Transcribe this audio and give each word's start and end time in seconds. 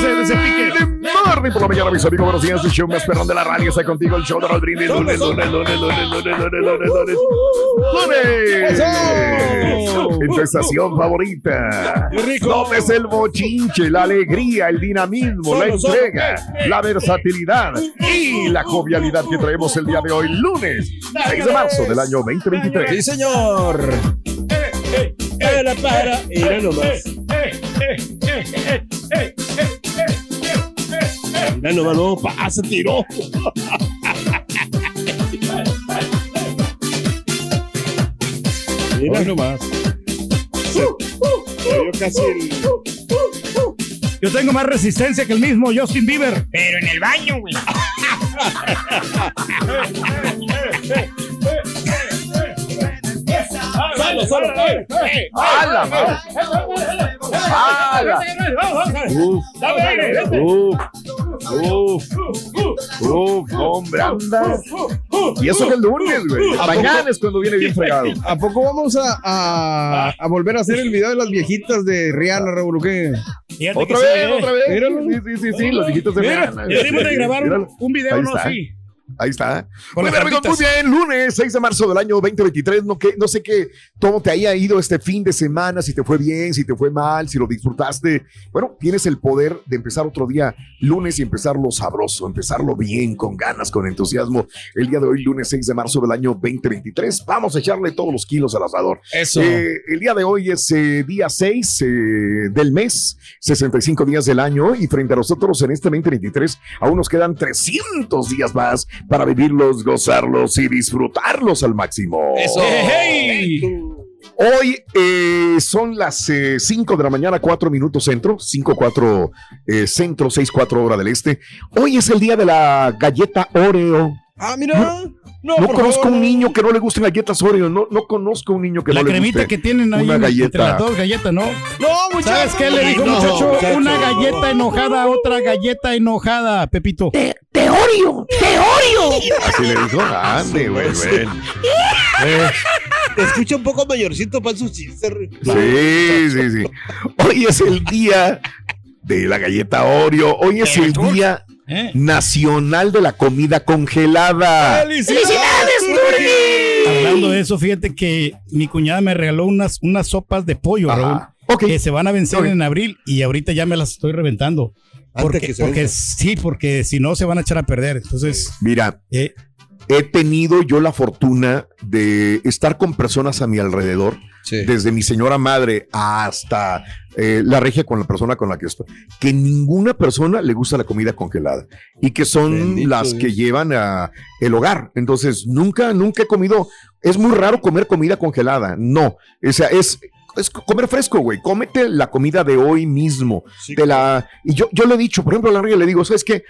Se, 0.00 0.26
se 0.26 0.34
pique. 0.34 0.68
Morning 1.26 1.52
por 1.52 1.62
la 1.62 1.68
mañana, 1.68 1.90
mis 1.90 2.04
amigos. 2.04 2.24
Buenos 2.24 2.42
días, 2.42 2.64
el 2.64 2.70
show 2.70 2.88
más 2.88 3.04
perrón 3.04 3.26
de 3.26 3.34
la 3.34 3.44
radio. 3.44 3.70
Está 3.70 3.84
contigo 3.84 4.16
el 4.16 4.24
show 4.24 4.40
de 4.40 4.48
Raúl 4.48 4.60
Brindis. 4.60 4.88
Lunes, 4.88 5.18
lunes, 5.18 5.46
lunes, 5.50 5.80
lunes, 5.80 6.08
lunes, 6.08 6.38
lunes, 6.38 6.60
lunes, 6.60 6.88
lunes. 6.88 7.16
¡Lunes! 7.94 8.80
En 10.20 10.28
tu 10.28 10.40
estación 10.40 10.96
favorita. 10.96 12.10
¿Dónde 12.40 12.78
es 12.78 12.90
el 12.90 13.06
bochinche, 13.06 13.90
la 13.90 14.02
alegría, 14.02 14.68
el 14.68 14.80
dinamismo, 14.80 15.54
la 15.56 15.66
entrega, 15.66 16.34
la 16.66 16.80
versatilidad 16.80 17.74
y 18.00 18.48
la 18.48 18.64
jovialidad 18.64 19.24
que 19.30 19.38
traemos 19.38 19.76
el 19.76 19.86
día 19.86 20.00
de 20.02 20.10
hoy, 20.12 20.28
lunes 20.28 20.90
6 21.28 21.44
de 21.44 21.52
marzo 21.52 21.82
del 21.84 21.98
año 21.98 22.18
2023? 22.18 22.90
Sí, 22.90 23.02
señor. 23.12 23.92
Para, 25.40 25.74
para. 25.76 26.20
Mira 26.28 26.60
nomás. 26.60 27.04
Mira 31.60 31.72
nomás, 31.72 31.96
no 31.96 32.16
pasa, 32.16 32.62
tiró. 32.62 33.04
Mira 39.00 39.24
nomás. 39.24 39.60
Se, 40.72 40.72
se 40.72 40.80
dio 41.82 41.90
casi 41.98 42.22
el. 42.22 42.48
Yo 44.22 44.30
tengo 44.32 44.52
más 44.52 44.66
resistencia 44.66 45.26
que 45.26 45.32
el 45.32 45.40
mismo 45.40 45.70
Justin 45.74 46.06
Bieber. 46.06 46.46
Pero 46.52 46.78
en 46.78 46.86
el 46.88 47.00
baño, 47.00 47.40
güey. 47.40 47.54
Solo, 53.98 54.26
solo. 54.26 54.46
¡Eh, 54.48 54.86
eh! 54.90 55.30
¡Hala! 55.34 55.82
¡Hala! 55.82 56.22
Uf, 61.50 62.02
uf, 62.16 62.38
uf, 62.54 63.02
uf, 63.02 63.52
hombre, 63.54 64.00
anda. 64.00 64.60
Y 65.40 65.48
eso 65.48 65.68
que 65.68 65.74
el 65.74 65.80
lunes, 65.80 66.22
güey. 66.28 66.56
Mañana 66.56 67.10
es 67.10 67.18
cuando 67.18 67.40
viene 67.40 67.56
bien 67.56 67.74
fregado. 67.74 68.06
¿A 68.24 68.36
poco 68.36 68.62
vamos 68.62 68.96
a, 68.96 69.18
a, 69.22 70.14
a 70.18 70.28
volver 70.28 70.56
a 70.56 70.60
hacer 70.60 70.78
el 70.78 70.90
video 70.90 71.10
de 71.10 71.16
las 71.16 71.28
viejitas 71.30 71.84
de 71.84 72.12
Rihanna, 72.12 72.52
Raúl? 72.52 72.80
¿Qué? 72.82 73.12
Otra 73.74 73.98
vez, 73.98 74.14
ve. 74.14 74.26
otra 74.32 74.52
vez. 74.52 74.68
Míralo. 74.68 75.02
Sí, 75.02 75.14
sí, 75.24 75.36
sí, 75.36 75.52
sí, 75.58 75.70
los 75.72 75.86
viejitos 75.86 76.14
de 76.14 76.22
Rihanna. 76.22 76.66
deberíamos 76.66 77.04
de 77.04 77.14
grabar 77.14 77.66
un, 77.78 77.92
video, 77.92 78.22
¿no? 78.22 78.32
Ahí 79.18 79.30
está. 79.30 79.68
Bien, 79.96 80.14
amigos, 80.14 80.40
muy 80.46 80.56
bien. 80.56 80.90
Lunes 80.90 81.34
6 81.34 81.52
de 81.52 81.60
marzo 81.60 81.88
del 81.88 81.98
año 81.98 82.20
2023. 82.20 82.84
No, 82.84 82.98
que, 82.98 83.14
no 83.18 83.26
sé 83.26 83.42
qué, 83.42 83.68
cómo 84.00 84.20
te 84.20 84.30
haya 84.30 84.54
ido 84.54 84.78
este 84.78 84.98
fin 84.98 85.24
de 85.24 85.32
semana, 85.32 85.82
si 85.82 85.92
te 85.92 86.04
fue 86.04 86.18
bien, 86.18 86.54
si 86.54 86.64
te 86.64 86.74
fue 86.76 86.90
mal, 86.90 87.28
si 87.28 87.38
lo 87.38 87.46
disfrutaste. 87.46 88.24
Bueno, 88.52 88.76
tienes 88.78 89.06
el 89.06 89.18
poder 89.18 89.60
de 89.66 89.76
empezar 89.76 90.06
otro 90.06 90.26
día 90.26 90.54
lunes 90.80 91.18
y 91.18 91.22
empezarlo 91.22 91.70
sabroso, 91.70 92.26
empezarlo 92.26 92.76
bien, 92.76 93.16
con 93.16 93.36
ganas, 93.36 93.70
con 93.70 93.86
entusiasmo. 93.86 94.46
El 94.74 94.88
día 94.88 95.00
de 95.00 95.06
hoy, 95.06 95.22
lunes 95.22 95.48
6 95.48 95.66
de 95.66 95.74
marzo 95.74 96.00
del 96.00 96.12
año 96.12 96.30
2023. 96.40 97.24
Vamos 97.26 97.56
a 97.56 97.58
echarle 97.58 97.90
todos 97.92 98.12
los 98.12 98.24
kilos 98.24 98.54
al 98.54 98.62
asador. 98.62 99.00
Eso. 99.12 99.42
Eh, 99.42 99.82
el 99.88 99.98
día 99.98 100.14
de 100.14 100.22
hoy 100.22 100.50
es 100.50 100.70
eh, 100.70 101.02
día 101.02 101.28
6 101.28 101.82
eh, 101.82 101.86
del 102.52 102.72
mes, 102.72 103.18
65 103.40 104.04
días 104.04 104.24
del 104.26 104.38
año, 104.38 104.76
y 104.76 104.86
frente 104.86 105.14
a 105.14 105.16
nosotros 105.16 105.60
en 105.62 105.72
este 105.72 105.88
2023 105.88 106.58
aún 106.80 106.96
nos 106.96 107.08
quedan 107.08 107.34
300 107.34 108.28
días 108.28 108.54
más 108.54 108.86
para 109.08 109.24
vivirlos, 109.24 109.82
gozarlos 109.84 110.58
y 110.58 110.68
disfrutarlos 110.68 111.62
al 111.62 111.74
máximo. 111.74 112.34
Eso. 112.36 112.60
¡Hey! 112.62 113.60
Hoy 114.36 114.76
eh, 114.94 115.56
son 115.60 115.96
las 115.96 116.30
5 116.58 116.96
de 116.96 117.02
la 117.02 117.10
mañana, 117.10 117.40
4 117.40 117.70
minutos 117.70 118.04
centro, 118.04 118.38
5, 118.38 118.74
4 118.76 119.30
eh, 119.66 119.86
centro, 119.86 120.30
6, 120.30 120.52
4 120.52 120.84
hora 120.84 120.96
del 120.96 121.08
este. 121.08 121.40
Hoy 121.76 121.96
es 121.96 122.08
el 122.10 122.20
día 122.20 122.36
de 122.36 122.44
la 122.44 122.94
galleta 122.98 123.48
Oreo. 123.54 124.12
Ah, 124.38 124.56
mira. 124.58 125.02
No, 125.42 125.54
conozco 125.56 126.02
favor, 126.02 126.06
un 126.08 126.12
no. 126.14 126.20
niño 126.20 126.52
que 126.52 126.62
no 126.62 126.72
le 126.72 126.78
gusten 126.80 127.04
galletas 127.04 127.40
Oreo. 127.42 127.68
No, 127.68 127.86
no 127.90 128.02
conozco 128.06 128.52
un 128.54 128.62
niño 128.62 128.82
que 128.82 128.92
La 128.92 129.00
no 129.02 129.06
le 129.06 129.12
cremita 129.12 129.38
guste 129.40 129.48
que 129.48 129.58
tienen 129.62 129.94
ahí 129.94 130.04
una 130.04 130.16
en- 130.16 130.24
entre 130.24 130.40
galleta. 130.40 130.58
las 130.58 130.78
dos 130.78 130.96
galletas, 130.96 131.32
¿no? 131.32 131.42
No, 131.42 131.88
muchachos. 132.12 132.24
¿Sabes 132.24 132.54
qué 132.56 132.70
le 132.70 132.84
dijo 132.88 133.04
No, 133.06 133.14
muchacho? 133.14 133.48
muchacho. 133.54 133.76
Una 133.78 133.96
galleta 133.98 134.50
enojada 134.50 135.02
a 135.04 135.06
otra 135.06 135.40
galleta 135.40 135.94
enojada, 135.94 136.66
Pepito. 136.66 137.12
Así 139.46 139.62
le 139.62 139.74
dijo. 139.76 140.00
Ande, 140.02 140.68
güey, 140.68 140.88
güey. 140.92 141.28
Te 143.16 143.22
escucha 143.22 143.56
un 143.56 143.62
poco 143.62 143.86
mayorcito 143.86 144.40
para 144.42 144.56
sus 144.56 144.72
chistes. 144.72 145.12
Sí, 145.42 146.30
sí, 146.30 146.50
sí. 146.50 146.64
Hoy 147.26 147.44
es 147.48 147.60
el 147.60 147.84
día 147.84 148.40
de 149.02 149.26
la 149.26 149.38
galleta 149.38 149.84
Oreo. 149.84 150.36
Hoy 150.38 150.60
es 150.60 150.76
el 150.76 150.92
día 150.92 151.44
¿Eh? 151.70 151.90
nacional 151.92 152.92
de 152.92 153.02
la 153.02 153.12
comida 153.12 153.60
congelada. 153.60 154.80
Hablando 156.86 157.30
de 157.30 157.40
eso, 157.40 157.58
fíjate 157.58 157.94
que 157.94 158.32
mi 158.50 158.68
cuñada 158.68 159.02
me 159.02 159.12
regaló 159.12 159.44
unas, 159.44 159.78
unas 159.82 160.06
sopas 160.06 160.46
de 160.46 160.56
pollo. 160.56 160.88
Raúl, 160.88 161.20
que 161.58 161.78
se 161.78 161.90
van 161.90 162.06
a 162.06 162.12
vencer 162.12 162.46
en 162.46 162.62
abril 162.62 162.96
y 163.04 163.22
ahorita 163.22 163.52
ya 163.52 163.66
me 163.66 163.76
las 163.76 163.90
estoy 163.90 164.12
reventando. 164.12 164.72
Antes 165.14 165.22
Porque, 165.22 165.40
que 165.40 165.54
se 165.54 165.64
porque 165.64 165.88
sí, 165.88 166.36
porque 166.36 166.84
si 166.84 167.00
no 167.00 167.16
se 167.16 167.24
van 167.24 167.38
a 167.38 167.40
echar 167.42 167.58
a 167.58 167.64
perder. 167.64 167.98
Entonces, 167.98 168.50
Mira, 168.60 169.02
eh, 169.10 169.34
he 169.88 170.02
tenido 170.02 170.62
yo 170.62 170.80
la 170.80 170.92
fortuna 170.92 171.66
de 171.82 172.40
estar 172.44 172.78
con 172.78 172.94
personas 172.94 173.42
a 173.42 173.46
mi 173.46 173.58
alrededor, 173.58 174.18
Sí. 174.48 174.64
desde 174.64 174.92
mi 174.92 175.02
señora 175.02 175.36
madre 175.38 175.88
hasta 175.92 176.84
eh, 177.16 177.42
la 177.44 177.60
regia 177.60 177.84
con 177.84 177.98
la 177.98 178.06
persona 178.06 178.36
con 178.36 178.48
la 178.48 178.56
que 178.58 178.66
estoy, 178.66 178.86
que 179.20 179.32
ninguna 179.32 179.94
persona 179.94 180.40
le 180.40 180.54
gusta 180.54 180.78
la 180.78 180.84
comida 180.84 181.12
congelada 181.12 181.66
y 182.00 182.12
que 182.12 182.24
son 182.24 182.52
Bendito 182.52 182.88
las 182.88 183.10
Dios. 183.10 183.20
que 183.22 183.32
llevan 183.34 183.72
a 183.72 184.10
el 184.40 184.54
hogar. 184.54 184.90
Entonces, 184.94 185.46
nunca, 185.46 185.92
nunca 185.92 186.22
he 186.22 186.26
comido, 186.26 186.68
es 187.02 187.18
muy 187.18 187.34
raro 187.34 187.60
comer 187.60 187.86
comida 187.86 188.16
congelada, 188.16 188.76
no, 188.78 189.16
o 189.46 189.52
sea, 189.52 189.68
es... 189.68 189.98
Es 190.36 190.50
comer 190.50 190.86
fresco, 190.86 191.18
güey. 191.18 191.40
Cómete 191.42 191.88
la 191.88 192.08
comida 192.10 192.44
de 192.44 192.56
hoy 192.56 192.86
mismo. 192.86 193.42
Sí, 193.60 193.74
de 193.74 193.86
la, 193.86 194.28
y 194.44 194.54
yo, 194.54 194.68
yo 194.70 194.84
le 194.84 194.94
he 194.94 194.98
dicho, 194.98 195.24
por 195.24 195.32
ejemplo, 195.32 195.50
a 195.50 195.54
la 195.54 195.62
regia 195.62 195.76
le 195.76 195.86
digo, 195.86 196.04
¿sabes 196.04 196.22
qué? 196.22 196.44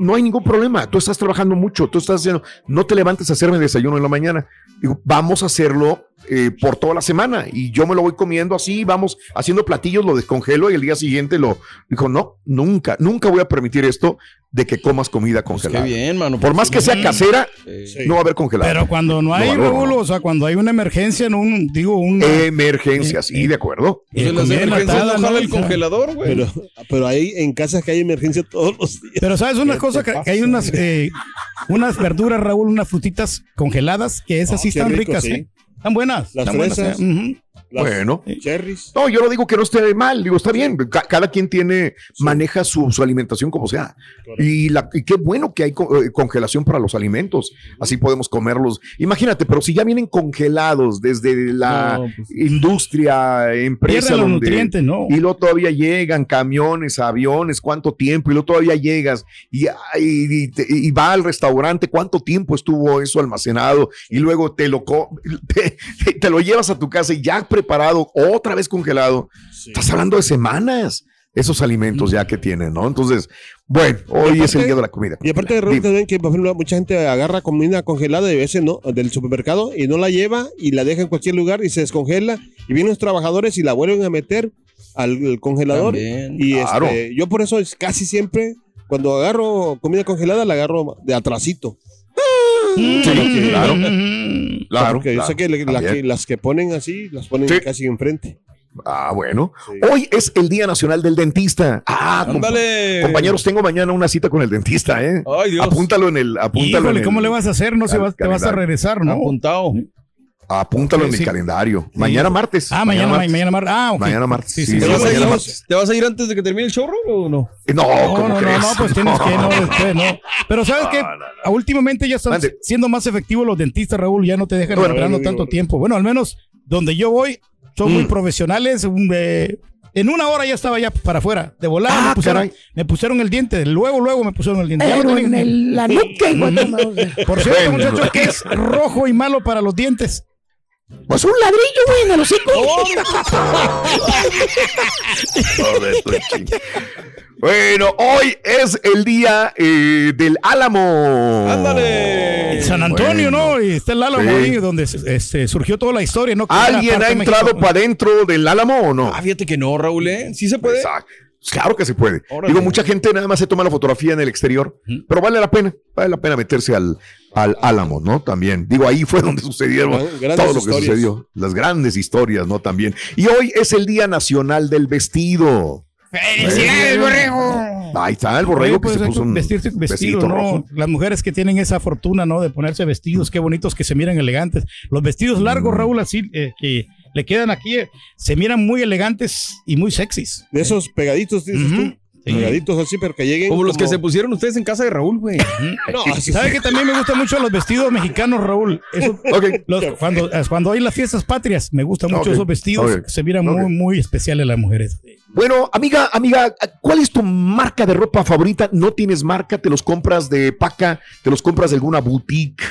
No 0.00 0.14
hay 0.14 0.22
ningún 0.22 0.42
problema. 0.42 0.88
Tú 0.90 0.98
estás 0.98 1.18
trabajando 1.18 1.54
mucho, 1.54 1.88
tú 1.88 1.98
estás 1.98 2.20
haciendo, 2.22 2.42
no 2.66 2.86
te 2.86 2.94
levantes 2.94 3.28
a 3.30 3.34
hacerme 3.34 3.58
desayuno 3.58 3.96
en 3.98 4.02
la 4.02 4.08
mañana. 4.08 4.46
Digo, 4.80 5.00
vamos 5.04 5.42
a 5.42 5.46
hacerlo 5.46 6.06
eh, 6.28 6.50
por 6.58 6.76
toda 6.76 6.94
la 6.94 7.00
semana 7.02 7.44
y 7.52 7.70
yo 7.70 7.86
me 7.86 7.94
lo 7.94 8.02
voy 8.02 8.12
comiendo 8.12 8.54
así, 8.54 8.84
vamos 8.84 9.18
haciendo 9.34 9.64
platillos, 9.64 10.04
lo 10.04 10.16
descongelo 10.16 10.70
y 10.70 10.74
el 10.74 10.80
día 10.80 10.94
siguiente 10.96 11.38
lo 11.38 11.58
dijo, 11.88 12.08
no, 12.08 12.36
nunca, 12.46 12.96
nunca 12.98 13.28
voy 13.30 13.40
a 13.40 13.48
permitir 13.48 13.84
esto 13.84 14.16
de 14.52 14.66
que 14.66 14.80
comas 14.80 15.08
comida 15.08 15.42
congelada. 15.42 15.84
Qué 15.84 15.92
bien, 15.94 16.18
mano. 16.18 16.40
Por 16.40 16.54
más 16.54 16.70
que 16.70 16.80
sea 16.80 17.00
casera, 17.00 17.46
Sí. 17.64 18.00
no 18.06 18.14
va 18.14 18.20
a 18.20 18.22
haber 18.22 18.34
congelado. 18.34 18.68
Pero 18.70 18.88
cuando 18.88 19.22
no 19.22 19.32
hay, 19.34 19.56
No, 19.56 19.94
o 19.96 20.04
sea, 20.04 20.18
cuando 20.20 20.44
hay 20.46 20.56
una 20.56 20.70
emergencia, 20.70 21.28
no 21.28 21.38
un, 21.40 21.68
digo, 21.68 21.96
un... 21.98 22.20
Emergencia, 22.22 23.22
sí, 23.22 23.46
de 23.46 23.54
acuerdo. 23.54 24.02
eh, 24.12 24.24
Pues 24.24 24.34
las 24.34 24.42
comida 24.44 24.62
emergencias 24.62 25.20
no 25.20 25.30
¿no? 25.30 25.38
el 25.38 25.48
congelador, 25.48 26.14
güey. 26.14 26.30
Pero, 26.34 26.52
pero 26.88 27.06
hay 27.06 27.32
en 27.36 27.52
casas 27.52 27.84
que 27.84 27.92
hay 27.92 28.00
emergencia 28.00 28.42
todos 28.42 28.76
los 28.78 29.00
días. 29.00 29.14
Pero 29.20 29.36
sabes 29.36 29.56
una 29.58 29.74
¿Qué 29.74 29.78
cosa, 29.92 30.04
que, 30.04 30.24
que 30.24 30.30
hay 30.30 30.42
unas, 30.42 30.72
eh, 30.72 31.10
unas 31.68 31.96
verduras, 31.98 32.40
Raúl, 32.40 32.68
unas 32.68 32.88
frutitas 32.88 33.42
congeladas, 33.56 34.22
que 34.26 34.40
esas 34.40 34.60
Ah, 34.60 34.62
sí 34.62 34.68
están 34.68 34.90
rico, 34.90 35.12
ricas, 35.12 35.24
sí. 35.24 35.32
¿eh? 35.32 35.48
Están 35.76 35.94
buenas. 35.94 36.34
Las 36.34 36.46
están 36.46 36.56
buenas. 36.58 36.78
¿eh? 36.78 37.36
Las 37.70 37.84
Bueno. 37.84 38.22
Cherries. 38.40 38.92
No, 38.94 39.08
yo 39.08 39.20
no 39.20 39.28
digo 39.28 39.46
que 39.46 39.56
no 39.56 39.62
esté 39.62 39.94
mal, 39.94 40.22
digo, 40.22 40.36
está 40.36 40.52
bien, 40.52 40.76
ca- 40.76 41.02
cada 41.08 41.30
quien 41.30 41.48
tiene, 41.48 41.94
maneja 42.18 42.64
su, 42.64 42.90
su 42.90 43.02
alimentación 43.02 43.50
como 43.50 43.66
sea. 43.66 43.94
Y, 44.38 44.68
la, 44.68 44.88
y 44.92 45.02
qué 45.04 45.14
bueno 45.14 45.52
que 45.54 45.64
hay 45.64 45.72
co- 45.72 46.02
eh, 46.02 46.10
congelación 46.12 46.64
para 46.64 46.78
los 46.78 46.94
alimentos, 46.94 47.52
así 47.80 47.96
podemos 47.96 48.28
comerlos. 48.28 48.80
Imagínate, 48.98 49.44
pero 49.46 49.60
si 49.60 49.74
ya 49.74 49.84
vienen 49.84 50.06
congelados 50.06 51.00
desde 51.00 51.52
la 51.52 51.98
No, 51.98 52.06
pues. 52.16 52.30
industria, 52.30 53.52
empresa, 53.54 54.10
los 54.12 54.20
donde- 54.20 54.34
nutrientes, 54.34 54.82
¿no? 54.82 55.06
y 55.08 55.16
luego 55.16 55.36
todavía 55.36 55.70
llegan 55.70 56.24
camiones, 56.24 56.98
aviones, 56.98 57.60
cuánto 57.60 57.92
tiempo, 57.94 58.30
y 58.30 58.34
luego 58.34 58.46
todavía 58.46 58.74
llegas 58.74 59.24
y, 59.50 59.66
y, 59.66 59.70
y 59.98 60.48
te- 60.48 60.66
y 60.68 60.90
va 60.90 61.12
al 61.12 61.24
restaurante, 61.24 61.88
cuánto 61.88 62.20
tiempo 62.20 62.54
estuvo 62.54 63.00
eso 63.00 63.20
almacenado, 63.20 63.90
y 64.08 64.18
luego 64.18 64.52
te 64.52 64.68
lo, 64.68 64.84
te 66.20 66.30
lo 66.30 66.40
llevas 66.40 66.70
a 66.70 66.78
tu 66.78 66.88
casa 66.88 67.12
y 67.14 67.20
ya 67.22 67.46
preparado, 67.50 68.10
otra 68.14 68.54
vez 68.54 68.68
congelado. 68.68 69.28
Estás 69.66 69.90
hablando 69.90 70.16
de 70.16 70.22
semanas, 70.22 71.04
esos 71.34 71.60
alimentos 71.60 72.10
ya 72.10 72.26
que 72.26 72.38
tienen, 72.38 72.72
¿no? 72.72 72.86
Entonces, 72.86 73.28
bueno, 73.66 73.98
hoy 74.08 74.40
es 74.40 74.54
el 74.54 74.64
día 74.64 74.74
de 74.74 74.82
la 74.82 74.88
comida. 74.88 75.18
Y 75.22 75.30
aparte 75.30 75.60
de 75.60 75.80
también 75.80 76.06
que 76.06 76.18
por 76.18 76.30
ejemplo, 76.30 76.54
mucha 76.54 76.76
gente 76.76 77.06
agarra 77.06 77.40
comida 77.42 77.82
congelada 77.82 78.32
y 78.32 78.36
a 78.36 78.38
veces 78.38 78.62
no, 78.62 78.80
del 78.84 79.10
supermercado 79.10 79.72
y 79.76 79.86
no 79.86 79.98
la 79.98 80.08
lleva 80.10 80.48
y 80.58 80.70
la 80.70 80.84
deja 80.84 81.02
en 81.02 81.08
cualquier 81.08 81.34
lugar 81.34 81.62
y 81.62 81.68
se 81.68 81.80
descongela 81.80 82.38
y 82.68 82.72
vienen 82.72 82.88
los 82.88 82.98
trabajadores 82.98 83.58
y 83.58 83.62
la 83.62 83.72
vuelven 83.72 84.04
a 84.04 84.10
meter 84.10 84.52
al, 84.94 85.24
al 85.26 85.40
congelador. 85.40 85.94
También. 85.94 86.36
Y 86.38 86.54
Claro. 86.54 86.86
este, 86.86 87.14
yo 87.14 87.28
por 87.28 87.42
eso 87.42 87.58
es 87.58 87.74
casi 87.74 88.06
siempre 88.06 88.54
cuando 88.88 89.16
agarro 89.16 89.78
comida 89.80 90.04
congelada 90.04 90.44
la 90.44 90.54
agarro 90.54 90.96
de 91.04 91.14
atrasito. 91.14 91.76
Sí, 92.76 93.48
claro. 93.50 93.74
Mm. 93.76 94.66
Claro, 94.68 94.92
Porque 94.94 95.10
yo 95.14 95.14
claro, 95.20 95.26
sé 95.26 95.36
que, 95.36 96.02
las 96.04 96.26
que 96.26 96.38
ponen 96.38 96.72
así 96.72 97.08
las 97.10 97.26
ponen 97.28 97.48
Sí. 97.48 97.60
casi 97.60 97.86
enfrente. 97.86 98.38
Ah, 98.84 99.10
bueno. 99.12 99.52
Sí. 99.66 99.80
Hoy 99.90 100.08
es 100.12 100.30
el 100.36 100.48
Día 100.48 100.64
Nacional 100.66 101.02
del 101.02 101.16
Dentista. 101.16 101.82
Ah, 101.86 102.24
compa- 102.28 102.46
Ándale. 102.48 103.00
compañeros, 103.02 103.42
tengo 103.42 103.62
mañana 103.62 103.92
una 103.92 104.06
cita 104.06 104.28
con 104.28 104.42
el 104.42 104.48
dentista, 104.50 105.02
¿eh? 105.04 105.24
Ay, 105.26 105.50
Dios. 105.50 105.66
Apúntalo 105.66 106.08
en 106.08 106.16
el. 106.18 106.38
Apúntalo 106.38 106.84
Híjole, 106.84 106.98
en 107.00 107.04
¿cómo 107.04 107.18
el- 107.18 107.24
le 107.24 107.28
vas 107.30 107.46
a 107.48 107.50
hacer? 107.50 107.76
No 107.76 107.88
se 107.88 107.98
va- 107.98 108.12
te 108.12 108.28
vas 108.28 108.44
a 108.44 108.52
regresar, 108.52 109.04
¿no? 109.04 109.12
Apuntado. 109.12 109.72
Apúntalo 110.52 111.04
en 111.04 111.12
Sí. 111.12 111.18
el 111.20 111.24
calendario. 111.26 111.88
Mañana 111.94 112.28
martes. 112.28 112.72
Ah, 112.72 112.84
mañana, 112.84 113.06
martes. 113.08 113.30
mañana, 113.30 113.50
mañana, 113.52 113.86
ah, 113.88 113.92
ok. 113.92 114.00
Mañana 114.00 114.26
martes, 114.26 114.52
Sí, 114.52 114.66
sí, 114.66 114.72
sí, 114.72 114.78
¿Te 114.80 114.86
sí, 114.86 114.90
vas, 114.92 115.02
a 115.04 115.06
sí, 115.08 115.14
ir, 115.14 115.20
sí. 115.22 115.26
martes. 115.28 115.64
¿Te 115.68 115.74
vas 115.76 115.90
a 115.90 115.94
ir 115.94 116.04
antes 116.04 116.28
de 116.28 116.34
que 116.34 116.42
termine 116.42 116.66
el 116.66 116.72
show 116.72 116.88
o 117.08 117.28
no? 117.28 117.48
Eh, 117.66 117.72
No, 117.74 117.82
No, 117.84 118.14
¿cómo 118.14 118.28
no, 118.28 118.34
no, 118.34 118.40
crees? 118.40 118.60
no, 118.60 118.68
pues 118.76 118.92
tienes 118.94 119.20
que, 119.20 119.30
no, 119.36 119.48
después, 119.48 119.94
no. 119.94 120.02
Pero 120.48 120.64
sabes 120.64 120.88
que 120.88 121.04
últimamente 121.48 122.08
ya 122.08 122.16
están 122.16 122.32
Mande. 122.32 122.56
siendo 122.62 122.88
más 122.88 123.06
efectivos 123.06 123.46
los 123.46 123.56
dentistas, 123.56 124.00
Raúl, 124.00 124.26
ya 124.26 124.36
no 124.36 124.46
te 124.48 124.56
dejan 124.56 124.76
Bueno, 124.76 124.94
esperando 124.94 125.20
tanto 125.20 125.46
tiempo. 125.46 125.78
Bueno, 125.78 125.94
al 125.94 126.02
menos 126.02 126.36
donde 126.66 126.96
yo 126.96 127.10
voy, 127.12 127.38
son 127.76 127.90
Mm. 127.92 127.94
muy 127.94 128.04
profesionales. 128.06 128.82
un, 128.84 129.08
eh, 129.14 129.56
en 129.92 130.08
una 130.08 130.28
hora 130.28 130.44
ya 130.46 130.54
estaba 130.54 130.78
ya 130.78 130.90
para 130.92 131.18
afuera, 131.18 131.54
de 131.60 131.66
volar. 131.66 131.92
Ah, 131.92 132.08
me, 132.10 132.14
pusieron, 132.14 132.52
me 132.74 132.84
pusieron 132.84 133.20
el 133.20 133.28
diente, 133.30 133.64
luego, 133.66 133.98
luego 134.00 134.22
me 134.24 134.32
pusieron 134.32 134.60
el 134.62 134.68
diente. 134.68 134.86
Ya 134.88 134.96
lo 134.96 135.14
tienen. 135.16 135.74
la 135.74 135.88
nuca, 135.88 137.24
Por 137.26 137.40
cierto, 137.40 137.72
muchachos, 137.72 138.10
que 138.12 138.22
es 138.22 138.42
rojo 138.44 139.06
y 139.08 139.12
malo 139.12 139.42
para 139.42 139.60
los 139.60 139.74
dientes. 139.74 140.24
Pues 141.06 141.24
un 141.24 141.32
ladrillo, 141.40 141.82
güey, 141.86 142.02
en 142.04 142.10
el 142.12 142.20
hocico. 142.20 142.50
Bueno, 147.38 147.94
hoy 147.96 148.36
es 148.44 148.78
el 148.82 149.04
día 149.04 149.52
eh, 149.56 150.12
del 150.14 150.36
Álamo. 150.42 151.46
¡Ándale! 151.48 152.62
San 152.62 152.82
Antonio, 152.82 153.30
Bueno. 153.30 153.54
¿no? 153.56 153.62
Y 153.62 153.70
está 153.72 153.92
el 153.92 154.02
Álamo 154.02 154.28
Sí. 154.30 154.36
ahí 154.36 154.56
donde 154.56 154.82
este, 154.82 155.48
surgió 155.48 155.78
toda 155.78 155.94
la 155.94 156.02
historia, 156.02 156.34
¿no? 156.34 156.46
Que 156.46 156.54
¿Alguien 156.54 157.02
ha 157.02 157.08
entrado 157.08 157.56
para 157.58 157.70
adentro 157.78 158.26
del 158.26 158.46
Álamo 158.46 158.80
o 158.80 158.92
no? 158.94 159.10
Ah, 159.14 159.22
fíjate 159.22 159.46
que 159.46 159.56
no, 159.56 159.78
Raúl, 159.78 160.06
¿eh? 160.08 160.34
Sí 160.34 160.48
se 160.48 160.58
puede. 160.58 160.76
Exacto. 160.78 161.10
Claro 161.50 161.74
que 161.74 161.86
se 161.86 161.94
puede. 161.94 162.22
Órale. 162.28 162.52
Digo, 162.52 162.62
mucha 162.62 162.84
gente 162.84 163.10
nada 163.14 163.26
más 163.26 163.38
se 163.38 163.46
toma 163.46 163.64
la 163.64 163.70
fotografía 163.70 164.12
en 164.12 164.20
el 164.20 164.28
exterior, 164.28 164.78
pero 165.08 165.22
vale 165.22 165.40
la 165.40 165.50
pena, 165.50 165.74
vale 165.94 166.10
la 166.10 166.18
pena 166.18 166.36
meterse 166.36 166.74
al, 166.76 166.98
al 167.34 167.56
Álamo, 167.62 168.00
¿no? 168.00 168.20
También. 168.22 168.66
Digo, 168.68 168.86
ahí 168.88 169.04
fue 169.04 169.22
donde 169.22 169.42
sucedieron 169.42 169.92
grandes 170.20 170.36
todo 170.36 170.48
lo 170.48 170.52
que 170.54 170.58
historias. 170.58 170.84
sucedió. 170.86 171.28
Las 171.34 171.54
grandes 171.54 171.96
historias, 171.96 172.46
¿no? 172.46 172.60
También. 172.60 172.94
Y 173.16 173.26
hoy 173.26 173.52
es 173.54 173.72
el 173.72 173.86
Día 173.86 174.06
Nacional 174.06 174.68
del 174.70 174.86
Vestido. 174.86 175.86
¡Felicidades, 176.10 176.98
borrego! 176.98 177.92
Ahí 177.94 178.12
está 178.14 178.38
el 178.40 178.46
borrego 178.46 178.80
que 178.80 178.88
pues, 178.88 178.98
se 178.98 179.06
puso 179.06 179.22
un 179.22 179.34
vestirse 179.34 179.70
vestido, 179.74 180.20
¿no? 180.22 180.28
rojo. 180.34 180.64
Las 180.72 180.88
mujeres 180.88 181.22
que 181.22 181.32
tienen 181.32 181.58
esa 181.58 181.78
fortuna, 181.80 182.26
¿no? 182.26 182.40
De 182.40 182.50
ponerse 182.50 182.84
vestidos, 182.84 183.30
qué 183.30 183.38
bonitos 183.38 183.74
que 183.74 183.84
se 183.84 183.94
miran 183.94 184.18
elegantes. 184.18 184.64
Los 184.90 185.02
vestidos 185.02 185.40
Mm. 185.40 185.44
largos, 185.44 185.74
Raúl, 185.74 185.98
así 186.00 186.22
eh, 186.32 186.52
que 186.60 186.86
le 187.14 187.24
quedan 187.24 187.50
aquí, 187.50 187.76
eh, 187.78 187.88
se 188.16 188.36
miran 188.36 188.64
muy 188.64 188.82
elegantes 188.82 189.56
y 189.66 189.76
muy 189.76 189.90
sexys. 189.90 190.44
De 190.52 190.60
esos 190.60 190.88
pegaditos, 190.88 191.44
dices 191.44 191.68
tú. 191.74 191.96
Sí. 192.30 192.36
Pegaditos 192.38 192.78
así, 192.78 192.96
pero 192.98 193.14
que 193.14 193.26
lleguen. 193.26 193.48
Como 193.48 193.64
los 193.64 193.76
que 193.76 193.86
se 193.88 193.98
pusieron 193.98 194.32
ustedes 194.32 194.56
en 194.56 194.64
casa 194.64 194.84
de 194.84 194.90
Raúl, 194.90 195.18
güey. 195.18 195.38
No, 195.92 196.04
¿Sabe 196.20 196.52
que 196.52 196.60
también 196.60 196.86
me 196.86 196.96
gustan 196.96 197.18
mucho 197.18 197.38
los 197.38 197.50
vestidos 197.50 197.90
mexicanos, 197.92 198.42
Raúl? 198.42 198.80
Eso- 198.92 199.18
Ok. 199.32 199.44
los- 199.66 199.84
cuando, 199.98 200.30
cuando 200.48 200.72
hay 200.72 200.80
las 200.80 200.94
fiestas 200.94 201.24
patrias, 201.24 201.72
me 201.72 201.82
gustan 201.82 202.10
mucho 202.10 202.32
esos 202.32 202.46
vestidos, 202.46 202.98
se 203.06 203.22
miran 203.22 203.44
muy, 203.44 203.70
muy 203.72 203.98
especiales 203.98 204.46
las 204.46 204.58
mujeres. 204.58 205.00
Bueno, 205.32 205.70
amiga, 205.72 206.08
amiga, 206.12 206.54
¿cuál 206.80 206.98
es 206.98 207.10
tu 207.10 207.22
marca 207.22 207.86
de 207.86 207.94
ropa 207.94 208.24
favorita? 208.24 208.68
¿No 208.72 208.92
tienes 208.92 209.22
marca? 209.22 209.58
¿Te 209.58 209.70
los 209.70 209.82
compras 209.82 210.28
de 210.28 210.52
paca? 210.52 211.00
¿Te 211.22 211.30
los 211.30 211.40
compras 211.42 211.70
de 211.70 211.76
alguna 211.76 212.00
boutique? 212.00 212.64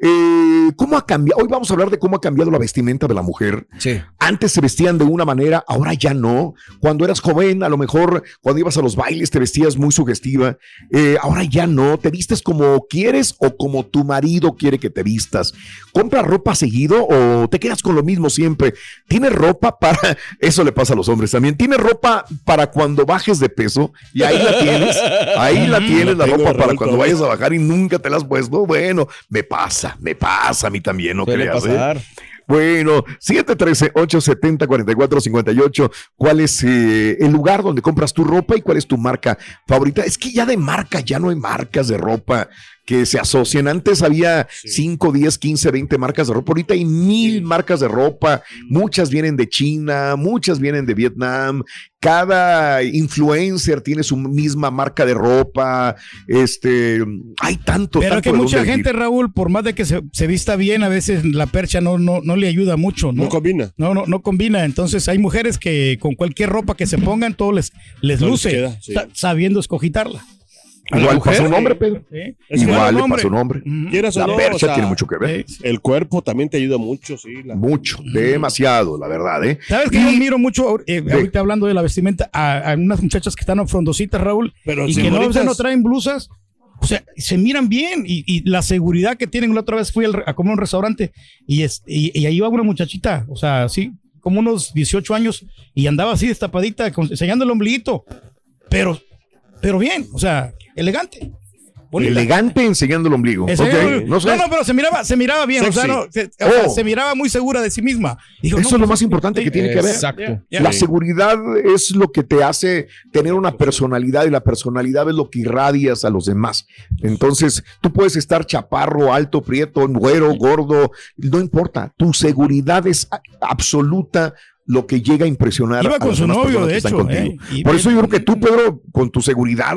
Eh, 0.00 0.72
¿Cómo 0.76 0.96
ha 0.96 1.06
cambiado? 1.06 1.42
Hoy 1.42 1.48
vamos 1.48 1.70
a 1.70 1.74
hablar 1.74 1.90
de 1.90 1.98
cómo 1.98 2.16
ha 2.16 2.20
cambiado 2.20 2.50
la 2.50 2.58
vestimenta 2.58 3.06
de 3.06 3.14
la 3.14 3.22
mujer. 3.22 3.66
Sí. 3.78 4.00
Antes 4.18 4.52
se 4.52 4.60
vestían 4.60 4.98
de 4.98 5.04
una 5.04 5.24
manera, 5.24 5.64
ahora 5.66 5.94
ya 5.94 6.12
no. 6.12 6.54
Cuando 6.80 7.04
eras 7.04 7.20
joven, 7.20 7.62
a 7.62 7.68
lo 7.68 7.78
mejor 7.78 8.22
cuando 8.40 8.60
ibas 8.60 8.76
a 8.76 8.82
los 8.82 8.96
bailes 8.96 9.30
te 9.30 9.38
vestías 9.38 9.76
muy 9.76 9.92
sugestiva. 9.92 10.58
Eh, 10.90 11.16
ahora 11.20 11.44
ya 11.44 11.66
no. 11.66 11.98
Te 11.98 12.10
vistes 12.10 12.42
como 12.42 12.86
quieres 12.88 13.34
o 13.38 13.56
como 13.56 13.86
tu 13.86 14.04
marido 14.04 14.56
quiere 14.56 14.78
que 14.78 14.90
te 14.90 15.02
vistas. 15.02 15.54
¿Compras 15.92 16.26
ropa 16.26 16.54
seguido 16.54 17.06
o 17.08 17.48
te 17.48 17.60
quedas 17.60 17.82
con 17.82 17.94
lo 17.94 18.02
mismo 18.02 18.28
siempre? 18.28 18.74
¿Tienes 19.08 19.32
ropa 19.32 19.78
para... 19.78 19.98
Eso 20.40 20.64
le 20.64 20.72
pasa 20.72 20.92
a 20.92 20.96
los 20.96 21.08
hombres 21.08 21.30
también. 21.30 21.56
¿Tienes 21.56 21.78
ropa 21.78 22.24
para 22.44 22.70
cuando 22.70 23.06
bajes 23.06 23.38
de 23.38 23.48
peso? 23.48 23.92
Y 24.12 24.22
ahí 24.22 24.42
la 24.42 24.58
tienes. 24.58 24.96
Ahí 25.36 25.66
la 25.66 25.78
tienes, 25.86 26.16
la 26.16 26.26
ropa 26.26 26.52
para 26.54 26.74
cuando 26.74 26.96
vayas 26.96 27.20
a 27.20 27.26
bajar 27.26 27.52
y 27.52 27.58
nunca 27.58 27.98
te 27.98 28.10
la 28.10 28.16
has 28.16 28.24
puesto. 28.24 28.66
Bueno, 28.66 29.06
me 29.28 29.42
pasa, 29.42 29.85
me 30.00 30.14
pasa 30.14 30.66
a 30.66 30.70
mí 30.70 30.80
también, 30.80 31.16
no 31.16 31.24
Suele 31.24 31.44
creas. 31.44 31.64
¿eh? 31.64 31.68
pasar. 31.68 32.00
Bueno, 32.48 33.04
713-870-4458. 33.20 35.90
¿Cuál 36.16 36.40
es 36.40 36.62
eh, 36.62 37.16
el 37.20 37.32
lugar 37.32 37.62
donde 37.62 37.82
compras 37.82 38.12
tu 38.12 38.24
ropa 38.24 38.56
y 38.56 38.62
cuál 38.62 38.78
es 38.78 38.86
tu 38.86 38.96
marca 38.96 39.36
favorita? 39.66 40.02
Es 40.02 40.16
que 40.16 40.30
ya 40.30 40.46
de 40.46 40.56
marca, 40.56 41.00
ya 41.00 41.18
no 41.18 41.30
hay 41.30 41.36
marcas 41.36 41.88
de 41.88 41.98
ropa 41.98 42.48
que 42.86 43.04
se 43.04 43.18
asocian. 43.18 43.68
Antes 43.68 44.00
había 44.02 44.46
5, 44.64 45.12
10, 45.12 45.38
15, 45.38 45.70
20 45.72 45.98
marcas 45.98 46.28
de 46.28 46.34
ropa. 46.34 46.52
Ahorita 46.52 46.72
hay 46.74 46.84
mil 46.84 47.42
marcas 47.42 47.80
de 47.80 47.88
ropa. 47.88 48.42
Muchas 48.70 49.10
vienen 49.10 49.36
de 49.36 49.48
China, 49.48 50.14
muchas 50.16 50.60
vienen 50.60 50.86
de 50.86 50.94
Vietnam. 50.94 51.62
Cada 51.98 52.84
influencer 52.84 53.80
tiene 53.80 54.04
su 54.04 54.16
misma 54.16 54.70
marca 54.70 55.04
de 55.04 55.14
ropa. 55.14 55.96
Este, 56.28 57.00
hay 57.40 57.56
tanto, 57.56 57.98
Pero 57.98 58.14
tanto 58.14 58.22
que 58.30 58.36
de 58.36 58.42
mucha 58.42 58.64
gente. 58.64 58.92
Raúl, 58.92 59.32
por 59.32 59.48
más 59.48 59.64
de 59.64 59.74
que 59.74 59.84
se, 59.84 60.02
se 60.12 60.26
vista 60.28 60.54
bien, 60.54 60.84
a 60.84 60.88
veces 60.88 61.24
la 61.24 61.46
percha 61.46 61.80
no, 61.80 61.98
no, 61.98 62.20
no 62.22 62.36
le 62.36 62.46
ayuda 62.46 62.76
mucho, 62.76 63.10
¿no? 63.12 63.24
No 63.24 63.28
combina. 63.28 63.72
No, 63.76 63.94
no, 63.94 64.04
no 64.06 64.22
combina. 64.22 64.64
Entonces 64.64 65.08
hay 65.08 65.18
mujeres 65.18 65.58
que 65.58 65.98
con 66.00 66.14
cualquier 66.14 66.50
ropa 66.50 66.76
que 66.76 66.86
se 66.86 66.98
pongan, 66.98 67.34
todo 67.34 67.50
les, 67.50 67.72
les 68.00 68.20
No 68.20 68.26
les 68.26 68.32
luce, 68.32 68.50
queda, 68.50 68.78
sí. 68.80 68.92
sa- 68.94 69.08
sabiendo 69.12 69.58
escogitarla. 69.58 70.24
Igual 70.94 71.16
un 71.16 71.34
sí. 71.34 71.42
hombre, 71.54 71.74
Pedro. 71.74 72.02
Sí. 72.10 72.36
Igual. 72.62 72.96
Ujú. 72.96 73.90
Quieras 73.90 74.16
o 74.16 74.20
La 74.20 74.26
no, 74.28 74.36
percha 74.36 74.54
o 74.54 74.58
sea, 74.58 74.74
tiene 74.74 74.88
mucho 74.88 75.06
que 75.06 75.16
ver. 75.18 75.44
Sí. 75.48 75.58
El 75.64 75.80
cuerpo 75.80 76.22
también 76.22 76.48
te 76.48 76.58
ayuda 76.58 76.78
mucho, 76.78 77.16
sí. 77.18 77.42
la- 77.44 77.56
Mucho, 77.56 77.98
demasiado, 78.12 78.98
la 78.98 79.08
verdad, 79.08 79.44
¿eh? 79.44 79.58
¿Sabes 79.68 79.90
que 79.90 80.00
yo 80.00 80.08
admiro 80.08 80.38
mucho, 80.38 80.78
eh, 80.86 81.04
ahorita 81.12 81.40
hablando 81.40 81.66
de 81.66 81.74
la 81.74 81.82
vestimenta, 81.82 82.30
a, 82.32 82.72
a 82.72 82.74
unas 82.74 83.02
muchachas 83.02 83.34
que 83.34 83.40
están 83.40 83.66
frondositas, 83.68 84.20
Raúl, 84.20 84.52
Pero 84.64 84.86
y 84.86 84.94
sí, 84.94 85.02
que 85.02 85.10
no, 85.10 85.18
bonitas. 85.18 85.44
no 85.44 85.54
traen 85.54 85.82
blusas, 85.82 86.28
O 86.78 86.86
sea, 86.86 87.02
se 87.16 87.38
miran 87.38 87.68
bien 87.70 88.04
y, 88.06 88.22
y 88.26 88.48
la 88.48 88.60
seguridad 88.62 89.16
que 89.16 89.26
tienen. 89.26 89.54
La 89.54 89.62
otra 89.62 89.76
vez 89.76 89.90
fui 89.90 90.04
al 90.04 90.22
a 90.26 90.34
comer 90.34 90.50
a 90.50 90.52
un 90.54 90.58
restaurante 90.58 91.10
y, 91.46 91.62
es- 91.62 91.82
y, 91.86 92.16
y 92.18 92.26
ahí 92.26 92.36
iba 92.36 92.48
una 92.48 92.62
muchachita, 92.62 93.24
o 93.28 93.34
sea, 93.36 93.64
así, 93.64 93.92
como 94.20 94.40
unos 94.40 94.74
18 94.74 95.14
años 95.14 95.44
y 95.74 95.86
andaba 95.86 96.12
así 96.12 96.28
destapadita, 96.28 96.92
con- 96.92 97.08
enseñando 97.10 97.44
el 97.44 97.50
ombliguito. 97.50 98.04
Pero, 98.68 99.00
pero 99.60 99.78
bien, 99.78 100.06
o 100.12 100.18
sea, 100.18 100.52
elegante. 100.74 101.32
bonita. 101.90 102.10
Elegante 102.12 102.64
enseñando 102.64 103.08
el 103.08 103.14
ombligo. 103.14 103.46
No 103.46 103.56
sé. 103.56 104.36
no, 104.36 104.36
no, 104.36 104.50
pero 104.50 104.64
se 104.64 104.74
miraba, 104.74 105.04
se 105.04 105.16
miraba 105.16 105.46
bien, 105.46 105.64
o 105.64 105.72
sea, 105.72 105.86
no, 105.86 106.06
se, 106.10 106.24
o 106.26 106.30
sea, 106.36 106.64
Oh. 106.66 106.68
se 106.70 106.84
miraba 106.84 107.14
muy 107.14 107.28
segura 107.28 107.62
de 107.62 107.70
sí 107.70 107.80
misma. 107.80 108.18
Dijo, 108.42 108.58
Eso 108.58 108.62
no, 108.62 108.68
es 108.68 108.72
lo 108.72 108.78
pues, 108.80 108.88
más 108.90 109.02
importante 109.02 109.42
que 109.42 109.50
tiene 109.50 109.68
que 109.70 109.76
ver. 109.76 109.86
Exacto. 109.94 110.42
Ya, 110.50 110.60
La 110.60 110.72
seguridad 110.72 111.36
es 111.64 111.94
lo 111.94 112.10
que 112.12 112.22
te 112.24 112.42
hace 112.42 112.88
tener 113.12 113.32
una 113.32 113.56
personalidad 113.56 114.26
y 114.26 114.30
la 114.30 114.40
personalidad 114.42 115.08
es 115.08 115.14
lo 115.14 115.30
que 115.30 115.40
irradias 115.40 116.04
a 116.04 116.10
los 116.10 116.26
demás. 116.26 116.66
Entonces, 117.02 117.62
tú 117.80 117.92
puedes 117.92 118.16
estar 118.16 118.44
chaparro, 118.44 119.14
alto, 119.14 119.40
prieto, 119.42 119.86
güero, 119.88 120.34
gordo, 120.34 120.90
no 121.16 121.40
importa. 121.40 121.94
Tu 121.96 122.12
seguridad 122.12 122.86
es 122.86 123.08
absoluta 123.40 124.34
lo 124.68 124.86
que 124.86 125.00
llega 125.00 125.24
a 125.24 125.28
impresionar 125.28 125.84
Iba 125.84 125.96
a 125.96 125.98
con 126.00 126.08
las 126.08 126.16
su 126.18 126.22
demás 126.24 126.36
novio, 126.38 126.60
personas 126.60 126.66
de 126.68 126.72
que 126.72 126.76
están 126.78 126.92
hecho, 126.92 126.98
contigo. 126.98 127.42
¿eh? 127.42 127.56
Y 127.58 127.62
Por 127.64 127.76
eso 127.76 127.90
yo 127.90 127.98
creo 127.98 128.10
que 128.10 128.20
tú, 128.20 128.40
Pedro, 128.40 128.82
con 128.92 129.10
tu 129.10 129.22
seguridad 129.22 129.74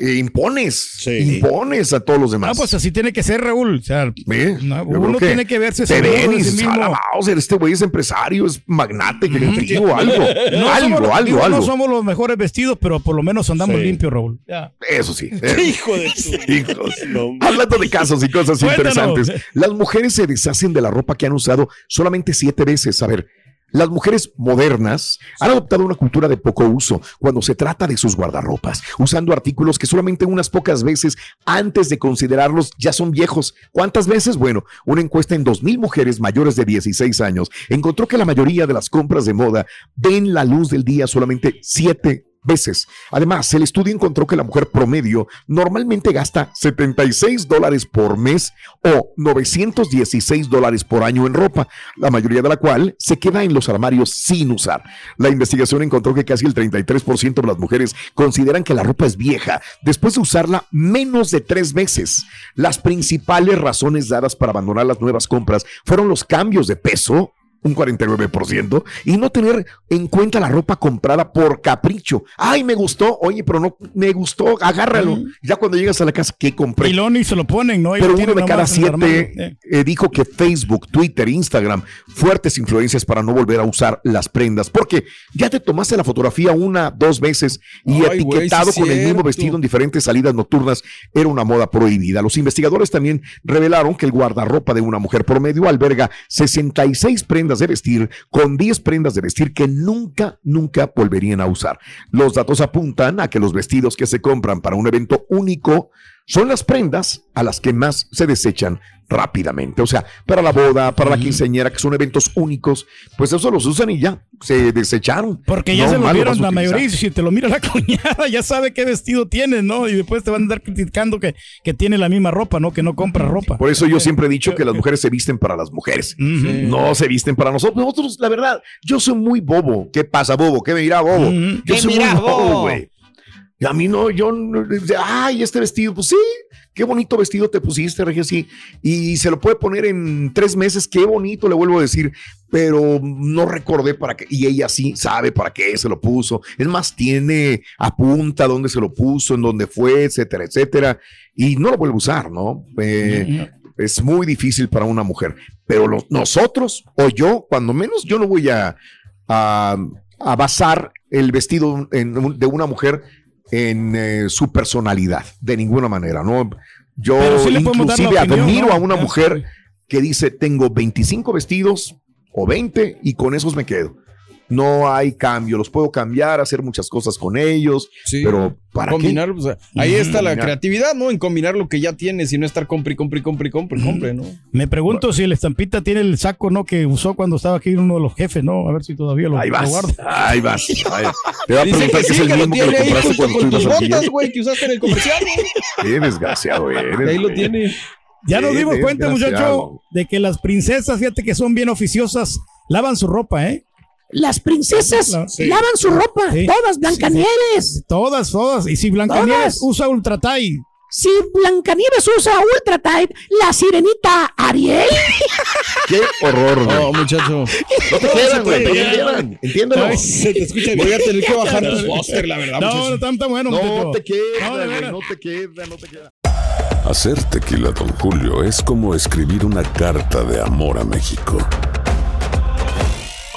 eh, 0.00 0.14
impones, 0.14 0.92
Sí. 0.98 1.36
impones 1.36 1.92
a 1.92 2.00
todos 2.00 2.18
los 2.20 2.30
demás. 2.32 2.50
Ah, 2.50 2.54
pues 2.56 2.72
así 2.74 2.90
tiene 2.90 3.12
que 3.12 3.22
ser, 3.22 3.42
Raúl. 3.42 3.76
O 3.78 3.82
sea, 3.82 4.12
¿Eh? 4.30 4.56
uno 4.86 5.18
tiene 5.18 5.44
que 5.46 5.58
verse 5.58 5.82
te 5.86 5.94
seguro 6.00 6.10
ven 6.12 6.32
y 6.40 6.44
sí. 6.44 6.64
"A 6.64 6.92
este 7.36 7.56
güey 7.56 7.72
es 7.74 7.82
empresario, 7.82 8.46
es 8.46 8.62
magnate, 8.66 9.28
que 9.28 9.36
Ujú. 9.38 9.60
digo 9.60 9.94
algo, 9.96 10.14
No 10.52 10.70
algo, 10.72 10.80
somos 10.88 11.00
los- 11.00 11.10
algo, 11.10 11.24
digo, 11.26 11.42
algo. 11.44 11.58
No 11.58 11.62
somos 11.62 11.90
los 11.90 12.04
mejores 12.04 12.36
vestidos, 12.36 12.78
pero 12.80 13.00
por 13.00 13.14
lo 13.16 13.22
menos 13.22 13.50
andamos 13.50 13.76
Sí. 13.76 13.82
limpios, 13.82 14.12
Raúl. 14.12 14.40
Ya. 14.48 14.72
Eso 14.88 15.12
sí. 15.12 15.28
eh, 15.42 15.56
Hijo 15.66 15.94
de 15.96 16.10
tu. 16.10 16.52
hijos. 16.52 16.94
No. 17.08 17.30
Hablando 17.40 17.76
de 17.78 17.90
casos 17.90 18.22
y 18.24 18.30
cosas 18.30 18.58
Cuéntanos. 18.58 18.94
interesantes, 18.96 19.42
las 19.52 19.70
mujeres 19.72 20.14
se 20.14 20.26
deshacen 20.26 20.72
de 20.72 20.80
la 20.80 20.90
ropa 20.90 21.14
que 21.14 21.26
han 21.26 21.32
usado 21.32 21.68
solamente 21.88 22.32
siete 22.32 22.64
veces. 22.64 23.02
A 23.02 23.06
ver, 23.06 23.26
las 23.74 23.90
mujeres 23.90 24.32
modernas 24.36 25.18
han 25.40 25.50
adoptado 25.50 25.84
una 25.84 25.96
cultura 25.96 26.28
de 26.28 26.36
poco 26.36 26.64
uso 26.64 27.02
cuando 27.18 27.42
se 27.42 27.56
trata 27.56 27.88
de 27.88 27.96
sus 27.96 28.14
guardarropas, 28.14 28.80
usando 29.00 29.32
artículos 29.32 29.80
que 29.80 29.88
solamente 29.88 30.24
unas 30.24 30.48
pocas 30.48 30.84
veces 30.84 31.16
antes 31.44 31.88
de 31.88 31.98
considerarlos 31.98 32.70
ya 32.78 32.92
son 32.92 33.10
viejos. 33.10 33.56
¿Cuántas 33.72 34.06
veces? 34.06 34.36
Bueno, 34.36 34.64
una 34.86 35.00
encuesta 35.00 35.34
en 35.34 35.44
2.000 35.44 35.78
mujeres 35.78 36.20
mayores 36.20 36.54
de 36.54 36.64
16 36.64 37.20
años 37.20 37.50
encontró 37.68 38.06
que 38.06 38.16
la 38.16 38.24
mayoría 38.24 38.68
de 38.68 38.74
las 38.74 38.88
compras 38.88 39.24
de 39.24 39.34
moda 39.34 39.66
ven 39.96 40.32
la 40.32 40.44
luz 40.44 40.70
del 40.70 40.84
día 40.84 41.08
solamente 41.08 41.58
siete 41.60 42.33
veces. 42.44 42.86
Además, 43.10 43.52
el 43.54 43.62
estudio 43.62 43.92
encontró 43.92 44.26
que 44.26 44.36
la 44.36 44.44
mujer 44.44 44.68
promedio 44.68 45.26
normalmente 45.46 46.12
gasta 46.12 46.50
76 46.54 47.48
dólares 47.48 47.86
por 47.86 48.16
mes 48.16 48.52
o 48.82 49.12
916 49.16 50.48
dólares 50.48 50.84
por 50.84 51.02
año 51.02 51.26
en 51.26 51.34
ropa, 51.34 51.68
la 51.96 52.10
mayoría 52.10 52.42
de 52.42 52.48
la 52.48 52.56
cual 52.56 52.94
se 52.98 53.18
queda 53.18 53.42
en 53.42 53.54
los 53.54 53.68
armarios 53.68 54.10
sin 54.10 54.50
usar. 54.50 54.82
La 55.16 55.28
investigación 55.28 55.82
encontró 55.82 56.14
que 56.14 56.24
casi 56.24 56.46
el 56.46 56.54
33% 56.54 57.34
de 57.34 57.46
las 57.46 57.58
mujeres 57.58 57.94
consideran 58.14 58.64
que 58.64 58.74
la 58.74 58.82
ropa 58.82 59.06
es 59.06 59.16
vieja 59.16 59.60
después 59.82 60.14
de 60.14 60.20
usarla 60.20 60.66
menos 60.70 61.30
de 61.30 61.40
tres 61.40 61.72
veces. 61.72 62.24
Las 62.54 62.78
principales 62.78 63.58
razones 63.58 64.08
dadas 64.08 64.36
para 64.36 64.50
abandonar 64.50 64.86
las 64.86 65.00
nuevas 65.00 65.26
compras 65.26 65.64
fueron 65.84 66.08
los 66.08 66.24
cambios 66.24 66.66
de 66.66 66.76
peso, 66.76 67.32
un 67.64 67.74
49%, 67.74 68.84
y 69.04 69.16
no 69.16 69.30
tener 69.30 69.66
en 69.90 70.06
cuenta 70.06 70.38
la 70.38 70.48
ropa 70.48 70.76
comprada 70.76 71.32
por 71.32 71.60
capricho. 71.60 72.24
Ay, 72.36 72.62
me 72.62 72.74
gustó, 72.74 73.18
oye, 73.20 73.42
pero 73.42 73.58
no 73.58 73.76
me 73.94 74.12
gustó, 74.12 74.62
agárralo. 74.62 75.18
Ya 75.42 75.56
cuando 75.56 75.76
llegas 75.76 76.00
a 76.00 76.04
la 76.04 76.12
casa, 76.12 76.34
¿qué 76.38 76.54
compré? 76.54 76.90
Y 76.90 76.92
Loni 76.92 77.24
se 77.24 77.34
lo 77.34 77.46
ponen, 77.46 77.82
¿no? 77.82 77.92
Pero 77.92 78.14
uno 78.14 78.34
de 78.34 78.44
cada 78.44 78.66
siete 78.66 79.32
Eh. 79.36 79.56
eh, 79.70 79.84
dijo 79.84 80.10
que 80.10 80.24
Facebook, 80.24 80.88
Twitter, 80.88 81.28
Instagram, 81.28 81.82
fuertes 82.06 82.58
influencias 82.58 83.04
para 83.04 83.22
no 83.22 83.32
volver 83.32 83.60
a 83.60 83.64
usar 83.64 84.00
las 84.04 84.28
prendas, 84.28 84.70
porque 84.70 85.04
ya 85.32 85.48
te 85.50 85.58
tomaste 85.58 85.96
la 85.96 86.04
fotografía 86.04 86.52
una, 86.52 86.90
dos 86.90 87.18
veces 87.20 87.60
y 87.84 88.02
Ay, 88.04 88.18
etiquetado 88.20 88.72
sí 88.72 88.80
con 88.80 88.90
el 88.90 89.04
mismo 89.06 89.22
vestido 89.22 89.56
en 89.56 89.62
diferentes 89.62 90.04
salidas 90.04 90.34
nocturnas 90.34 90.82
era 91.14 91.28
una 91.28 91.44
moda 91.44 91.70
prohibida. 91.70 92.22
Los 92.22 92.36
investigadores 92.36 92.90
también 92.90 93.22
revelaron 93.42 93.94
que 93.94 94.06
el 94.06 94.12
guardarropa 94.12 94.74
de 94.74 94.80
una 94.80 94.98
mujer 94.98 95.24
promedio 95.24 95.68
alberga 95.68 96.10
66 96.28 97.24
prendas 97.24 97.53
de 97.58 97.66
vestir 97.66 98.10
con 98.30 98.56
10 98.56 98.80
prendas 98.80 99.14
de 99.14 99.20
vestir 99.20 99.52
que 99.52 99.68
nunca, 99.68 100.38
nunca 100.42 100.92
volverían 100.94 101.40
a 101.40 101.46
usar. 101.46 101.78
Los 102.10 102.34
datos 102.34 102.60
apuntan 102.60 103.20
a 103.20 103.28
que 103.28 103.40
los 103.40 103.52
vestidos 103.52 103.96
que 103.96 104.06
se 104.06 104.20
compran 104.20 104.60
para 104.60 104.76
un 104.76 104.86
evento 104.86 105.26
único 105.28 105.90
son 106.26 106.48
las 106.48 106.64
prendas 106.64 107.22
a 107.34 107.42
las 107.42 107.60
que 107.60 107.72
más 107.72 108.08
se 108.12 108.26
desechan 108.26 108.80
rápidamente. 109.08 109.82
O 109.82 109.86
sea, 109.86 110.04
para 110.26 110.42
la 110.42 110.50
boda, 110.52 110.92
para 110.92 111.10
la 111.10 111.18
quinceañera, 111.18 111.70
que 111.70 111.78
son 111.78 111.92
eventos 111.94 112.30
únicos, 112.34 112.86
pues 113.16 113.32
eso 113.32 113.50
los 113.50 113.66
usan 113.66 113.90
y 113.90 114.00
ya 114.00 114.24
se 114.40 114.72
desecharon. 114.72 115.42
Porque 115.46 115.76
ya 115.76 115.84
No 115.84 115.90
se 115.90 115.98
lo 115.98 116.12
vieron 116.12 116.40
la 116.40 116.50
mayoría 116.50 116.84
y 116.84 116.90
si 116.90 117.10
te 117.10 117.22
lo 117.22 117.30
mira 117.30 117.48
la 117.48 117.60
cuñada 117.72 118.28
ya 118.30 118.42
sabe 118.42 118.72
qué 118.72 118.84
vestido 118.84 119.28
tienes, 119.28 119.62
¿no? 119.62 119.88
Y 119.88 119.94
después 119.94 120.24
te 120.24 120.30
van 120.30 120.42
a 120.42 120.44
andar 120.44 120.62
criticando 120.62 121.20
que, 121.20 121.34
que 121.62 121.74
tiene 121.74 121.98
la 121.98 122.08
misma 122.08 122.30
ropa, 122.30 122.60
¿no? 122.60 122.72
Que 122.72 122.82
no 122.82 122.94
compra 122.96 123.26
ropa. 123.26 123.58
Por 123.58 123.70
eso 123.70 123.86
yo 123.86 124.00
siempre 124.00 124.26
he 124.26 124.30
dicho 124.30 124.54
que 124.56 124.64
las 124.64 124.74
mujeres 124.74 125.00
se 125.00 125.10
visten 125.10 125.38
para 125.38 125.56
las 125.56 125.70
mujeres. 125.70 126.16
No 126.18 126.94
se 126.94 127.06
visten 127.06 127.36
para 127.36 127.52
nosotros. 127.52 127.76
Nosotros, 127.76 128.16
la 128.20 128.28
verdad, 128.28 128.62
yo 128.82 128.98
soy 129.00 129.14
muy 129.14 129.40
bobo. 129.40 129.90
¿Qué 129.92 130.04
pasa, 130.04 130.34
bobo? 130.34 130.62
¿Qué 130.62 130.72
me 130.74 130.80
dirá, 130.80 131.02
bobo? 131.02 131.30
Yo 131.30 131.62
¿Qué 131.66 131.78
soy 131.78 131.92
mira, 131.92 132.14
muy 132.14 132.22
bobo, 132.22 132.42
bobo? 132.42 132.60
güey. 132.62 132.90
Y 133.58 133.66
a 133.66 133.72
mí 133.72 133.86
no, 133.86 134.10
yo, 134.10 134.32
ay, 134.98 135.42
este 135.42 135.60
vestido, 135.60 135.94
pues 135.94 136.08
sí, 136.08 136.16
qué 136.74 136.82
bonito 136.82 137.16
vestido 137.16 137.48
te 137.48 137.60
pusiste, 137.60 138.04
Regio, 138.04 138.24
sí. 138.24 138.48
Y 138.82 139.16
se 139.16 139.30
lo 139.30 139.38
puede 139.38 139.56
poner 139.56 139.86
en 139.86 140.32
tres 140.34 140.56
meses, 140.56 140.88
qué 140.88 141.04
bonito, 141.04 141.48
le 141.48 141.54
vuelvo 141.54 141.78
a 141.78 141.82
decir, 141.82 142.12
pero 142.50 143.00
no 143.00 143.46
recordé 143.46 143.94
para 143.94 144.16
qué. 144.16 144.26
Y 144.28 144.46
ella 144.46 144.68
sí 144.68 144.96
sabe 144.96 145.30
para 145.30 145.52
qué 145.52 145.76
se 145.76 145.88
lo 145.88 146.00
puso. 146.00 146.42
Es 146.58 146.66
más, 146.66 146.96
tiene, 146.96 147.62
apunta 147.78 148.48
dónde 148.48 148.68
se 148.68 148.80
lo 148.80 148.92
puso, 148.92 149.34
en 149.34 149.42
dónde 149.42 149.68
fue, 149.68 150.04
etcétera, 150.04 150.44
etcétera. 150.44 150.98
Y 151.36 151.54
no 151.54 151.70
lo 151.70 151.76
vuelve 151.76 151.94
a 151.94 151.98
usar, 151.98 152.32
¿no? 152.32 152.66
Eh, 152.80 153.48
es 153.76 154.02
muy 154.02 154.26
difícil 154.26 154.68
para 154.68 154.84
una 154.84 155.04
mujer. 155.04 155.36
Pero 155.64 155.86
nosotros, 156.10 156.84
o 156.96 157.08
yo, 157.08 157.46
cuando 157.48 157.72
menos, 157.72 158.02
yo 158.02 158.18
no 158.18 158.26
voy 158.26 158.48
a, 158.48 158.76
a, 159.28 159.76
a 160.18 160.36
basar 160.36 160.92
el 161.10 161.30
vestido 161.30 161.88
en 161.92 162.38
de 162.38 162.46
una 162.46 162.66
mujer 162.66 163.02
en 163.50 163.94
eh, 163.94 164.24
su 164.28 164.52
personalidad, 164.52 165.24
de 165.40 165.56
ninguna 165.56 165.88
manera, 165.88 166.22
¿no? 166.22 166.50
Yo 166.96 167.38
sí 167.40 167.54
inclusive 167.54 168.18
opinión, 168.18 168.40
admiro 168.40 168.66
¿no? 168.68 168.72
a 168.72 168.76
una 168.76 168.96
mujer 168.96 169.44
que 169.88 170.00
dice, 170.00 170.30
tengo 170.30 170.70
25 170.70 171.32
vestidos 171.32 171.96
o 172.32 172.46
20 172.46 172.98
y 173.02 173.14
con 173.14 173.34
esos 173.34 173.56
me 173.56 173.64
quedo. 173.64 173.96
No 174.48 174.92
hay 174.92 175.12
cambio, 175.12 175.56
los 175.56 175.70
puedo 175.70 175.90
cambiar, 175.90 176.40
hacer 176.40 176.62
muchas 176.62 176.88
cosas 176.90 177.16
con 177.16 177.36
ellos, 177.38 177.88
Sí. 178.04 178.22
pero 178.22 178.56
¿para 178.74 178.90
qué? 178.92 178.98
combinar, 178.98 179.30
o 179.30 179.40
sea, 179.40 179.56
ahí 179.76 179.94
está 179.94 180.20
la 180.20 180.36
creatividad, 180.36 180.94
¿no? 180.94 181.10
En 181.10 181.16
combinar 181.18 181.54
lo 181.56 181.66
que 181.68 181.80
ya 181.80 181.94
tienes 181.94 182.30
y 182.32 182.36
no 182.38 182.44
estar 182.44 182.66
compre, 182.66 182.92
y 182.92 182.96
compre, 182.96 183.20
y 183.20 183.22
compre, 183.22 183.48
y 183.48 183.50
compre, 183.50 183.78
y 183.80 183.82
compre, 183.82 184.12
¿no? 184.14 184.24
Me 184.52 184.68
pregunto 184.68 185.12
si 185.14 185.22
el 185.22 185.32
estampita 185.32 185.80
tiene 185.80 186.00
el 186.02 186.18
saco, 186.18 186.50
¿no? 186.50 186.64
Que 186.64 186.84
usó 186.84 187.14
cuando 187.14 187.36
estaba 187.36 187.56
aquí 187.56 187.74
uno 187.74 187.94
de 187.94 188.00
los 188.00 188.14
jefes, 188.14 188.44
¿no? 188.44 188.68
A 188.68 188.72
ver 188.72 188.84
si 188.84 188.94
todavía 188.94 189.28
lo, 189.30 189.38
Ahí 189.38 189.48
lo 189.48 189.54
vas, 189.54 189.70
guarda. 189.70 190.28
ahí 190.28 190.40
vas. 190.40 190.66
ahí- 190.92 191.04
Te 191.46 191.54
va 191.54 191.60
a 191.60 191.64
preguntar 191.64 191.90
que 191.90 191.92
que 191.92 191.98
es 192.00 192.06
sí, 192.16 192.22
el 192.22 192.28
que 192.28 192.36
lo 192.36 192.46
mismo 192.46 192.66
que 192.66 192.70
lo 192.72 192.78
compraste 192.84 193.16
cuando 193.16 193.34
tú 193.34 193.40
con 193.40 193.50
tus 193.50 193.64
botas, 193.64 194.08
güey, 194.10 194.30
que 194.32 194.40
usaste 194.40 194.64
en 194.66 194.70
el 194.72 194.80
comercial. 194.80 195.24
Qué 195.82 196.00
desgraciado 196.00 196.70
eres. 196.70 197.08
Ahí 197.08 197.18
lo 197.18 197.32
tiene. 197.32 197.74
Ya 198.26 198.40
nos 198.40 198.52
Sí, 198.52 198.56
dimos 198.58 198.76
cuenta, 198.80 199.08
muchacho, 199.08 199.80
de 199.90 200.06
que 200.06 200.18
las 200.20 200.38
princesas, 200.38 200.98
fíjate 200.98 201.22
que 201.22 201.34
son 201.34 201.54
bien 201.54 201.68
oficiosas, 201.68 202.38
lavan 202.68 202.96
su 202.96 203.06
ropa, 203.06 203.48
¿eh? 203.48 203.64
Las 204.10 204.38
princesas 204.40 205.08
La- 205.10 205.28
sí. 205.28 205.46
lavan 205.46 205.76
su 205.76 205.90
ropa, 205.90 206.30
Sí. 206.32 206.46
todas, 206.46 206.78
Blancanieves. 206.78 207.84
Todas, 207.88 208.30
todas. 208.30 208.66
Y 208.68 208.76
si 208.76 208.90
Blancanieves 208.90 209.58
Todas. 209.58 209.62
usa 209.62 209.88
Ultra 209.88 210.18
Tie, 210.18 210.58
Si 210.90 211.08
Blancanieves 211.34 212.08
usa 212.16 212.34
Ultra 212.38 212.78
Type, 212.78 213.12
la 213.40 213.52
sirenita 213.52 214.26
Ariel. 214.36 214.86
Qué 215.88 216.00
horror, 216.22 216.62
güey. 216.64 216.76
No, 216.76 216.92
muchacho. 216.92 217.44
No 217.90 217.98
te 217.98 218.08
quedan, 218.10 218.44
güey. 218.44 218.62
No 218.64 218.70
te 218.70 218.76
quedan. 218.92 219.38
Entiéndelo. 219.42 219.84
Ay, 219.86 219.98
se 219.98 220.32
te 220.32 220.44
escucha 220.44 220.70
Voy 220.76 220.92
a 220.92 220.98
tener 220.98 221.24
que 221.24 221.34
bajar 221.34 221.68
tus 221.68 221.82
póster, 221.82 222.28
la 222.28 222.38
verdad, 222.38 222.60
no, 222.60 222.90
no 222.90 222.98
tan, 223.00 223.18
tan 223.18 223.28
bueno, 223.30 223.50
No 223.50 223.60
muchacho. 223.60 223.90
te 223.90 224.04
queda, 224.04 224.50
güey. 224.66 224.92
No 224.92 224.98
te 225.08 225.18
queda, 225.18 225.66
no 225.66 225.76
te 225.76 225.88
queda. 225.88 226.10
Hacer 226.84 227.20
tequila, 227.24 227.70
Don 227.72 227.88
Julio, 227.98 228.44
es 228.44 228.62
como 228.62 228.94
escribir 228.94 229.44
una 229.44 229.64
carta 229.64 230.22
de 230.22 230.40
amor 230.40 230.78
a 230.78 230.84
México. 230.84 231.38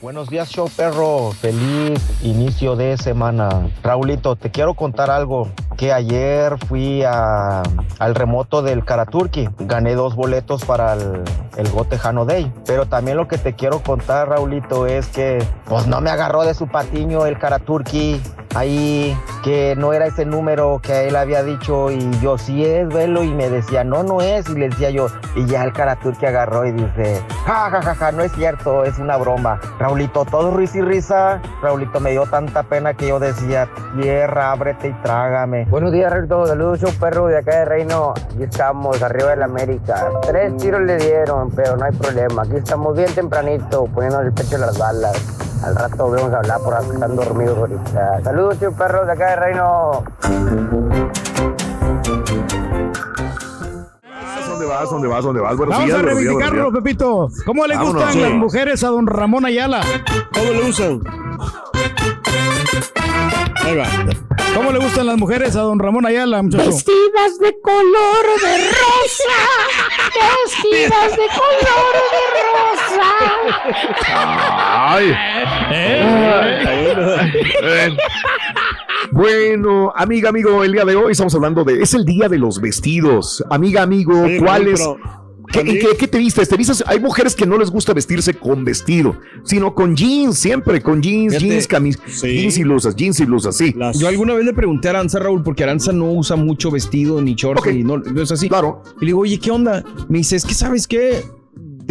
Buenos 0.00 0.28
días, 0.28 0.48
show 0.48 0.68
perro. 0.76 1.32
Feliz 1.32 2.00
inicio 2.22 2.76
de 2.76 2.96
semana. 2.96 3.48
Raulito, 3.82 4.36
te 4.36 4.50
quiero 4.50 4.74
contar 4.74 5.10
algo. 5.10 5.48
Que 5.76 5.92
ayer 5.92 6.56
fui 6.68 7.02
a- 7.04 7.62
al 7.98 8.14
remoto 8.14 8.62
del 8.62 8.84
Karaturki. 8.84 9.48
Gané 9.58 9.94
dos 9.94 10.14
boletos 10.14 10.64
para 10.64 10.92
el, 10.94 11.22
el 11.56 11.68
Go 11.70 11.84
Tejano 11.84 12.24
Day. 12.24 12.52
Pero 12.66 12.86
también 12.86 13.16
lo 13.16 13.26
que 13.28 13.38
te 13.38 13.54
quiero 13.54 13.80
contar, 13.80 14.28
Raulito, 14.28 14.86
es 14.86 15.08
que 15.08 15.44
pues 15.66 15.86
no 15.88 16.00
me 16.00 16.10
agarró 16.10 16.42
de 16.42 16.54
su 16.54 16.68
patiño 16.68 17.26
el 17.26 17.38
Karaturki. 17.38 18.20
Ahí, 18.54 19.16
que 19.44 19.74
no 19.76 19.92
era 19.92 20.06
ese 20.06 20.24
número 20.24 20.80
que 20.82 21.06
él 21.08 21.16
había 21.16 21.42
dicho 21.42 21.90
y 21.90 22.10
yo 22.20 22.38
sí 22.38 22.64
es, 22.64 22.88
velo, 22.88 23.22
y 23.22 23.28
me 23.30 23.50
decía, 23.50 23.84
no, 23.84 24.02
no 24.02 24.22
es, 24.22 24.48
y 24.48 24.54
le 24.54 24.70
decía 24.70 24.88
yo, 24.88 25.08
y 25.36 25.44
ya 25.44 25.62
el 25.64 25.72
Karaturki 25.74 26.24
agarró 26.24 26.64
y 26.66 26.72
dice, 26.72 27.22
ja, 27.44 27.68
ja, 27.70 27.82
ja, 27.82 27.94
ja, 27.94 28.10
no 28.10 28.22
es 28.22 28.32
cierto, 28.32 28.84
es 28.84 28.98
una 28.98 29.18
broma. 29.18 29.60
Raulito, 29.88 30.26
todo 30.26 30.54
risa 30.54 30.76
y 30.76 30.82
risa, 30.82 31.40
Raulito 31.62 31.98
me 31.98 32.10
dio 32.10 32.26
tanta 32.26 32.62
pena 32.62 32.92
que 32.92 33.08
yo 33.08 33.18
decía, 33.18 33.70
tierra, 33.98 34.52
ábrete 34.52 34.88
y 34.88 34.92
trágame. 34.92 35.64
Buenos 35.70 35.92
días, 35.92 36.12
Raulito. 36.12 36.46
Saludos, 36.46 36.80
show 36.80 36.90
perro 37.00 37.26
de 37.28 37.38
acá 37.38 37.60
de 37.60 37.64
Reino. 37.64 38.12
Aquí 38.12 38.42
estamos, 38.42 39.02
arriba 39.02 39.30
del 39.30 39.42
América. 39.42 40.10
Tres 40.26 40.54
tiros 40.58 40.82
le 40.82 40.98
dieron, 40.98 41.50
pero 41.52 41.78
no 41.78 41.86
hay 41.86 41.92
problema. 41.92 42.42
Aquí 42.42 42.56
estamos 42.56 42.94
bien 42.94 43.14
tempranito, 43.14 43.86
poniendo 43.86 44.20
el 44.20 44.30
pecho 44.30 44.56
a 44.56 44.58
las 44.58 44.78
balas. 44.78 45.16
Al 45.64 45.74
rato 45.74 46.10
vamos 46.10 46.34
a 46.34 46.36
hablar 46.36 46.60
por 46.60 46.74
acá, 46.74 46.86
están 46.92 47.16
dormidos 47.16 47.56
ahorita. 47.56 48.20
Saludos, 48.24 48.60
show 48.60 48.74
perro 48.74 49.06
de 49.06 49.12
acá 49.12 49.30
de 49.30 49.36
Reino. 49.36 50.04
Vas? 54.68 54.90
¿Dónde 54.90 55.08
vas? 55.08 55.24
¿Dónde 55.24 55.40
vas? 55.40 55.56
Buenos 55.56 55.74
Vamos 55.74 55.86
días, 55.86 55.98
a 55.98 56.02
reivindicarlo, 56.02 56.70
días. 56.70 56.82
Pepito. 56.82 57.28
¿Cómo 57.44 57.66
le 57.66 57.74
Vámonos, 57.74 57.94
gustan 57.94 58.12
sí. 58.12 58.20
las 58.20 58.32
mujeres 58.32 58.84
a 58.84 58.88
don 58.88 59.06
Ramón 59.06 59.44
Ayala? 59.46 59.80
¿Cómo 60.32 60.52
le 60.52 60.62
usan? 60.68 61.00
Ahí 63.64 63.76
va. 63.76 63.86
¿Cómo 64.54 64.70
le 64.72 64.78
gustan 64.78 65.06
las 65.06 65.16
mujeres 65.16 65.56
a 65.56 65.60
don 65.60 65.78
Ramón 65.78 66.04
Ayala, 66.06 66.42
muchacho? 66.42 66.66
Vestidas 66.66 67.38
de 67.40 67.56
color 67.60 68.26
de 68.42 68.58
rosa. 68.68 69.38
Vestidas 70.44 71.10
de 71.12 71.28
color 71.28 71.94
de 72.12 72.22
rosa. 72.44 73.08
Ay. 74.90 75.06
Eh. 75.70 77.96
Bueno, 79.12 79.92
amiga, 79.94 80.28
amigo, 80.28 80.62
el 80.64 80.72
día 80.72 80.84
de 80.84 80.96
hoy 80.96 81.12
estamos 81.12 81.34
hablando 81.34 81.64
de. 81.64 81.82
Es 81.82 81.94
el 81.94 82.04
día 82.04 82.28
de 82.28 82.38
los 82.38 82.60
vestidos. 82.60 83.42
Amiga, 83.50 83.82
amigo, 83.82 84.22
Oye, 84.22 84.38
¿cuál 84.38 84.62
Raúl, 84.64 84.74
es? 84.74 84.80
pero 84.80 84.98
¿Qué, 85.50 85.58
también- 85.60 85.78
qué- 85.80 85.96
qué 85.96 86.08
te 86.08 86.18
vistes? 86.18 86.48
¿Te 86.48 86.56
vistes? 86.58 86.84
Hay 86.86 87.00
mujeres 87.00 87.34
que 87.34 87.46
no 87.46 87.56
les 87.56 87.70
gusta 87.70 87.94
vestirse 87.94 88.34
con 88.34 88.64
vestido, 88.66 89.16
sino 89.44 89.74
con 89.74 89.96
jeans, 89.96 90.36
siempre, 90.38 90.82
con 90.82 91.00
jeans, 91.00 91.32
Fíjate, 91.34 91.48
jeans, 91.48 91.66
camis, 91.66 91.98
sí. 92.06 92.28
jeans 92.28 92.58
y 92.58 92.64
blusas, 92.64 92.94
jeans 92.96 93.18
y 93.20 93.24
blusas, 93.24 93.56
sí. 93.56 93.72
Las- 93.76 93.98
Yo 93.98 94.08
alguna 94.08 94.34
vez 94.34 94.44
le 94.44 94.52
pregunté 94.52 94.88
a 94.88 94.90
Aranza, 94.90 95.18
Raúl, 95.20 95.42
porque 95.42 95.62
Aranza 95.64 95.90
no 95.92 96.12
usa 96.12 96.36
mucho 96.36 96.70
vestido 96.70 97.22
ni 97.22 97.34
shorts 97.34 97.62
Ok. 97.62 97.72
ni 97.72 97.82
no, 97.82 97.96
no 97.96 98.22
es 98.22 98.30
así. 98.30 98.48
Claro. 98.48 98.82
Y 99.00 99.04
le 99.04 99.06
digo, 99.06 99.20
oye, 99.20 99.38
¿qué 99.38 99.50
onda? 99.50 99.82
Me 100.10 100.18
dice, 100.18 100.36
es 100.36 100.44
que 100.44 100.52
sabes 100.54 100.86
qué, 100.86 101.22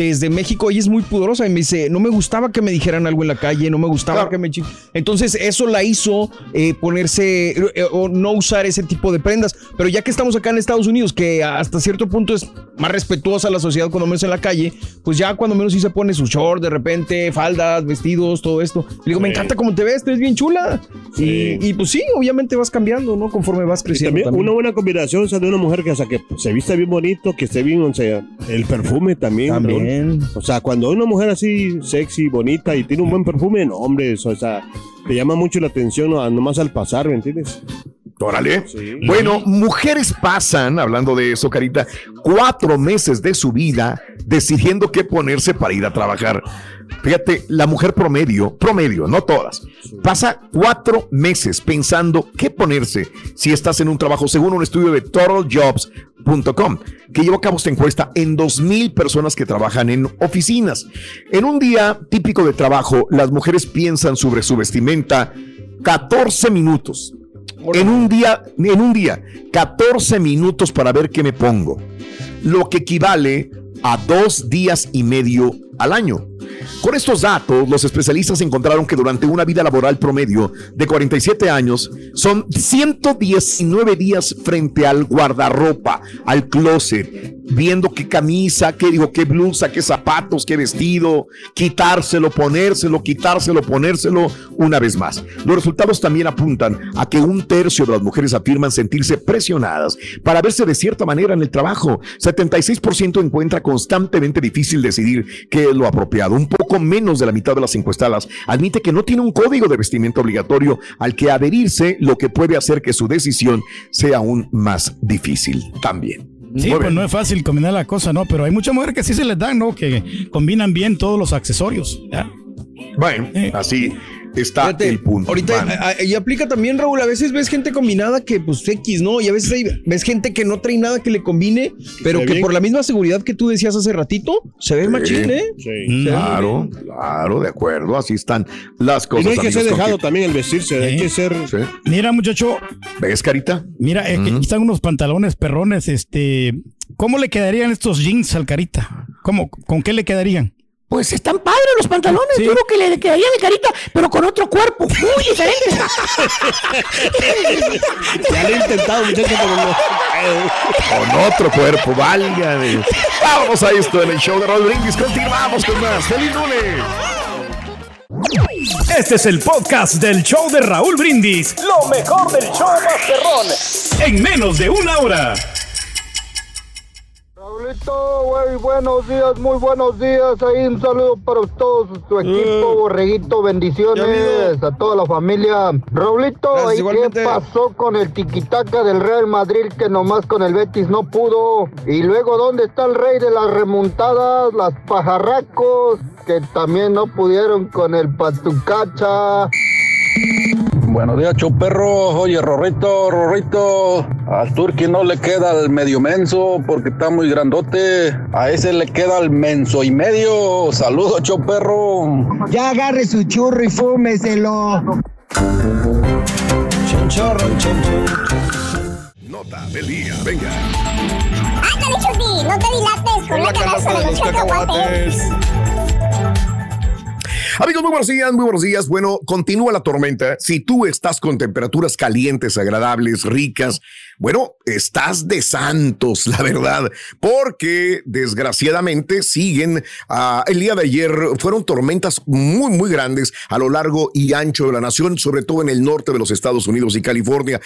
desde 0.05 0.29
México 0.29 0.69
ella 0.69 0.79
es 0.79 0.88
muy 0.88 1.01
pudorosa 1.01 1.45
y 1.45 1.49
me 1.49 1.55
dice, 1.62 1.89
no 1.89 1.99
me 1.99 2.10
gustaba 2.10 2.51
que 2.51 2.62
me 2.62 2.71
dijeran 2.71 3.07
algo 3.07 3.23
en 3.23 3.29
la 3.29 3.36
calle, 3.36 3.69
no 3.69 3.77
me 3.79 3.88
gustaba 3.88 4.19
Claro. 4.19 4.29
que 4.29 4.38
me... 4.38 4.51
chi-". 4.51 4.63
Entonces 4.93 5.36
eso 5.36 5.65
la 5.67 5.83
hizo 5.83 6.29
eh, 6.53 6.73
ponerse 6.75 7.49
eh, 7.75 7.83
o 7.91 8.07
no 8.07 8.31
usar 8.31 8.65
ese 8.65 8.83
tipo 8.83 9.12
de 9.12 9.19
prendas. 9.19 9.55
Pero 9.75 9.89
ya 9.89 10.01
que 10.03 10.12
estamos 10.12 10.36
acá 10.36 10.51
en 10.51 10.60
Estados 10.60 10.88
Unidos, 10.88 11.13
que 11.13 11.43
hasta 11.43 11.79
cierto 11.79 12.07
punto 12.07 12.36
es 12.36 12.47
más 12.77 12.91
respetuosa 12.91 13.49
la 13.49 13.60
sociedad 13.60 13.89
cuando 13.89 14.05
menos 14.05 14.21
en 14.23 14.29
la 14.29 14.39
calle, 14.39 14.71
pues 15.03 15.17
ya 15.17 15.33
cuando 15.33 15.55
menos 15.55 15.73
sí 15.73 15.79
se 15.79 15.89
pone 15.89 16.13
su 16.13 16.25
short 16.27 16.62
de 16.62 16.69
repente, 16.69 17.31
faldas, 17.31 17.83
vestidos, 17.86 18.41
todo 18.41 18.62
esto. 18.62 18.86
Le 18.99 19.12
digo, 19.12 19.19
me 19.19 19.29
encanta 19.29 19.55
cómo 19.55 19.73
te 19.73 19.83
ves, 19.83 20.03
te 20.03 20.12
ves 20.12 20.19
bien 20.19 20.36
chula. 20.36 20.79
Sí. 21.15 21.57
Y, 21.60 21.69
y, 21.69 21.73
pues 21.73 21.89
sí, 21.89 22.03
obviamente 22.15 22.55
vas 22.55 22.69
cambiando, 22.69 23.15
¿no? 23.15 23.29
Conforme 23.29 23.65
vas 23.65 23.81
creciendo. 23.81 24.10
también, 24.12 24.25
también. 24.25 24.43
una 24.43 24.51
buena 24.51 24.73
combinación 24.73 25.23
o 25.23 25.27
sea, 25.27 25.39
de 25.39 25.47
una 25.47 25.57
mujer 25.57 25.83
que, 25.83 25.91
o 25.91 25.95
sea, 25.95 26.05
que 26.05 26.21
se 26.38 26.53
vista 26.53 26.75
bien 26.75 26.89
bonito, 26.89 27.36
que 27.36 27.45
esté 27.45 27.63
bien, 27.63 27.81
o 27.81 27.93
sea, 27.93 28.23
el 28.47 28.65
perfume 28.65 29.15
también. 29.15 29.53
También. 29.53 29.87
O 30.36 30.41
sea, 30.41 30.62
cuando 30.62 30.89
una 30.89 31.06
mujer 31.06 31.30
así 31.30 31.82
sexy, 31.82 32.28
bonita 32.28 32.76
y 32.76 32.84
tiene 32.84 33.04
un 33.04 33.10
buen 33.10 33.23
perfume, 33.23 33.65
no, 33.65 33.78
hombre, 33.78 34.13
o 34.13 34.36
sea, 34.36 34.63
te 35.08 35.15
llama 35.15 35.36
mucho 35.36 35.60
la 35.60 35.67
atención 35.67 36.12
¿no? 36.12 36.30
nomás 36.30 36.60
al 36.60 36.71
pasar, 36.71 37.08
¿me 37.08 37.15
entiendes? 37.15 37.62
Órale. 38.19 38.67
Sí. 38.67 38.99
Bueno, 39.06 39.41
mujeres 39.45 40.13
pasan, 40.19 40.80
hablando 40.80 41.15
de 41.15 41.34
eso, 41.34 41.49
Carita, 41.49 41.86
cuatro 42.23 42.77
meses 42.77 43.21
de 43.21 43.34
su 43.34 43.51
vida 43.51 44.01
decidiendo 44.25 44.91
qué 44.91 45.03
ponerse 45.03 45.53
para 45.53 45.73
ir 45.73 45.86
a 45.86 45.93
trabajar. 45.93 46.43
Fíjate, 47.03 47.45
la 47.47 47.67
mujer 47.67 47.93
promedio, 47.93 48.56
promedio, 48.58 49.08
no 49.08 49.21
todas, 49.23 49.62
pasa 50.03 50.41
cuatro 50.51 51.08
meses 51.12 51.62
pensando 51.62 52.30
qué 52.36 52.49
ponerse 52.49 53.08
si 53.36 53.51
estás 53.51 53.80
en 53.82 53.89
un 53.89 53.97
trabajo, 53.97 54.27
según 54.27 54.53
un 54.53 54.63
estudio 54.63 54.91
de 54.91 55.01
totaljobs.com, 55.01 56.80
que 57.13 57.21
llevó 57.21 57.36
a 57.36 57.41
cabo 57.41 57.58
esta 57.58 57.69
encuesta 57.69 58.12
en 58.15 58.38
2.000 58.38 58.93
personas 58.93 59.36
que 59.36 59.45
trabajan 59.45 59.89
en 59.89 60.10
oficinas. 60.19 60.88
En 61.32 61.45
un 61.45 61.60
día 61.60 61.99
típico 62.10 62.45
de 62.45 62.53
trabajo, 62.53 63.08
las 63.12 63.32
mujeres 63.32 63.65
piensan 63.65 64.15
sobre 64.15 64.41
su 64.41 64.56
vestimenta 64.58 65.34
14 65.84 66.49
minutos. 66.51 67.13
En 67.73 67.89
un 67.89 68.08
día, 68.08 68.43
en 68.58 68.82
un 68.82 68.93
día, 68.93 69.21
14 69.51 70.19
minutos 70.19 70.71
para 70.71 70.91
ver 70.91 71.10
qué 71.10 71.23
me 71.23 71.34
pongo. 71.34 71.77
Lo 72.43 72.69
que 72.69 72.77
equivale 72.77 73.51
a 73.84 73.97
dos 73.97 74.49
días 74.49 74.89
y 74.91 75.03
medio 75.03 75.51
al 75.77 75.93
año. 75.93 76.27
Con 76.81 76.95
estos 76.95 77.21
datos, 77.21 77.67
los 77.67 77.83
especialistas 77.83 78.41
encontraron 78.41 78.86
que 78.86 78.95
durante 78.95 79.25
una 79.25 79.45
vida 79.45 79.63
laboral 79.63 79.97
promedio 79.97 80.51
de 80.73 80.88
47 80.88 81.49
años 81.49 81.89
son 82.13 82.45
119 82.49 83.95
días 83.95 84.36
frente 84.43 84.86
al 84.86 85.05
guardarropa, 85.05 86.01
al 86.25 86.47
closet, 86.47 87.36
viendo 87.49 87.89
qué 87.93 88.07
camisa, 88.07 88.73
qué 88.73 88.91
digo, 88.91 89.12
qué 89.12 89.25
blusa, 89.25 89.71
qué 89.71 89.81
zapatos, 89.81 90.45
qué 90.45 90.57
vestido, 90.57 91.27
quitárselo, 91.53 92.29
ponérselo, 92.29 93.01
quitárselo, 93.01 93.62
ponérselo 93.62 94.31
una 94.51 94.79
vez 94.79 94.95
más. 94.95 95.23
Los 95.45 95.55
resultados 95.55 96.01
también 96.01 96.27
apuntan 96.27 96.79
a 96.95 97.07
que 97.07 97.19
un 97.19 97.47
tercio 97.47 97.86
de 97.86 97.93
las 97.93 98.01
mujeres 98.01 98.33
afirman 98.33 98.71
sentirse 98.71 99.17
presionadas 99.17 99.97
para 100.23 100.41
verse 100.41 100.65
de 100.65 100.75
cierta 100.75 101.05
manera 101.05 101.33
en 101.33 101.41
el 101.41 101.49
trabajo. 101.49 102.01
76% 102.19 103.23
encuentra 103.23 103.62
constantemente 103.62 104.41
difícil 104.41 104.81
decidir 104.81 105.25
qué 105.49 105.69
es 105.69 105.75
lo 105.75 105.88
apropiado. 105.88 106.37
Un 106.38 106.47
poco 106.47 106.80
menos 106.80 107.19
de 107.19 107.26
la 107.26 107.32
mitad 107.32 107.56
de 107.56 107.62
las 107.62 107.73
encuestadas 107.76 108.28
admite 108.45 108.82
que 108.82 108.91
no 108.93 109.04
tiene 109.04 109.21
un 109.21 109.32
código 109.32 109.67
de 109.67 109.78
vestimenta 109.78 110.21
obligatorio 110.21 110.80
al 111.00 111.15
que 111.15 111.32
adherirse, 111.32 111.97
lo 112.00 112.17
que 112.17 112.30
puede 112.30 112.56
hacer 112.56 112.82
que 112.82 112.93
su 112.93 113.08
decisión 113.08 113.62
sea 113.91 114.17
aún 114.17 114.47
más 114.52 114.95
difícil 115.02 115.63
también. 115.82 116.30
Sí, 116.56 116.69
Muy 116.69 116.69
pues 116.71 116.82
bien. 116.84 116.95
no 116.95 117.04
es 117.04 117.12
fácil 117.12 117.43
combinar 117.43 117.73
la 117.73 117.86
cosa, 117.86 118.13
¿no? 118.13 118.26
Pero 118.26 118.43
hay 118.45 118.52
muchas 118.52 118.73
mujeres 118.73 118.95
que 118.95 119.04
sí 119.04 119.13
se 119.13 119.26
les 119.26 119.38
dan, 119.38 119.60
¿no? 119.60 119.76
Que 119.76 120.30
combinan 120.32 120.73
bien 120.73 120.97
todos 120.97 121.19
los 121.19 121.34
accesorios. 121.34 122.02
¿ya? 122.12 122.32
Bueno, 122.97 123.28
Eh. 123.34 123.52
así 123.54 123.93
está 124.41 124.62
Fíjate, 124.67 124.89
el 124.89 125.00
punto. 125.02 125.30
Ahorita 125.30 125.56
Van. 125.65 125.69
a- 125.69 125.88
a- 125.89 126.04
y 126.04 126.13
aplica 126.15 126.47
también, 126.47 126.78
Raúl. 126.78 127.02
A 127.02 127.06
veces 127.06 127.32
ves 127.32 127.50
gente 127.50 127.71
combinada 127.71 128.21
que, 128.21 128.39
pues, 128.39 128.67
X, 128.67 129.02
¿no? 129.02 129.21
Y 129.21 129.28
a 129.28 129.32
veces 129.32 129.52
hay- 129.52 129.82
ves 129.86 130.04
gente 130.04 130.34
que 130.34 130.45
no 130.45 130.60
trae 130.62 130.78
nada 130.78 131.02
que 131.02 131.10
le 131.12 131.23
combine, 131.23 131.73
pero 132.04 132.26
que 132.26 132.36
por 132.41 132.54
la 132.54 132.60
misma 132.60 132.84
seguridad 132.84 133.21
que 133.23 133.34
tú 133.34 133.47
decías 133.50 133.76
hace 133.76 133.93
ratito, 133.93 134.43
se 134.60 134.76
ve 134.76 134.88
machín, 134.89 135.30
¿eh? 135.30 135.43
Sí. 135.58 136.04
Claro, 136.06 136.69
claro, 136.84 137.39
de 137.41 137.50
acuerdo, 137.50 137.97
así 137.97 138.13
están 138.13 138.45
las 138.80 139.06
Y 139.06 139.08
cosas. 139.10 139.26
no 139.26 139.32
hay 139.32 139.36
que 139.38 139.47
amigos, 139.47 139.63
ser 139.63 139.71
dejado 139.73 139.97
que- 139.97 140.02
también 140.02 140.26
el 140.26 140.34
vestirse, 140.34 140.84
hay 140.84 140.97
Sí. 140.97 141.04
que 141.04 141.10
ser... 141.10 141.36
Sí. 141.50 141.58
Mira, 141.86 142.12
muchacho, 142.12 142.58
¿Ves, 143.00 143.21
Carita? 143.23 143.65
mira, 143.80 144.10
eh, 144.12 144.19
están 144.41 144.62
unos 144.62 144.80
pantalones 144.82 145.36
perrones, 145.36 145.88
este, 145.88 146.54
¿cómo 146.95 147.17
le 147.17 147.30
quedarían 147.30 147.71
estos 147.71 148.00
jeans 148.04 148.34
al 148.36 148.45
carita? 148.45 149.08
¿Cómo, 149.23 149.50
con 149.50 149.82
qué 149.84 149.93
le 149.93 150.06
quedarían? 150.06 150.54
Pues 150.89 151.12
están 151.12 151.39
padres 151.39 151.65
los 151.78 151.88
pantalones, 151.88 152.30
Sí. 152.38 152.45
yo 152.45 152.54
creo 152.54 152.65
que 152.65 152.78
le 152.78 152.97
quedaría 153.00 153.26
de 153.36 153.39
carita, 153.41 153.67
pero 153.91 154.10
con 154.10 154.23
otro 154.23 154.50
cuerpo, 154.50 154.88
muy 154.88 155.23
diferente. 155.30 155.69
Ya 158.32 158.43
lo 158.43 158.50
he 158.50 158.56
intentado, 158.58 159.06
muchachos, 159.06 159.32
pero 159.38 159.56
no. 159.56 159.76
Con 160.89 161.10
otro 161.26 161.52
cuerpo, 161.52 161.93
válgame. 161.95 162.84
Vamos 163.21 163.62
a 163.63 163.71
esto 163.71 164.02
en 164.02 164.12
el 164.12 164.17
show 164.19 164.39
de 164.39 164.47
Raúl 164.47 164.63
Brindis. 164.63 164.95
Continuamos 164.97 165.65
con 165.65 165.80
más. 165.82 166.06
¡Feliz 166.06 166.34
lunes! 166.34 166.84
Este 168.97 169.15
es 169.15 169.26
el 169.26 169.39
podcast 169.39 169.95
del 169.95 170.23
show 170.23 170.50
de 170.50 170.62
Raúl 170.62 170.95
Brindis. 170.95 171.56
Lo 171.62 171.88
mejor 171.89 172.32
del 172.32 172.50
show 172.52 172.69
Masterrón. 172.84 173.47
En 174.00 174.23
menos 174.23 174.58
de 174.58 174.69
una 174.69 174.97
hora. 175.00 175.34
Raulito, 177.47 178.23
güey, 178.25 178.57
buenos 178.57 179.07
días, 179.07 179.39
muy 179.39 179.57
buenos 179.57 179.97
días. 179.97 180.43
Ahí 180.43 180.67
un 180.67 180.81
saludo 180.81 181.15
para 181.15 181.41
todos, 181.57 181.88
tu 182.10 182.19
equipo, 182.19 182.75
Borreguito, 182.75 183.41
bendiciones 183.41 184.62
a 184.62 184.71
toda 184.75 184.97
la 184.97 185.05
familia. 185.05 185.71
Raulito, 185.93 186.53
Gracias, 186.53 186.79
¿y 186.79 187.10
qué 187.13 187.23
pasó 187.23 187.73
con 187.77 187.95
el 187.95 188.12
tiquitaca 188.12 188.83
del 188.83 188.99
Real 188.99 189.27
Madrid 189.27 189.71
que 189.77 189.88
nomás 189.88 190.25
con 190.25 190.43
el 190.43 190.53
Betis 190.53 190.89
no 190.89 191.10
pudo? 191.10 191.69
Y 191.86 192.03
luego, 192.03 192.38
¿dónde 192.38 192.65
está 192.65 192.83
el 192.83 192.95
rey 192.95 193.17
de 193.17 193.31
las 193.31 193.49
remontadas, 193.49 194.53
las 194.53 194.73
pajarracos, 194.86 195.99
que 196.25 196.41
también 196.53 196.93
no 196.93 197.07
pudieron 197.07 197.67
con 197.67 197.95
el 197.95 198.13
Patucacha? 198.13 199.49
Buenos 200.97 201.19
días, 201.19 201.36
perro. 201.60 202.07
Oye, 202.21 202.41
Rorrito, 202.41 203.12
Rorrito. 203.12 204.07
Al 204.25 204.51
Turqui 204.55 204.88
no 204.88 205.03
le 205.03 205.19
queda 205.19 205.51
el 205.51 205.69
medio 205.69 205.99
menso 205.99 206.60
porque 206.65 206.89
está 206.89 207.12
muy 207.12 207.29
grandote. 207.29 208.17
A 208.33 208.49
ese 208.49 208.73
le 208.73 208.88
queda 208.88 209.19
el 209.19 209.29
menso 209.29 209.83
y 209.83 209.91
medio. 209.91 210.71
Saludos, 210.71 211.21
perro. 211.45 212.47
Ya 212.49 212.71
agarre 212.71 213.05
su 213.05 213.21
churro 213.25 213.63
y 213.63 213.69
fúmeselo. 213.69 214.81
Nota 219.21 219.67
del 219.67 219.88
día, 219.88 220.15
venga. 220.25 220.49
Ándale, 221.75 221.95
Chuti, 222.07 222.43
no 222.43 222.57
te 222.57 222.65
dilates 222.75 223.29
con 223.29 223.43
la 223.43 223.53
canasta 223.53 223.99
de 223.99 224.05
los 224.05 224.19
cacahuates. 224.19 225.66
Amigos, 227.60 227.82
muy 227.82 227.89
buenos 227.89 228.08
días, 228.08 228.34
muy 228.34 228.43
buenos 228.43 228.62
días. 228.62 228.88
Bueno, 228.88 229.20
continúa 229.26 229.72
la 229.72 229.80
tormenta. 229.80 230.36
Si 230.39 230.60
tú 230.60 230.86
estás 230.86 231.20
con 231.20 231.39
temperaturas 231.39 231.98
calientes, 231.98 232.56
agradables, 232.56 233.24
ricas, 233.24 233.82
bueno, 234.20 234.58
estás 234.65 235.28
de 235.28 235.41
santos, 235.41 236.28
la 236.28 236.43
verdad, 236.43 236.91
porque 237.20 238.02
desgraciadamente 238.06 239.24
siguen. 239.24 239.84
ah, 240.08 240.43
el 240.46 240.60
día 240.60 240.76
de 240.76 240.84
ayer 240.84 241.12
fueron 241.39 241.65
tormentas 241.65 242.22
muy, 242.28 242.70
muy 242.78 242.91
grandes 242.91 243.34
a 243.50 243.58
lo 243.58 243.72
largo 243.72 244.12
y 244.13 244.34
ancho 244.34 244.67
de 244.67 244.74
la 244.74 244.82
nación, 244.82 245.17
sobre 245.17 245.41
todo 245.41 245.63
en 245.63 245.70
el 245.70 245.82
norte 245.82 246.12
de 246.12 246.20
los 246.20 246.30
Estados 246.30 246.67
Unidos 246.67 246.96
y 246.96 247.02
California. 247.02 247.60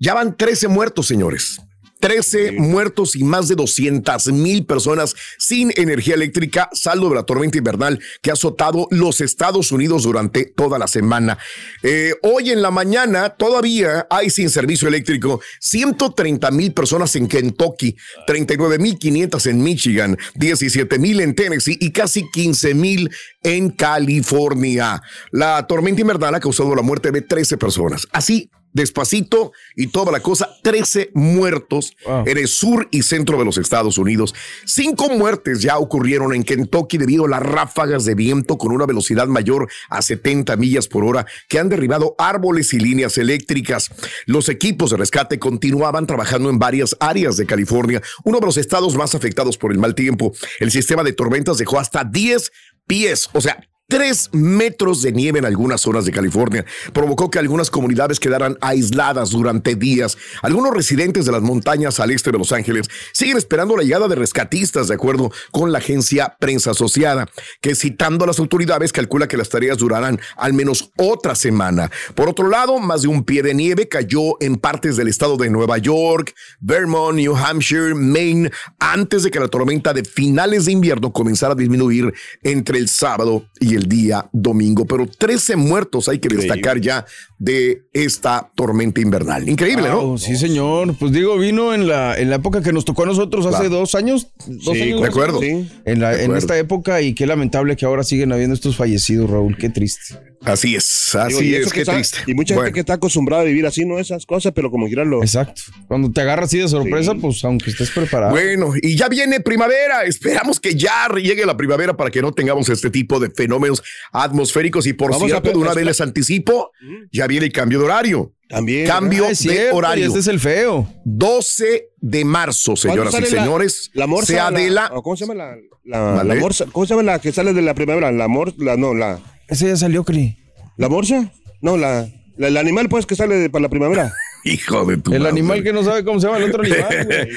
Ya 0.00 0.14
van 0.14 0.36
13 0.36 0.66
muertos, 0.66 1.06
señores. 1.06 1.60
13 2.00 2.52
muertos 2.52 3.16
y 3.16 3.24
más 3.24 3.48
de 3.48 3.54
200 3.54 4.28
mil 4.28 4.66
personas 4.66 5.14
sin 5.38 5.72
energía 5.76 6.14
eléctrica, 6.14 6.68
saldo 6.72 7.08
de 7.08 7.16
la 7.16 7.24
tormenta 7.24 7.58
invernal 7.58 8.00
que 8.22 8.30
ha 8.30 8.34
azotado 8.34 8.88
los 8.90 9.20
Estados 9.20 9.72
Unidos 9.72 10.02
durante 10.02 10.44
toda 10.44 10.78
la 10.78 10.86
semana. 10.86 11.38
Eh, 11.82 12.14
hoy 12.22 12.50
en 12.50 12.62
la 12.62 12.70
mañana 12.70 13.30
todavía 13.30 14.06
hay 14.10 14.30
sin 14.30 14.50
servicio 14.50 14.88
eléctrico 14.88 15.40
130 15.60 16.50
mil 16.50 16.72
personas 16.72 17.14
en 17.16 17.28
Kentucky, 17.28 17.96
39 18.26 18.78
mil 18.78 18.98
500 18.98 19.46
en 19.46 19.62
Michigan, 19.62 20.18
17 20.34 20.98
mil 20.98 21.20
en 21.20 21.34
Tennessee 21.34 21.78
y 21.80 21.92
casi 21.92 22.28
15 22.30 22.74
mil 22.74 23.10
en 23.42 23.70
California. 23.70 25.02
La 25.30 25.66
tormenta 25.66 26.00
invernal 26.00 26.34
ha 26.34 26.40
causado 26.40 26.74
la 26.74 26.82
muerte 26.82 27.10
de 27.10 27.22
13 27.22 27.56
personas. 27.56 28.06
Así 28.12 28.50
despacito 28.76 29.52
y 29.74 29.88
toda 29.88 30.12
la 30.12 30.20
cosa, 30.20 30.50
13 30.62 31.10
muertos 31.14 31.96
en 32.26 32.38
el 32.38 32.46
sur 32.46 32.86
y 32.90 33.02
centro 33.02 33.38
de 33.38 33.44
los 33.44 33.58
Estados 33.58 33.98
Unidos. 33.98 34.34
Cinco 34.66 35.08
muertes 35.08 35.62
ya 35.62 35.78
ocurrieron 35.78 36.34
en 36.34 36.44
Kentucky 36.44 36.98
debido 36.98 37.24
a 37.24 37.28
las 37.28 37.42
ráfagas 37.42 38.04
de 38.04 38.14
viento 38.14 38.58
con 38.58 38.72
una 38.72 38.86
velocidad 38.86 39.26
mayor 39.26 39.68
a 39.88 40.02
70 40.02 40.56
millas 40.56 40.88
por 40.88 41.04
hora 41.04 41.26
que 41.48 41.58
han 41.58 41.70
derribado 41.70 42.14
árboles 42.18 42.72
y 42.74 42.78
líneas 42.78 43.16
eléctricas. 43.18 43.90
Los 44.26 44.48
equipos 44.48 44.90
de 44.90 44.98
rescate 44.98 45.38
continuaban 45.38 46.06
trabajando 46.06 46.50
en 46.50 46.58
varias 46.58 46.96
áreas 47.00 47.38
de 47.38 47.46
California, 47.46 48.02
uno 48.24 48.40
de 48.40 48.46
los 48.46 48.58
estados 48.58 48.94
más 48.94 49.14
afectados 49.14 49.56
por 49.56 49.72
el 49.72 49.78
mal 49.78 49.94
tiempo. 49.94 50.32
El 50.60 50.70
sistema 50.70 51.02
de 51.02 51.14
tormentas 51.14 51.56
dejó 51.56 51.80
hasta 51.80 52.04
10 52.04 52.52
pies, 52.86 53.30
o 53.32 53.40
sea, 53.40 53.58
Tres 53.88 54.30
metros 54.32 55.00
de 55.02 55.12
nieve 55.12 55.38
en 55.38 55.44
algunas 55.44 55.80
zonas 55.80 56.04
de 56.04 56.10
California 56.10 56.64
provocó 56.92 57.30
que 57.30 57.38
algunas 57.38 57.70
comunidades 57.70 58.18
quedaran 58.18 58.58
aisladas 58.60 59.30
durante 59.30 59.76
días. 59.76 60.18
Algunos 60.42 60.74
residentes 60.74 61.24
de 61.24 61.30
las 61.30 61.42
montañas 61.42 62.00
al 62.00 62.10
este 62.10 62.32
de 62.32 62.38
Los 62.38 62.50
Ángeles 62.50 62.88
siguen 63.12 63.36
esperando 63.36 63.76
la 63.76 63.84
llegada 63.84 64.08
de 64.08 64.16
rescatistas, 64.16 64.88
de 64.88 64.94
acuerdo 64.94 65.30
con 65.52 65.70
la 65.70 65.78
agencia 65.78 66.36
Prensa 66.40 66.72
Asociada, 66.72 67.28
que 67.60 67.76
citando 67.76 68.24
a 68.24 68.26
las 68.26 68.40
autoridades 68.40 68.92
calcula 68.92 69.28
que 69.28 69.36
las 69.36 69.50
tareas 69.50 69.78
durarán 69.78 70.18
al 70.36 70.52
menos 70.52 70.90
otra 70.96 71.36
semana. 71.36 71.88
Por 72.16 72.28
otro 72.28 72.48
lado, 72.48 72.80
más 72.80 73.02
de 73.02 73.08
un 73.08 73.22
pie 73.22 73.44
de 73.44 73.54
nieve 73.54 73.86
cayó 73.86 74.34
en 74.40 74.56
partes 74.56 74.96
del 74.96 75.06
estado 75.06 75.36
de 75.36 75.48
Nueva 75.48 75.78
York, 75.78 76.34
Vermont, 76.58 77.18
New 77.18 77.36
Hampshire, 77.36 77.94
Maine, 77.94 78.50
antes 78.80 79.22
de 79.22 79.30
que 79.30 79.38
la 79.38 79.46
tormenta 79.46 79.94
de 79.94 80.04
finales 80.04 80.64
de 80.64 80.72
invierno 80.72 81.12
comenzara 81.12 81.52
a 81.52 81.56
disminuir 81.56 82.12
entre 82.42 82.80
el 82.80 82.88
sábado 82.88 83.48
y 83.60 83.75
el 83.76 83.88
día 83.88 84.28
domingo. 84.32 84.84
Pero 84.86 85.06
13 85.06 85.56
muertos 85.56 86.08
hay 86.08 86.18
que 86.18 86.28
destacar 86.28 86.80
ya 86.80 87.04
de 87.38 87.82
esta 87.92 88.50
tormenta 88.54 89.00
invernal. 89.00 89.48
Increíble, 89.48 89.88
¿no? 89.88 90.18
Sí, 90.18 90.36
señor. 90.36 90.96
Pues 90.98 91.12
digo, 91.12 91.38
vino 91.38 91.74
en 91.74 91.86
la, 91.86 92.18
en 92.18 92.30
la 92.30 92.36
época 92.36 92.62
que 92.62 92.72
nos 92.72 92.84
tocó 92.84 93.02
a 93.04 93.06
nosotros 93.06 93.44
hace 93.46 93.56
Claro. 93.64 93.70
dos 93.70 93.94
años. 93.94 94.28
Dos 94.46 94.74
Sí, 94.76 94.82
años 94.82 95.00
de 95.02 95.08
acuerdo. 95.08 95.40
Sí. 95.40 95.68
En, 95.84 96.00
la- 96.00 96.20
en 96.20 96.34
esta 96.36 96.56
época 96.58 97.00
y 97.02 97.14
qué 97.14 97.26
lamentable 97.26 97.76
que 97.76 97.84
ahora 97.84 98.02
siguen 98.04 98.32
habiendo 98.32 98.54
estos 98.54 98.76
fallecidos, 98.76 99.28
Raúl. 99.30 99.56
Qué 99.56 99.68
triste. 99.68 100.16
Así 100.44 100.76
es, 100.76 101.14
así 101.16 101.42
Digo, 101.42 101.66
es, 101.66 101.72
qué 101.72 101.80
está- 101.80 101.94
triste. 101.94 102.18
Y 102.26 102.34
mucha 102.34 102.54
Bueno. 102.54 102.66
gente 102.66 102.74
que 102.74 102.80
está 102.80 102.92
acostumbrada 102.94 103.42
a 103.42 103.46
vivir 103.46 103.66
así, 103.66 103.84
¿no? 103.84 103.98
Esas 103.98 104.26
cosas, 104.26 104.52
pero 104.54 104.70
como 104.70 104.86
quieran 104.86 105.10
lo. 105.10 105.20
Exacto. 105.22 105.60
Cuando 105.88 106.12
te 106.12 106.20
agarras 106.20 106.46
así 106.50 106.58
de 106.58 106.68
sorpresa, 106.68 107.14
pues 107.20 107.42
aunque 107.44 107.70
estés 107.70 107.90
preparado. 107.90 108.30
Bueno, 108.32 108.72
y 108.80 108.94
ya 108.96 109.08
viene 109.08 109.40
primavera. 109.40 110.04
Esperamos 110.04 110.60
que 110.60 110.74
ya 110.76 111.08
llegue 111.16 111.44
la 111.46 111.56
primavera 111.56 111.96
para 111.96 112.10
que 112.10 112.22
no 112.22 112.32
tengamos 112.32 112.68
este 112.68 112.90
tipo 112.90 113.18
de 113.18 113.30
fenómenos 113.30 113.65
atmosféricos. 114.12 114.86
Y 114.86 114.92
por 114.92 115.10
Vamos 115.10 115.24
a 115.24 115.26
cierto, 115.26 115.42
pe- 115.42 115.50
de 115.50 115.56
una 115.58 115.74
vez 115.74 115.84
les 115.84 116.00
anticipo, 116.00 116.70
ya 117.12 117.26
viene 117.26 117.46
el 117.46 117.52
cambio 117.52 117.78
de 117.78 117.84
horario. 117.86 118.32
También. 118.48 118.86
Cambio 118.86 119.24
Ah, 119.24 119.28
de 119.30 119.34
cierto, 119.34 119.76
horario. 119.76 120.06
este 120.06 120.20
es 120.20 120.26
el 120.28 120.38
feo. 120.38 120.88
12 121.04 121.88
de 121.98 122.24
marzo, 122.24 122.76
señoras 122.76 123.08
y 123.08 123.10
¿Cuándo 123.10 123.26
sale 123.26 123.36
la- 123.36 123.42
señores. 123.44 123.90
La, 123.94 124.06
morsa. 124.06 124.26
se 124.32 124.38
adela. 124.40 124.90
la- 124.94 125.00
¿Cómo 125.02 125.16
se 125.16 125.24
llama 125.26 125.34
la, 125.34 125.56
la, 125.84 125.98
¿Vale? 125.98 126.34
la 126.34 126.40
morsa? 126.40 126.66
¿Cómo 126.70 126.86
se 126.86 126.90
llama 126.94 127.02
la 127.02 127.18
que 127.18 127.32
sale 127.32 127.52
de 127.52 127.62
la 127.62 127.74
primavera? 127.74 128.12
La 128.12 128.28
morsa. 128.28 128.54
La, 128.58 128.76
no, 128.76 128.94
la. 128.94 129.18
Ese 129.48 129.66
ya 129.66 129.76
salió, 129.76 130.04
Cri. 130.04 130.36
¿La 130.76 130.88
morsa? 130.88 131.32
No, 131.60 131.76
la, 131.76 132.08
la- 132.36 132.48
el 132.48 132.56
animal, 132.56 132.88
pues, 132.88 133.04
que 133.06 133.16
sale 133.16 133.34
de- 133.34 133.50
para 133.50 133.62
la 133.62 133.68
primavera. 133.68 134.12
Hijo 134.46 134.84
de 134.86 134.96
tu 134.98 135.12
El 135.12 135.18
madre. 135.20 135.30
animal 135.32 135.62
que 135.62 135.72
no 135.72 135.82
sabe 135.84 136.04
cómo 136.04 136.20
se 136.20 136.26
llama 136.26 136.38
el 136.38 136.44
otro 136.50 136.62
animal, 136.62 136.88
güey. 137.06 137.28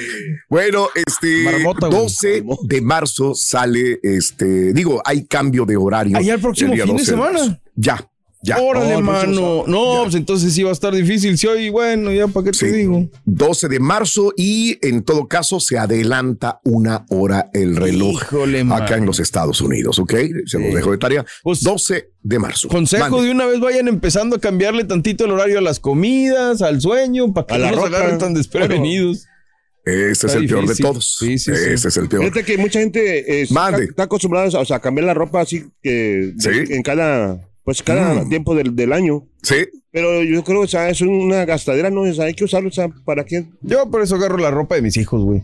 Bueno, 0.48 0.88
este 0.94 1.44
Marmota, 1.44 1.86
güey. 1.88 2.00
12 2.02 2.44
de 2.62 2.80
marzo 2.80 3.34
sale 3.34 3.98
este, 4.02 4.72
digo, 4.72 5.00
hay 5.04 5.24
cambio 5.26 5.64
de 5.64 5.76
horario. 5.76 6.16
Allá 6.16 6.34
el 6.34 6.40
próximo 6.40 6.72
fin 6.74 6.78
de 6.80 6.92
12 6.92 7.16
marzo. 7.16 7.38
semana. 7.38 7.60
Ya, 7.74 8.09
ya. 8.42 8.58
Órale, 8.58 8.96
Oh, 8.96 9.00
mano. 9.02 9.64
No, 9.66 10.00
pues 10.04 10.14
entonces 10.14 10.52
sí 10.54 10.62
va 10.62 10.70
a 10.70 10.72
estar 10.72 10.94
difícil. 10.94 11.36
Si 11.36 11.46
hoy, 11.46 11.68
bueno, 11.70 12.12
ya 12.12 12.26
para 12.28 12.44
qué 12.46 12.50
te 12.52 12.58
Sí. 12.58 12.66
digo. 12.66 13.08
12 13.24 13.68
de 13.68 13.80
marzo 13.80 14.32
y 14.36 14.78
en 14.86 15.02
todo 15.02 15.28
caso 15.28 15.60
se 15.60 15.76
adelanta 15.78 16.60
una 16.64 17.04
hora 17.10 17.50
el 17.52 17.76
reloj 17.76 18.22
Híjole, 18.22 18.60
acá 18.60 18.64
mano. 18.66 18.94
en 18.96 19.06
los 19.06 19.20
Estados 19.20 19.60
Unidos, 19.60 19.98
¿ok? 19.98 20.14
Se 20.46 20.58
los 20.58 20.74
dejo 20.74 20.90
de 20.92 20.98
tarea. 20.98 21.24
Pues, 21.42 21.62
12 21.62 22.10
de 22.22 22.38
marzo. 22.38 22.68
Consejo 22.68 23.08
Mande. 23.10 23.26
de 23.26 23.32
una 23.32 23.46
vez 23.46 23.60
vayan 23.60 23.88
empezando 23.88 24.36
a 24.36 24.40
cambiarle 24.40 24.84
tantito 24.84 25.24
el 25.24 25.32
horario 25.32 25.58
a 25.58 25.62
las 25.62 25.80
comidas, 25.80 26.62
al 26.62 26.80
sueño, 26.80 27.32
para 27.34 27.46
que 27.46 27.54
A 27.54 27.58
no 27.58 27.64
la 27.64 27.70
nos 27.72 27.84
agarren 27.84 28.18
tan 28.18 28.34
desprevenidos. 28.34 29.26
Este 29.84 30.10
es 30.10 30.24
Está 30.24 30.38
el 30.38 30.46
peor 30.46 30.66
de 30.66 30.74
todos. 30.76 31.16
Sí, 31.18 31.38
sí, 31.38 31.52
sí. 31.54 31.60
este 31.72 31.88
es 31.88 31.96
el 31.96 32.06
peor. 32.08 32.22
Fíjate 32.24 32.44
que 32.44 32.58
mucha 32.58 32.80
gente 32.80 33.40
eh, 33.40 33.42
está, 33.42 34.02
acostumbrada 34.02 34.46
o 34.60 34.64
sea, 34.64 34.76
a 34.76 34.80
cambiar 34.80 35.06
la 35.06 35.14
ropa 35.14 35.40
así 35.40 35.64
que 35.82 36.32
de- 36.36 36.66
Sí. 36.66 36.72
en 36.74 36.82
cada 36.82 37.40
pues 37.64 37.82
cada 37.82 38.14
Mm. 38.24 38.28
tiempo 38.28 38.54
del, 38.54 38.74
del 38.74 38.92
año. 38.92 39.24
Sí. 39.42 39.66
Pero 39.92 40.22
yo 40.22 40.44
creo, 40.44 40.60
o 40.60 40.66
sea, 40.68 40.88
es 40.88 41.00
una 41.00 41.44
gastadera, 41.44 41.90
¿no? 41.90 42.02
O 42.02 42.12
sea, 42.12 42.26
hay 42.26 42.34
que 42.34 42.44
usarlo, 42.44 42.68
o 42.68 42.72
sea, 42.72 42.88
¿para 43.04 43.24
qué? 43.24 43.46
Yo 43.60 43.90
por 43.90 44.02
eso 44.02 44.14
agarro 44.14 44.38
la 44.38 44.50
ropa 44.50 44.76
de 44.76 44.82
mis 44.82 44.96
hijos, 44.96 45.22
güey. 45.22 45.42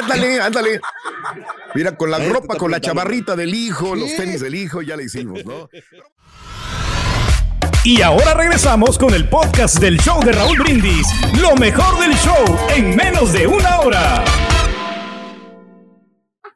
Ándale, 0.00 0.40
ándale. 0.40 0.80
Mira, 1.74 1.96
con 1.96 2.10
la 2.10 2.16
Ahí 2.18 2.28
ropa, 2.28 2.56
con 2.56 2.70
la 2.70 2.80
chamarrita 2.80 3.36
del 3.36 3.54
hijo, 3.54 3.94
los 3.94 4.14
tenis 4.16 4.40
del 4.40 4.54
hijo, 4.56 4.82
ya 4.82 4.96
le 4.96 5.04
hicimos, 5.04 5.44
¿no? 5.46 5.68
Y 7.84 8.00
ahora 8.00 8.34
regresamos 8.34 8.98
con 8.98 9.12
el 9.14 9.28
podcast 9.28 9.78
del 9.78 9.98
show 10.00 10.22
de 10.24 10.32
Raúl 10.32 10.58
Brindis. 10.58 11.06
Lo 11.40 11.54
mejor 11.54 12.00
del 12.00 12.14
show 12.16 12.44
en 12.74 12.96
menos 12.96 13.32
de 13.32 13.46
una 13.46 13.80
hora. 13.80 14.24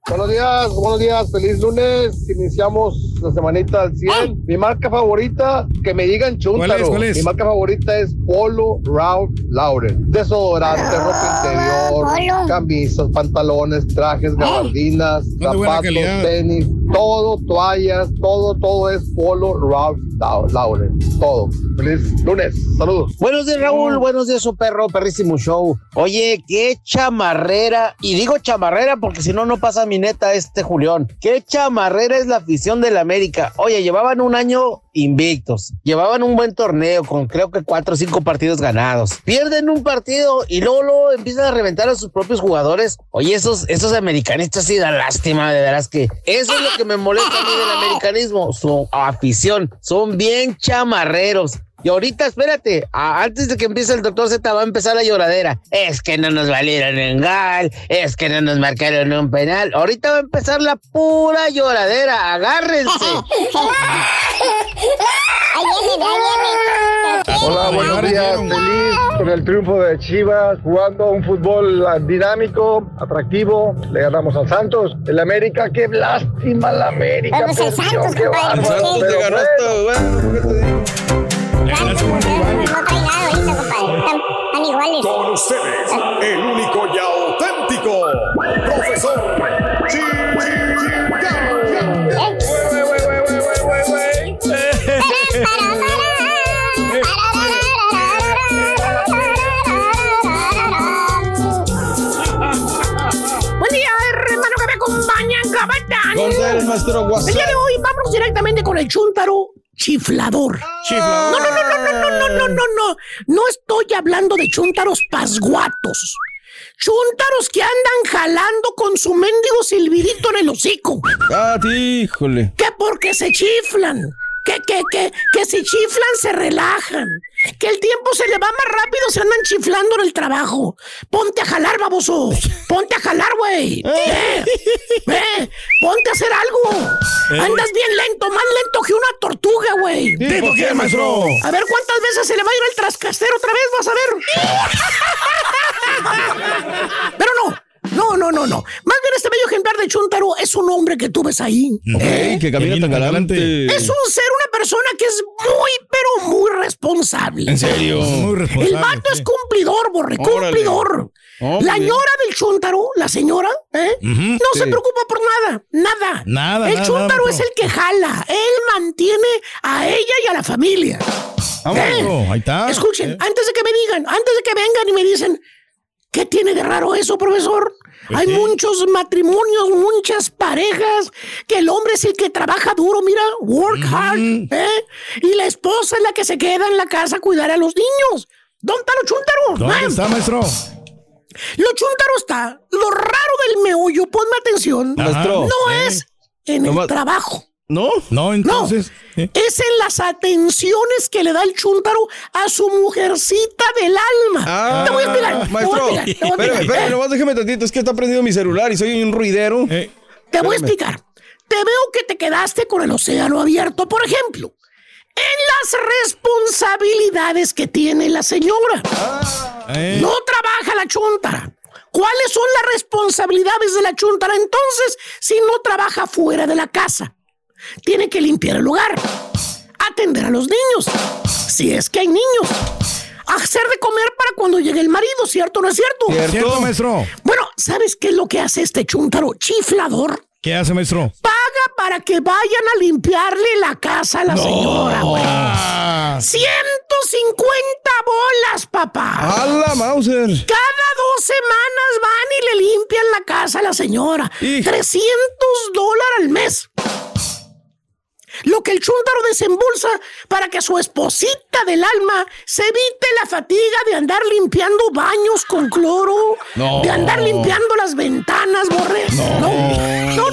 Buenos 0.08 0.30
días, 0.30 0.72
buenos 0.74 1.00
días, 1.00 1.30
feliz 1.30 1.60
lunes. 1.60 2.28
Iniciamos 2.30 3.14
la 3.22 3.30
semanita 3.30 3.82
al 3.82 3.96
100. 3.96 4.46
Mi 4.46 4.56
marca 4.56 4.88
favorita, 4.88 5.66
que 5.84 5.92
me 5.92 6.06
digan 6.06 6.38
chúntaro. 6.38 6.66
¿Cuál 6.66 6.80
es? 6.82 6.88
¿Cuál 6.88 7.02
es? 7.04 7.16
Mi 7.18 7.22
marca 7.24 7.44
favorita 7.44 7.98
es 7.98 8.14
Polo 8.26 8.80
Ralph 8.84 9.30
Lauren. 9.50 10.10
Desodorante, 10.10 10.96
ropa 10.96 11.42
interior, 11.44 12.46
camisas, 12.48 13.08
pantalones, 13.12 13.86
trajes, 13.88 14.34
gabardinas, 14.36 15.28
de 15.38 15.46
buena 15.46 15.74
zapatos, 15.76 16.22
tenis, 16.22 16.66
todo, 16.92 17.38
toallas, 17.46 18.08
todo, 18.20 18.54
todo 18.54 18.90
es 18.90 19.02
Polo 19.14 19.58
Ralph 19.68 19.98
Lau- 20.18 20.50
Lauren. 20.52 20.98
Todo. 21.20 21.48
Feliz 21.76 22.20
lunes. 22.24 22.54
Saludos. 22.78 23.14
Buenos 23.20 23.44
días, 23.46 23.60
Raúl. 23.60 23.98
Buenos 23.98 24.26
días, 24.26 24.40
su 24.42 24.56
perro, 24.56 24.88
perrísimo 24.88 25.36
show. 25.36 25.78
Oye, 25.94 26.42
qué 26.48 26.76
chamarrera. 26.82 27.94
Y 28.00 28.14
digo 28.14 28.38
chamarrera 28.38 28.96
porque 28.96 29.22
si 29.22 29.32
no, 29.32 29.44
no 29.46 29.58
pasa 29.58 29.84
mi 29.86 29.97
neta 29.98 30.32
este 30.34 30.62
Julián. 30.62 31.08
Qué 31.20 31.42
chamarrera 31.42 32.16
es 32.18 32.26
la 32.26 32.36
afición 32.36 32.80
del 32.80 32.96
América. 32.96 33.52
Oye, 33.56 33.82
llevaban 33.82 34.20
un 34.20 34.34
año 34.34 34.82
invictos. 34.92 35.72
Llevaban 35.82 36.22
un 36.22 36.36
buen 36.36 36.54
torneo 36.54 37.04
con 37.04 37.26
creo 37.26 37.50
que 37.50 37.62
cuatro 37.62 37.94
o 37.94 37.96
cinco 37.96 38.20
partidos 38.20 38.60
ganados. 38.60 39.18
Pierden 39.24 39.68
un 39.68 39.82
partido 39.82 40.44
y 40.48 40.60
luego, 40.60 40.82
luego 40.82 41.12
empiezan 41.12 41.46
a 41.46 41.50
reventar 41.50 41.88
a 41.88 41.94
sus 41.94 42.10
propios 42.10 42.40
jugadores. 42.40 42.98
Oye, 43.10 43.34
esos, 43.34 43.68
esos 43.68 43.92
americanistas 43.92 44.64
sí 44.64 44.76
da 44.76 44.90
lástima, 44.90 45.52
de 45.52 45.60
veras 45.60 45.88
que 45.88 46.08
eso 46.24 46.52
es 46.52 46.60
lo 46.60 46.76
que 46.76 46.84
me 46.84 46.96
molesta 46.96 47.30
a 47.30 47.42
mí 47.42 47.50
del 47.50 47.70
americanismo. 47.78 48.52
Su 48.52 48.88
afición. 48.92 49.70
Son 49.80 50.16
bien 50.16 50.56
chamarreros. 50.56 51.58
Y 51.84 51.90
ahorita, 51.90 52.26
espérate, 52.26 52.88
antes 52.92 53.46
de 53.48 53.56
que 53.56 53.66
empiece 53.66 53.94
el 53.94 54.02
doctor 54.02 54.28
Z 54.28 54.52
va 54.52 54.62
a 54.62 54.64
empezar 54.64 54.96
la 54.96 55.04
lloradera. 55.04 55.60
Es 55.70 56.02
que 56.02 56.18
no 56.18 56.28
nos 56.30 56.50
valieron 56.50 56.98
en 56.98 57.20
gal, 57.20 57.70
es 57.88 58.16
que 58.16 58.28
no 58.28 58.40
nos 58.40 58.58
marcaron 58.58 59.12
un 59.12 59.30
penal. 59.30 59.70
Ahorita 59.72 60.10
va 60.10 60.16
a 60.16 60.20
empezar 60.20 60.60
la 60.60 60.74
pura 60.74 61.48
lloradera, 61.50 62.34
agárrense. 62.34 62.90
Hola, 67.44 67.70
buenos 67.70 68.02
días. 68.02 68.36
Feliz 68.36 68.96
con 69.16 69.28
el 69.28 69.44
triunfo 69.44 69.80
de 69.80 69.96
Chivas, 70.00 70.58
jugando 70.64 71.12
un 71.12 71.22
fútbol 71.22 71.86
ah, 71.86 72.00
dinámico, 72.00 72.90
atractivo. 73.00 73.76
Le 73.92 74.00
ganamos 74.00 74.34
al 74.34 74.48
Santos. 74.48 74.96
El 75.06 75.20
América, 75.20 75.70
qué 75.72 75.86
lástima 75.86 76.72
la 76.72 76.88
América. 76.88 77.38
Vamos 77.40 77.60
al 77.60 77.72
Santos, 77.72 78.14
qué 78.16 78.24
compadre. 78.24 78.62
pero 78.68 79.10
Le 79.10 79.20
ganó 79.20 79.36
bueno. 79.84 80.32
No 80.32 80.32
trae 80.32 80.42
nada 80.42 81.27
ahorita, 81.74 83.56
compadre. 83.56 83.98
Están, 83.98 84.20
están 84.46 84.64
iguales. 84.64 85.06
Con 85.06 85.30
ustedes, 85.32 85.92
el 86.22 86.38
único 86.38 86.86
y 86.86 86.98
auténtico 86.98 88.06
profesor 88.64 89.38
Buen 103.58 103.72
día, 103.72 103.88
hermano 104.30 104.52
que 104.56 104.66
me 104.66 104.72
acompañan, 104.72 105.50
capitán. 105.52 106.14
¿Cómo 106.14 106.28
está 106.28 106.50
el 106.52 106.66
maestro 106.66 107.02
WhatsApp? 107.02 107.28
El 107.28 107.34
día 107.34 107.46
de 107.46 107.54
hoy 107.54 107.72
vamos 107.80 108.12
directamente 108.12 108.62
con 108.62 108.78
el 108.78 108.88
chúntaro 108.88 109.50
chiflador. 109.78 110.60
Chiflador. 110.86 111.32
No, 111.32 111.38
no, 111.38 111.50
no, 111.50 111.62
no, 111.62 111.92
no, 111.92 112.10
no, 112.10 112.28
no, 112.28 112.48
no, 112.48 112.64
no. 112.76 112.96
No 113.26 113.42
estoy 113.48 113.86
hablando 113.96 114.36
de 114.36 114.48
chúntaros 114.48 115.00
pasguatos. 115.10 116.16
Chúntaros 116.78 117.48
que 117.48 117.62
andan 117.62 118.10
jalando 118.10 118.72
con 118.76 118.96
su 118.96 119.14
mendigo 119.14 119.62
silbidito 119.62 120.30
en 120.30 120.36
el 120.36 120.48
hocico. 120.50 121.00
Ah, 121.32 121.58
híjole. 121.64 122.52
Que 122.56 122.66
porque 122.78 123.14
se 123.14 123.32
chiflan. 123.32 124.02
Que, 124.44 124.60
que, 124.66 124.82
que, 124.90 125.12
que 125.32 125.44
si 125.44 125.62
chiflan 125.62 126.14
se 126.20 126.32
relajan. 126.32 127.08
Que 127.58 127.68
el 127.68 127.78
tiempo 127.78 128.12
se 128.14 128.26
le 128.26 128.36
va 128.36 128.48
más 128.48 128.66
rápido, 128.66 129.10
se 129.10 129.20
andan 129.20 129.38
chiflando 129.44 129.94
en 129.96 130.00
el 130.06 130.12
trabajo. 130.12 130.76
Ponte 131.08 131.40
a 131.40 131.44
jalar, 131.44 131.78
baboso. 131.78 132.30
Ponte 132.68 132.96
a 132.96 133.00
jalar, 133.00 133.30
güey. 133.38 133.82
Eh, 133.98 134.44
eh, 135.06 135.48
ponte 135.80 136.10
a 136.10 136.12
hacer 136.12 136.32
algo. 136.32 136.70
Eh, 137.32 137.40
Andas 137.40 137.72
bien 137.72 137.96
lento, 137.96 138.28
más 138.30 138.44
lento 138.62 138.80
que 138.82 138.92
una 138.92 139.06
tortuga, 139.20 139.72
güey. 139.80 140.16
¿Sí, 140.16 140.40
por 140.40 140.54
qué, 140.54 140.74
maestro? 140.74 141.24
A 141.44 141.50
ver 141.50 141.64
cuántas 141.68 142.00
veces 142.00 142.26
se 142.26 142.36
le 142.36 142.42
va 142.42 142.50
a 142.50 142.54
ir 142.54 142.62
el 142.70 142.76
trascastero 142.76 143.36
otra 143.36 143.52
vez, 143.52 143.62
vas 143.76 143.88
a 143.88 143.94
ver. 143.94 144.10
Pero 147.18 147.30
no. 147.44 147.67
No, 147.98 148.16
no, 148.16 148.30
no, 148.30 148.46
no. 148.46 148.56
Más 148.84 148.96
bien 149.02 149.12
este 149.16 149.28
bello 149.28 149.46
ejemplar 149.48 149.76
de 149.76 149.88
Chuntaro 149.88 150.36
es 150.36 150.54
un 150.54 150.70
hombre 150.70 150.96
que 150.96 151.08
tú 151.08 151.22
ves 151.24 151.40
ahí. 151.40 151.78
Ey, 152.00 152.38
que 152.38 152.50
camina 152.52 152.78
tan 152.80 152.90
galante. 152.90 153.66
Es 153.66 153.88
un 153.88 154.10
ser, 154.10 154.24
una 154.40 154.50
persona 154.52 154.88
que 154.98 155.04
es 155.04 155.22
muy, 155.40 155.70
pero 155.90 156.28
muy 156.28 156.50
responsable. 156.62 157.50
¿En 157.50 157.58
serio? 157.58 158.00
Muy 158.00 158.32
El 158.34 158.38
responsable, 158.38 158.76
vato 158.76 159.10
es 159.12 159.22
cumplidor, 159.22 159.92
borre, 159.92 160.16
Órale. 160.18 160.40
cumplidor. 160.50 161.10
Hombre. 161.40 161.66
La 161.66 161.78
ñora 161.78 162.12
del 162.26 162.34
Chuntaro, 162.34 162.90
la 162.96 163.08
señora, 163.08 163.50
¿eh? 163.72 163.96
No 164.00 164.38
se 164.54 164.66
preocupa 164.66 165.00
por 165.08 165.18
nada, 165.20 165.64
nada. 165.70 166.22
Nada, 166.26 166.68
El 166.68 166.74
nada, 166.76 166.86
Chuntaro 166.86 167.24
nada, 167.26 167.30
es 167.30 167.40
el 167.40 167.48
que 167.54 167.68
jala. 167.68 168.26
Él 168.28 168.62
mantiene 168.74 169.28
a 169.62 169.88
ella 169.88 170.14
y 170.24 170.28
a 170.28 170.32
la 170.34 170.42
familia. 170.42 170.98
Ah, 171.64 171.72
¿Eh? 171.76 172.02
bueno, 172.02 172.32
ahí 172.32 172.38
está. 172.40 172.68
Escuchen, 172.70 173.10
Eh. 173.12 173.16
antes 173.20 173.46
de 173.46 173.52
que 173.52 173.62
me 173.62 173.70
digan, 173.72 174.04
antes 174.08 174.34
de 174.36 174.42
que 174.42 174.54
vengan 174.54 174.88
y 174.88 174.92
me 174.92 175.04
dicen, 175.04 175.40
¿qué 176.10 176.26
tiene 176.26 176.54
de 176.54 176.62
raro 176.62 176.94
eso, 176.94 177.16
profesor? 177.18 177.74
Pues 178.06 178.20
Hay 178.20 178.26
sí. 178.26 178.32
muchos 178.32 178.86
matrimonios, 178.88 179.70
muchas 179.70 180.30
parejas, 180.30 181.10
que 181.46 181.58
el 181.58 181.68
hombre 181.68 181.94
es 181.94 182.04
el 182.04 182.12
que 182.14 182.30
trabaja 182.30 182.74
duro, 182.74 183.00
mira, 183.02 183.20
work 183.40 183.84
hard, 183.92 184.18
¿eh? 184.18 184.84
Y 185.22 185.34
la 185.34 185.46
esposa 185.46 185.96
es 185.96 186.02
la 186.02 186.12
que 186.12 186.24
se 186.24 186.38
queda 186.38 186.66
en 186.68 186.76
la 186.76 186.86
casa 186.86 187.16
a 187.16 187.20
cuidar 187.20 187.50
a 187.50 187.56
los 187.56 187.74
niños. 187.76 188.28
¿Dónde 188.60 188.80
está 188.80 188.92
lo 189.00 189.06
chúntaro? 189.06 189.68
¿Dónde 189.72 189.86
está, 189.88 190.08
maestro? 190.08 190.40
Lo 191.56 191.68
chúntaro 191.74 192.12
está, 192.16 192.60
lo 192.70 192.90
raro 192.90 193.34
del 193.46 193.62
meollo, 193.62 194.06
ponme 194.06 194.30
atención, 194.40 194.94
Maestro. 194.96 195.42
no 195.46 195.70
Eh. 195.72 195.86
es 195.86 196.06
en 196.46 196.66
el 196.66 196.86
trabajo. 196.86 197.44
¿No? 197.70 197.90
No, 198.08 198.32
entonces. 198.32 198.90
¿eh? 199.16 199.28
Es 199.34 199.60
en 199.60 199.78
las 199.78 200.00
atenciones 200.00 201.10
que 201.10 201.22
le 201.22 201.34
da 201.34 201.42
el 201.42 201.52
chúntaro 201.54 202.08
a 202.32 202.48
su 202.48 202.66
mujercita 202.70 203.64
del 203.78 203.94
alma. 203.94 204.84
te 204.86 204.90
voy 204.90 205.02
a 205.02 205.06
explicar. 205.06 205.32
te 205.32 205.36
voy 205.36 205.46
a 205.46 205.52
Maestro, 205.52 205.86
voy 205.88 205.96
a 205.98 206.02
espérame, 206.04 206.60
espérame, 206.62 206.86
Eh, 206.86 206.90
nomás 206.90 207.10
déjeme 207.10 207.34
tantito. 207.34 207.66
Es 207.66 207.72
que 207.72 207.80
está 207.80 207.92
prendido 207.92 208.22
mi 208.22 208.32
celular 208.32 208.72
y 208.72 208.78
soy 208.78 209.02
un 209.02 209.12
ruidero. 209.12 209.66
Te 209.68 210.40
voy 210.40 210.54
a 210.54 210.58
explicar. 210.58 210.98
Te 211.46 211.56
veo 211.56 211.90
que 211.92 212.04
te 212.04 212.16
quedaste 212.16 212.66
con 212.66 212.80
el 212.80 212.90
océano 212.90 213.38
abierto, 213.38 213.86
por 213.86 214.02
ejemplo. 214.02 214.54
En 215.14 215.24
las 215.52 215.76
responsabilidades 216.04 217.52
que 217.52 217.66
tiene 217.66 218.08
la 218.08 218.22
señora. 218.22 218.82
Eh. 219.74 219.98
No 220.00 220.14
trabaja 220.24 220.74
la 220.74 220.86
chuntara. 220.86 221.54
¿Cuáles 221.90 222.32
son 222.32 222.44
las 222.62 222.72
responsabilidades 222.72 223.74
de 223.74 223.82
la 223.82 223.94
chuntara 223.94 224.32
entonces 224.34 224.96
si 225.20 225.34
no 225.40 225.60
trabaja 225.62 226.06
fuera 226.06 226.46
de 226.46 226.54
la 226.54 226.66
casa? 226.66 227.14
Tiene 227.84 228.08
que 228.08 228.20
limpiar 228.20 228.56
el 228.56 228.62
lugar, 228.62 228.94
atender 229.78 230.24
a 230.26 230.30
los 230.30 230.48
niños, 230.48 230.86
si 231.48 231.72
es 231.72 231.88
que 231.90 232.00
hay 232.00 232.08
niños, 232.08 232.48
hacer 233.26 233.62
de 233.70 233.78
comer 233.78 234.14
para 234.16 234.30
cuando 234.36 234.58
llegue 234.58 234.80
el 234.80 234.88
marido, 234.88 235.26
¿cierto 235.26 235.60
o 235.60 235.62
no 235.62 235.68
es 235.68 235.76
cierto? 235.76 236.30
¿Cierto, 236.30 236.60
maestro? 236.60 237.06
Bueno, 237.22 237.48
¿sabes 237.56 237.96
qué 237.96 238.08
es 238.08 238.14
lo 238.14 238.26
que 238.26 238.40
hace 238.40 238.62
este 238.62 238.84
chúntaro 238.84 239.34
chiflador? 239.34 240.24
¿Qué 240.40 240.54
hace, 240.54 240.72
maestro? 240.72 241.12
Paga 241.20 241.36
para 241.76 242.00
que 242.00 242.20
vayan 242.20 242.62
a 242.74 242.78
limpiarle 242.78 243.56
la 243.60 243.74
casa 243.74 244.20
a 244.20 244.24
la 244.24 244.36
señora, 244.36 245.02
güey. 245.02 245.22
Ah. 245.26 246.18
150 246.20 247.90
bolas, 248.06 248.66
papá. 248.66 249.42
¡A 249.42 249.46
la 249.46 249.74
Mauser! 249.74 250.26
Cada 250.46 250.88
dos 250.96 251.24
semanas 251.24 251.90
van 252.02 252.28
y 252.38 252.44
le 252.44 252.68
limpian 252.68 253.04
la 253.12 253.24
casa 253.24 253.58
a 253.58 253.62
la 253.62 253.72
señora. 253.72 254.30
300 254.38 255.02
dólares 255.74 256.18
al 256.18 256.28
mes. 256.28 256.70
Lo 258.44 258.62
que 258.62 258.72
el 258.72 258.80
chúntaro 258.80 259.22
desembolsa 259.28 259.88
para 260.28 260.48
que 260.48 260.60
su 260.62 260.78
esposita 260.78 261.64
del 261.66 261.82
alma 261.82 262.26
se 262.44 262.62
evite 262.62 263.06
la 263.22 263.28
fatiga 263.28 263.78
de 263.86 263.94
andar 263.94 264.20
limpiando 264.26 264.90
baños 264.92 265.44
con 265.46 265.68
cloro, 265.68 266.36
No. 266.54 266.80
de 266.82 266.90
andar 266.90 267.20
limpiando 267.20 267.74
las 267.76 267.94
ventanas, 267.94 268.68
borre. 268.68 269.06
No, 269.12 269.40
no, 269.40 269.48
no, 269.50 270.16
no. 270.16 270.24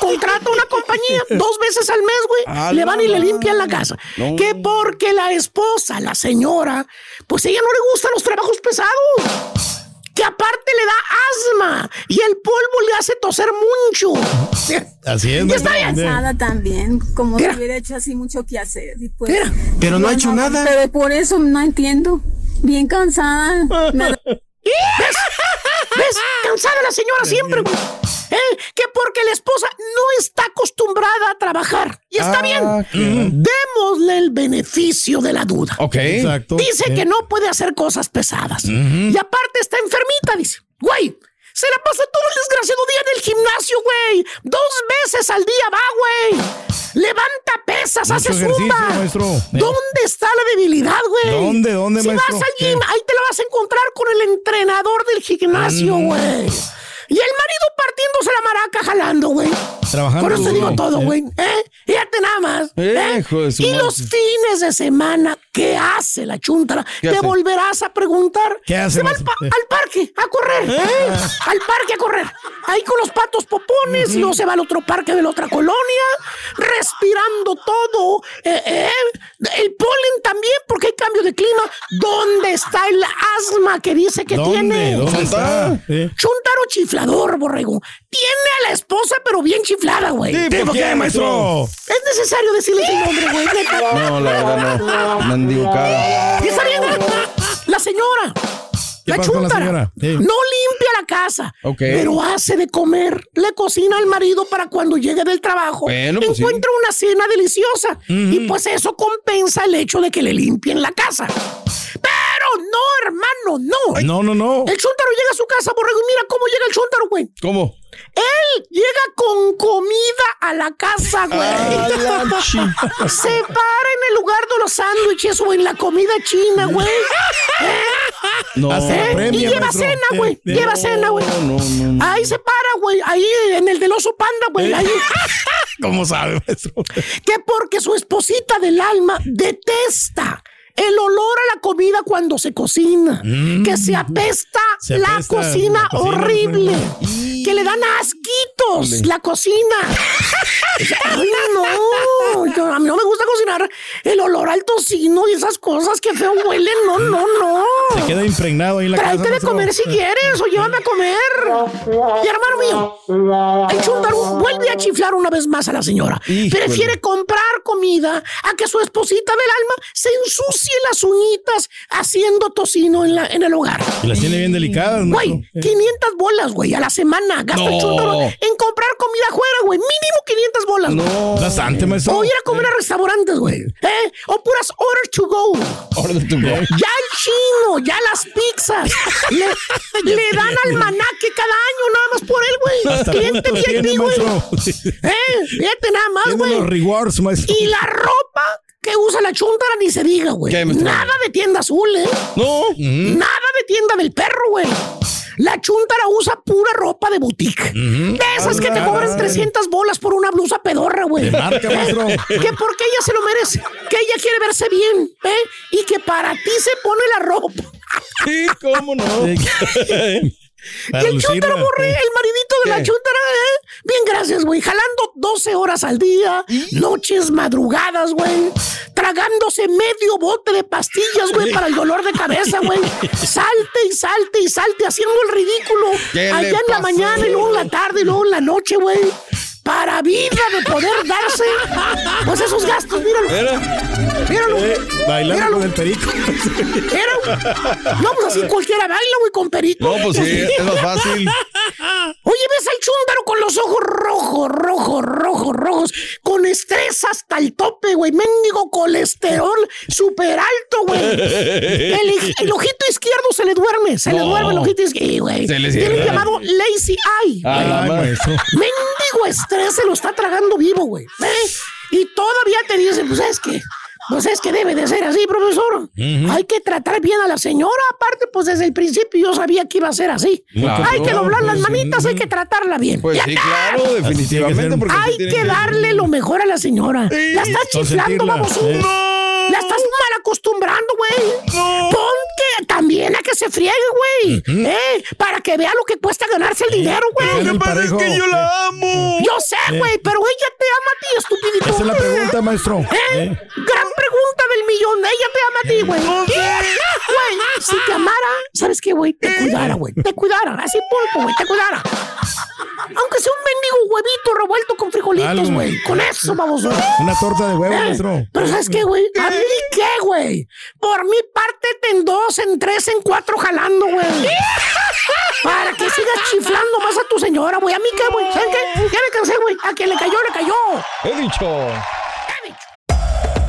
Contrata 0.00 0.50
una 0.50 0.64
compañía 0.66 1.22
dos 1.30 1.58
veces 1.58 1.88
al 1.88 2.00
mes, 2.02 2.16
güey. 2.28 2.42
A 2.58 2.72
Le 2.72 2.84
van 2.84 3.00
y 3.00 3.08
le 3.08 3.18
limpian 3.20 3.56
la 3.56 3.66
casa. 3.68 3.96
No. 4.16 4.36
Que 4.36 4.54
porque 4.54 5.12
la 5.12 5.32
esposa, 5.32 6.00
la 6.00 6.14
señora, 6.14 6.86
pues 7.26 7.44
ella 7.46 7.60
no 7.62 7.72
le 7.72 7.78
gustan 7.92 8.10
los 8.14 8.22
trabajos 8.22 8.58
pesados 8.60 9.83
que 10.14 10.22
aparte 10.24 10.70
le 10.78 10.84
da 10.86 10.92
asma 11.80 11.90
y 12.08 12.20
el 12.20 12.36
polvo 12.36 12.88
le 12.88 12.94
hace 12.98 13.14
toser 13.20 13.48
mucho. 13.88 14.12
Así 15.04 15.34
es, 15.34 15.46
Ya 15.46 15.56
está 15.56 15.72
bien. 15.72 15.86
cansada 15.96 16.34
también, 16.34 16.98
como 17.14 17.36
Mira. 17.36 17.50
si 17.52 17.58
hubiera 17.58 17.76
hecho 17.76 17.96
así 17.96 18.14
mucho 18.14 18.44
que 18.44 18.58
hacer. 18.58 18.94
Y 19.00 19.08
pues, 19.10 19.32
Mira. 19.32 19.52
Pero 19.80 19.98
no 19.98 20.08
ha 20.08 20.12
hecho 20.12 20.32
nada. 20.32 20.64
Pero 20.64 20.90
por 20.92 21.10
eso 21.12 21.38
no 21.38 21.60
entiendo. 21.60 22.20
Bien 22.62 22.86
cansada. 22.86 23.64
Me- 23.92 24.14
¿Ves? 25.96 26.16
Cansada 26.42 26.82
la 26.82 26.90
señora 26.90 27.24
siempre, 27.24 27.60
güey. 27.62 27.74
¿eh? 27.74 28.58
Que 28.74 28.84
porque 28.92 29.22
la 29.24 29.32
esposa 29.32 29.66
no 29.78 30.02
está 30.18 30.44
acostumbrada 30.46 31.30
a 31.30 31.38
trabajar. 31.38 32.00
Y 32.10 32.16
está 32.18 32.38
Ah, 32.38 32.42
bien. 32.42 32.58
claro. 32.58 32.86
Démosle 33.32 34.18
el 34.18 34.30
beneficio 34.30 35.20
de 35.20 35.32
la 35.32 35.44
duda. 35.44 35.76
Ok. 35.78 35.96
Exacto. 35.96 36.56
Dice 36.56 36.94
que 36.94 37.04
no 37.04 37.28
puede 37.28 37.48
hacer 37.48 37.74
cosas 37.74 38.08
pesadas. 38.08 38.64
Y 38.64 39.16
aparte 39.16 39.60
está 39.60 39.76
enfermita, 39.78 40.36
dice. 40.36 40.58
Güey, 40.80 41.16
se 41.54 41.66
la 41.70 41.78
pasa 41.84 42.02
todo 42.12 42.22
el 42.28 42.34
desgraciado 42.42 42.82
día 42.90 43.00
en 43.00 43.16
el 43.16 43.22
gimnasio, 43.22 43.76
güey. 43.82 44.26
Dos 44.42 44.72
veces 45.02 45.30
al 45.30 45.44
día 45.44 45.66
va, 45.72 45.80
güey. 45.98 46.44
Levanta 46.94 47.52
pesas, 47.66 48.08
Mucho 48.10 48.30
hace 48.30 48.44
zumba. 48.44 48.76
maestro. 48.90 49.24
¿Dónde 49.52 50.00
está 50.04 50.26
la 50.26 50.42
debilidad, 50.56 51.00
güey? 51.08 51.44
¿Dónde, 51.44 51.72
dónde, 51.72 52.02
si 52.02 52.08
maestro? 52.08 52.34
vas 52.38 52.42
al 52.44 52.54
gym, 52.58 52.78
¿Qué? 52.78 52.86
ahí 52.88 53.00
te 53.06 53.14
la 53.14 53.20
vas 53.30 53.38
a 53.38 53.42
encontrar 53.42 53.82
con 53.94 54.06
el 54.12 54.20
entrenador 54.32 55.06
del 55.06 55.22
gimnasio, 55.22 55.94
Mm. 55.96 56.08
Y 57.08 57.14
el 57.14 57.20
marido 57.20 57.66
partiéndose 57.76 58.30
la 58.32 58.52
maraca 58.54 58.84
jalando, 58.84 59.28
güey. 59.28 59.50
Trabajando 59.90 60.24
Por 60.24 60.32
eso 60.32 60.44
te 60.44 60.52
digo 60.52 60.72
todo, 60.74 61.00
Eh. 61.00 61.04
güey. 61.04 61.24
¿Eh? 61.36 61.64
Fíjate 61.86 62.20
nada 62.20 62.40
más. 62.40 62.72
¿eh? 62.76 63.16
Hijo 63.20 63.42
de 63.42 63.52
su 63.52 63.62
Y 63.62 63.66
madre. 63.70 63.78
los 63.84 63.94
fines 63.96 64.60
de 64.60 64.72
semana, 64.72 65.38
¿qué 65.52 65.76
hace 65.76 66.26
la 66.26 66.38
chuntara? 66.38 66.84
¿Qué 67.00 67.10
Te 67.10 67.16
hace? 67.18 67.26
volverás 67.26 67.82
a 67.82 67.92
preguntar. 67.92 68.60
¿Qué 68.66 68.76
hace, 68.76 68.98
Se 68.98 69.02
va 69.04 69.10
al, 69.10 69.22
pa- 69.24 69.34
al 69.40 69.66
parque 69.68 70.12
a 70.16 70.26
correr. 70.28 70.70
¿eh? 70.70 71.10
Al 71.46 71.58
parque 71.58 71.92
a 71.94 71.96
correr. 71.96 72.26
Ahí 72.66 72.82
con 72.82 72.98
los 72.98 73.10
patos 73.10 73.44
popones. 73.46 74.14
Y 74.14 74.18
luego 74.18 74.34
se 74.34 74.44
va 74.44 74.54
al 74.54 74.60
otro 74.60 74.80
parque 74.84 75.14
de 75.14 75.22
la 75.22 75.28
otra 75.28 75.48
colonia. 75.48 75.74
Respirando 76.56 77.54
todo. 77.64 78.22
eh, 78.44 78.62
eh, 78.66 78.90
el 79.56 79.74
polen 79.74 80.22
también, 80.22 80.54
porque 80.66 80.88
hay 80.88 80.92
cambio 80.94 81.22
de 81.22 81.34
clima. 81.34 81.62
¿Dónde 82.00 82.52
está 82.52 82.88
el 82.88 83.02
asma 83.38 83.80
que 83.80 83.94
dice 83.94 84.24
que 84.24 84.36
¿Dónde? 84.36 84.52
tiene? 84.52 84.96
¿Dónde 84.96 85.22
está? 85.22 85.68
Chuntaro 85.86 86.62
chiflador, 86.98 87.38
borrego. 87.38 87.80
Tiene 88.08 88.50
a 88.64 88.68
la 88.68 88.74
esposa, 88.74 89.16
pero 89.24 89.42
bien 89.42 89.62
chiflada, 89.62 90.10
güey. 90.10 90.34
Sí, 90.34 90.64
¿por 90.64 90.72
qué, 90.72 90.94
maestro? 90.94 91.64
Es 91.64 92.02
necesario 92.06 92.52
decirle 92.52 92.86
su 92.86 92.92
nombre, 92.98 93.28
güey. 93.32 93.46
No, 94.08 94.20
la 94.20 94.30
verdad 94.32 94.78
no. 94.78 95.20
Mendigo 95.26 95.64
cara. 95.72 96.40
Y 96.44 96.48
está 96.48 96.64
bien, 96.64 96.82
la 97.66 97.78
señora. 97.78 98.32
¿Qué 99.04 99.10
La 99.10 99.18
chuntara. 99.18 99.92
Sí. 100.00 100.06
No 100.14 100.16
limpia 100.16 100.88
la 100.98 101.06
casa, 101.06 101.54
Ok. 101.62 101.76
pero 101.78 102.22
hace 102.22 102.56
de 102.56 102.68
comer. 102.68 103.22
Le 103.34 103.52
cocina 103.52 103.98
al 103.98 104.06
marido 104.06 104.46
para 104.46 104.68
cuando 104.68 104.96
llegue 104.96 105.24
del 105.24 105.42
trabajo 105.42 105.80
Bueno, 105.80 106.20
pues 106.24 106.38
sí. 106.38 106.42
encuentre 106.42 106.70
una 106.82 106.90
cena 106.90 107.24
deliciosa. 107.28 107.98
Y 108.08 108.40
pues 108.48 108.66
eso 108.66 108.96
compensa 108.96 109.64
el 109.66 109.74
hecho 109.74 110.00
de 110.00 110.10
que 110.10 110.22
le 110.22 110.32
limpien 110.32 110.80
la 110.80 110.90
casa. 110.92 111.26
Pero 111.26 112.14
no, 112.74 113.06
hermano, 113.06 113.70
no. 113.72 114.00
No, 114.02 114.22
no, 114.22 114.34
no. 114.34 114.64
El 114.66 114.76
chúntaro 114.76 115.10
llega 115.10 115.30
a 115.32 115.34
su 115.34 115.46
casa, 115.46 115.72
borrego, 115.76 115.98
y 116.00 116.06
mira 116.12 116.22
cómo 116.28 116.46
llega 116.46 116.66
el 116.66 116.72
chúntaro, 116.74 117.08
güey. 117.08 117.28
¿Cómo? 117.40 117.74
Él 118.14 118.66
llega 118.70 119.04
con 119.14 119.56
comida 119.56 120.26
a 120.40 120.54
la 120.54 120.72
casa, 120.72 121.26
güey. 121.26 121.40
Ah, 121.40 123.08
Se 123.08 123.28
para 123.28 123.88
en 123.94 124.02
el 124.08 124.14
lugar 124.16 124.40
de 124.48 124.58
los 124.60 124.72
sándwiches 124.72 125.40
o 125.40 125.52
en 125.52 125.62
la 125.64 125.74
comida 125.74 126.12
china, 126.24 126.66
güey. 126.66 126.88
No. 128.56 128.72
¿Eh? 128.76 129.10
premia, 129.14 129.40
y 129.40 129.46
lleva 129.46 129.60
maestro. 129.60 129.86
cena, 129.86 130.06
güey. 130.16 130.34
sí. 130.34 130.40
Lleva 130.52 130.76
cena, 130.76 131.08
güey. 131.10 131.24
No, 131.26 131.40
no, 131.40 131.92
no. 131.92 132.04
Ahí 132.04 132.24
se 132.24 132.38
para, 132.38 132.68
güey. 132.80 133.00
Ahí 133.04 133.26
en 133.52 133.68
el 133.68 133.78
del 133.78 133.92
oso 133.92 134.16
panda, 134.16 134.46
güey. 134.52 134.72
Ahí. 134.72 134.88
¿Cómo 135.82 136.04
sabe, 136.04 136.40
maestro? 136.46 136.72
Que 137.24 137.38
porque 137.46 137.80
su 137.80 137.94
esposita 137.94 138.58
del 138.58 138.80
alma 138.80 139.18
detesta 139.24 140.42
el 140.76 140.98
olor 140.98 141.38
a 141.50 141.54
la 141.54 141.60
comida 141.60 141.98
cuando 142.04 142.38
se 142.38 142.52
cocina. 142.52 143.22
Que 143.64 143.76
se 143.76 143.94
apesta 143.96 144.60
Mm. 144.88 144.94
La 144.98 145.22
cocina 145.26 145.82
la 145.82 145.88
cocina, 145.88 145.88
horrible. 145.92 146.72
sí. 147.00 147.33
Que 147.44 147.54
le 147.54 147.62
dan 147.64 147.78
asquitos 148.00 149.06
la 149.06 149.18
cocina. 149.20 149.76
Ay, 151.04 151.28
no. 151.54 152.46
Yo- 152.54 152.72
a 152.72 152.78
mí 152.78 152.86
no 152.86 152.96
me 152.96 153.04
gusta 153.04 153.24
cocinar 153.24 153.68
el 154.04 154.20
olor 154.20 154.48
al 154.48 154.64
tocino 154.64 155.28
y 155.28 155.32
esas 155.34 155.58
cosas 155.58 156.00
que 156.00 156.12
feo 156.14 156.32
huelen. 156.44 156.74
No, 156.86 156.98
no, 156.98 157.24
no. 157.40 157.64
Se 158.00 158.06
queda 158.06 158.24
impregnado 158.24 158.78
ahí 158.78 158.86
en 158.86 158.92
la 158.92 158.98
casa. 158.98 159.10
Tráete 159.16 159.30
de 159.34 159.40
comer 159.40 159.72
si 159.72 159.82
quieres 159.84 160.40
o 160.40 160.46
llévame 160.46 160.78
a 160.78 160.82
comer. 160.82 161.18
Y 162.24 162.26
hermano 162.28 162.58
mío, 162.60 163.68
el 163.70 163.80
chúntaro 163.82 164.16
vuelve 164.36 164.70
a 164.70 164.76
chiflar 164.76 165.14
una 165.14 165.30
vez 165.30 165.46
más 165.46 165.68
a 165.68 165.72
la 165.72 165.82
señora. 165.82 166.20
Híjole. 166.26 166.50
Prefiere 166.64 167.00
comprar 167.00 167.38
comida 167.62 168.22
a 168.44 168.54
que 168.56 168.66
su 168.66 168.80
esposita 168.80 169.32
del 169.32 169.50
alma 169.50 169.88
se 169.92 170.08
ensucie 170.24 170.72
las 170.90 171.02
uñitas 171.04 171.68
haciendo 171.90 172.50
tocino 172.50 173.04
en, 173.04 173.14
la, 173.14 173.26
en 173.26 173.42
el 173.42 173.54
hogar. 173.54 173.80
Y 174.02 174.06
las 174.08 174.18
tiene 174.18 174.38
bien 174.38 174.52
delicadas, 174.52 175.04
Güey, 175.06 175.28
maestro. 175.30 175.60
500 175.60 176.10
bolas, 176.16 176.52
güey, 176.52 176.74
a 176.74 176.80
la 176.80 176.90
semana. 176.90 177.33
Gasta 177.42 177.64
el 177.64 177.70
No. 177.72 177.80
chúntaro 177.80 178.20
en 178.22 178.56
comprar 178.56 178.88
comida 178.98 179.24
afuera, 179.30 179.56
güey. 179.64 179.78
Mínimo 179.78 180.18
500 180.26 180.66
bolas. 180.66 180.94
güey. 180.94 181.06
No. 181.06 181.34
Bastante, 181.40 181.86
maestro. 181.86 182.18
O 182.18 182.24
ir 182.24 182.30
a 182.38 182.42
comer 182.44 182.66
a 182.66 182.70
restaurantes, 182.76 183.38
güey. 183.38 183.60
¿Eh? 183.82 184.12
O 184.28 184.42
puras 184.42 184.70
order 184.76 185.08
to 185.12 185.26
go. 185.26 185.52
Order 186.02 186.28
to 186.28 186.36
go. 186.36 186.54
Ya 186.78 186.90
el 187.00 187.08
chino, 187.18 187.78
ya 187.84 187.96
las 188.10 188.24
pizzas. 188.26 188.90
Le, 189.30 189.46
le 190.14 190.30
dan 190.32 190.54
almanaque 190.66 191.28
cada 191.36 191.54
año 191.54 191.84
nada 191.92 192.06
más 192.12 192.22
por 192.22 192.42
él, 192.42 192.56
güey. 192.62 192.94
Hasta 192.98 193.12
Cliente 193.12 193.50
VIP, 193.52 193.98
güey. 193.98 194.16
Eh, 195.02 195.46
fíjate 195.48 195.90
nada 195.92 196.08
más, 196.10 196.24
Tiene 196.24 196.46
los 196.46 196.56
güey. 196.66 196.70
rewards, 196.80 197.20
maestro. 197.20 197.54
Y 197.58 197.66
la 197.66 197.80
ropa 197.80 198.60
que 198.84 198.96
usa 198.96 199.22
la 199.22 199.32
chuntara 199.32 199.76
ni 199.80 199.90
se 199.90 200.04
diga, 200.04 200.32
güey. 200.32 200.52
Nada 200.66 201.12
de 201.24 201.30
tienda 201.30 201.60
azul, 201.60 201.88
¿eh? 201.96 202.08
No. 202.36 202.64
Nada 202.76 203.48
de 203.56 203.64
tienda 203.66 203.96
del 203.96 204.12
perro, 204.12 204.50
güey. 204.50 204.66
La 205.38 205.60
chuntara 205.60 206.04
usa 206.16 206.38
pura 206.44 206.70
ropa 206.74 207.10
de 207.10 207.18
boutique. 207.18 207.72
De 207.72 208.20
esas 208.36 208.60
que 208.60 208.70
te 208.70 208.84
cobran 208.84 209.10
ah, 209.10 209.16
300 209.16 209.68
bolas 209.68 209.98
por 209.98 210.14
una 210.14 210.30
blusa 210.30 210.62
pedorra, 210.62 211.04
güey. 211.04 211.30
Marca. 211.30 211.60
Que 211.60 212.52
porque 212.52 212.84
ella 212.84 213.02
se 213.04 213.12
lo 213.14 213.22
merece. 213.22 213.62
Que 213.88 213.96
ella 213.96 214.14
quiere 214.20 214.38
verse 214.38 214.68
bien, 214.68 215.10
¿eh? 215.24 215.48
Y 215.72 215.84
que 215.86 215.98
para 215.98 216.32
ti 216.32 216.50
se 216.60 216.70
pone 216.82 217.00
la 217.18 217.26
ropa. 217.26 217.62
Sí, 218.24 218.46
cómo 218.60 218.94
no. 218.94 219.04
Para 220.90 221.04
y 221.04 221.06
el 221.06 221.20
borré, 221.20 221.90
el 221.90 222.10
maridito 222.14 222.56
de 222.64 222.70
la 222.70 222.76
¿Qué? 222.76 222.82
chúntara, 222.84 223.18
¿eh? 223.18 223.66
Bien, 223.84 224.00
gracias, 224.06 224.44
güey. 224.44 224.60
Jalando 224.60 225.12
12 225.16 225.54
horas 225.54 225.84
al 225.84 225.98
día, 225.98 226.44
noches, 226.72 227.30
madrugadas, 227.30 228.12
güey. 228.12 228.52
Tragándose 228.94 229.68
medio 229.68 230.18
bote 230.18 230.52
de 230.52 230.64
pastillas, 230.64 231.32
güey, 231.32 231.52
para 231.52 231.66
el 231.66 231.74
dolor 231.74 232.04
de 232.04 232.12
cabeza, 232.12 232.60
güey. 232.60 232.78
Salte 233.14 233.86
y 233.88 233.92
salte 233.92 234.40
y 234.40 234.48
salte, 234.48 234.86
haciendo 234.86 235.14
el 235.28 235.34
ridículo. 235.34 235.86
¿Qué 236.12 236.30
Allá 236.30 236.48
en 236.48 236.72
la 236.72 236.80
mañana 236.80 237.26
y 237.26 237.30
luego 237.30 237.48
en 237.48 237.54
la 237.54 237.68
tarde 237.68 238.00
y 238.02 238.04
luego 238.04 238.24
en 238.24 238.30
la 238.30 238.40
noche, 238.40 238.76
güey. 238.76 239.00
Para 239.64 240.02
vida 240.02 240.28
de 240.52 240.70
poder 240.70 241.06
darse, 241.06 241.44
pues 242.26 242.38
esos 242.40 242.66
gastos, 242.66 243.02
míralo. 243.02 243.60
Míralo. 244.28 244.58
Eh, 244.58 244.76
bailando 245.08 245.34
Míralo. 245.34 245.56
con 245.56 245.62
el 245.66 245.72
perico. 245.72 246.10
Míralo. 246.12 248.00
No, 248.02 248.12
pues 248.14 248.26
así 248.36 248.42
cualquiera 248.46 248.86
baila, 248.86 249.16
güey, 249.20 249.32
con 249.32 249.48
perico. 249.48 249.84
No, 249.86 250.02
pues 250.02 250.16
sí, 250.18 250.42
es 250.58 250.64
más 250.64 250.80
fácil. 250.80 251.26
Oye, 252.24 252.44
ves 252.50 252.68
al 252.68 252.78
chúndaro 252.80 253.24
con 253.24 253.40
los 253.40 253.56
ojos 253.56 253.78
rojos, 253.80 254.48
rojos, 254.50 255.02
rojos, 255.02 255.56
rojos, 255.56 255.92
con 256.22 256.44
estrés 256.44 257.02
hasta 257.10 257.38
el 257.38 257.54
tope, 257.54 257.94
güey. 257.94 258.12
Mendigo 258.12 258.70
colesterol 258.70 259.56
súper 259.88 260.38
alto, 260.38 260.84
güey. 260.86 261.00
El, 261.02 262.10
el 262.40 262.52
ojito 262.52 262.84
izquierdo 262.90 263.28
se 263.34 263.44
le 263.46 263.54
duerme, 263.54 263.98
se 263.98 264.12
le 264.12 264.20
duerme 264.20 264.52
el 264.52 264.58
ojito 264.58 264.82
izquierdo, 264.82 265.22
güey. 265.24 265.46
Tiene 265.46 266.04
llamado 266.04 266.38
lazy 266.40 266.96
eye. 267.24 267.40
Ah, 267.46 267.84
güey. 267.86 268.10
Ay, 268.10 269.08
se 269.70 269.84
lo 269.86 269.92
está 269.92 270.12
tragando 270.14 270.56
vivo, 270.56 270.84
güey. 270.84 271.04
¿eh? 271.04 271.46
Y 271.90 272.06
todavía 272.14 272.58
te 272.68 272.76
dicen, 272.78 273.06
pues 273.08 273.20
es 273.20 273.38
que, 273.40 273.60
pues 274.08 274.26
es 274.26 274.40
que 274.40 274.52
debe 274.52 274.74
de 274.74 274.86
ser 274.86 275.04
así, 275.04 275.26
profesor. 275.26 275.88
Hay 276.30 276.44
que 276.44 276.60
tratar 276.60 277.00
bien 277.00 277.20
a 277.20 277.28
la 277.28 277.38
señora. 277.38 277.72
Aparte, 277.94 278.26
pues 278.32 278.46
desde 278.46 278.64
el 278.64 278.72
principio 278.72 279.28
yo 279.28 279.34
sabía 279.34 279.66
que 279.66 279.78
iba 279.78 279.88
a 279.88 279.92
ser 279.92 280.10
así. 280.10 280.44
Claro. 280.52 280.84
Hay 280.90 281.02
que 281.02 281.12
doblar 281.12 281.42
las 281.42 281.58
Pues, 281.58 281.68
manitas, 281.70 282.04
hay 282.06 282.14
que 282.14 282.26
tratarla 282.26 282.78
bien. 282.78 283.00
Pues 283.00 283.20
sí, 283.24 283.34
claro, 283.34 283.94
definitivamente. 283.94 284.76
Porque 284.76 284.94
Hay 284.96 285.16
que 285.16 285.44
darle 285.44 285.94
lo 285.94 286.06
mejor 286.06 286.42
a 286.42 286.46
la 286.46 286.58
señora. 286.58 287.08
La 287.10 287.42
estás 287.42 287.68
chiflando, 287.70 288.26
vamos. 288.26 288.56
Eh. 288.60 288.80
La 289.50 289.58
estás 289.58 289.78
mal 289.78 290.20
acostumbrando, 290.20 290.86
güey. 290.96 291.30
Que 291.50 292.33
también 292.66 293.14
a 293.16 293.20
que 293.20 293.34
se 293.34 293.50
friegue, 293.50 293.72
güey. 294.22 294.42
Eh, 294.66 295.04
para 295.16 295.40
que 295.40 295.56
vea 295.56 295.72
lo 295.76 295.84
que 295.84 295.96
cuesta 295.98 296.26
ganarse 296.30 296.64
el 296.68 296.74
dinero, 296.74 297.06
que 297.18 297.24
güey. 297.24 297.36
gane 297.38 297.50
el 297.50 297.58
parejo. 297.58 297.98
la 298.30 298.66
amo. 298.68 299.18
Yo 299.24 299.32
sé, 299.40 299.56
güey, 299.78 299.98
pero 299.98 300.20
ella 300.20 300.48
te 300.58 300.66
ama 300.66 300.90
a 300.90 300.98
ti, 301.00 301.06
estupidito. 301.18 301.70
Esa 301.70 301.80
es 301.80 301.86
la 301.86 301.94
pregunta, 301.96 302.42
maestro. 302.42 302.78
¿Eh? 302.80 302.86
Eh. 303.14 303.38
Gran 303.56 303.86
del 304.56 304.66
millón. 304.66 304.98
Ella 304.98 305.28
te 305.32 305.40
ama 305.48 305.58
a 305.64 305.68
ti, 305.68 305.82
güey. 305.82 306.00
Güey, 306.04 307.38
si 307.60 307.76
te 307.86 307.92
amara, 307.92 308.14
¿sabes 308.52 308.80
qué, 308.80 308.92
güey? 308.92 309.12
Te 309.14 309.34
cuidara, 309.36 309.74
güey. 309.74 309.94
Te 309.94 310.12
cuidara. 310.14 310.54
Así 310.62 310.78
punto, 310.90 311.24
güey. 311.24 311.34
Te 311.36 311.46
cuidara. 311.46 311.82
Aunque 312.86 313.18
sea 313.20 313.32
un 313.32 313.44
mendigo 313.44 313.94
huevito 313.94 314.34
revuelto 314.40 314.76
con 314.76 314.92
frijolitos, 314.92 315.50
güey. 315.50 315.82
Con 315.82 316.00
eso 316.00 316.34
vamos, 316.34 316.64
güey. 316.64 316.76
Una 317.00 317.18
torta 317.18 317.48
de 317.48 317.54
huevo, 317.56 317.74
Eh, 317.74 317.78
maestro. 317.78 318.26
Pero 318.32 318.46
¿sabes 318.48 318.68
qué, 318.68 318.82
güey? 318.84 319.04
¿A 319.18 319.30
mí 319.30 319.36
qué, 319.72 319.88
güey? 320.02 320.48
Por 320.80 321.04
mi 321.04 321.16
parte, 321.34 321.68
en 321.92 322.04
dos, 322.04 322.38
en 322.38 322.58
tres, 322.58 322.88
en 322.88 323.00
cuatro 323.02 323.36
jalando, 323.38 323.86
güey. 323.86 324.28
Para 325.42 325.72
que 325.72 325.88
sigas 325.90 326.30
chiflando 326.30 326.78
más 326.82 326.96
a 326.96 327.04
tu 327.08 327.18
señora, 327.18 327.58
güey. 327.58 327.74
A 327.74 327.78
mí 327.78 327.88
qué, 327.96 328.04
güey. 328.12 328.32
¿Saben 328.32 328.50
qué? 328.50 328.80
Ya 328.92 328.98
me 329.00 329.10
cansé, 329.12 329.36
güey. 329.42 329.56
A 329.62 329.72
quien 329.72 329.88
le 329.90 329.96
cayó, 329.96 330.18
le 330.28 330.34
cayó. 330.34 330.54
He 331.04 331.20
dicho. 331.20 331.44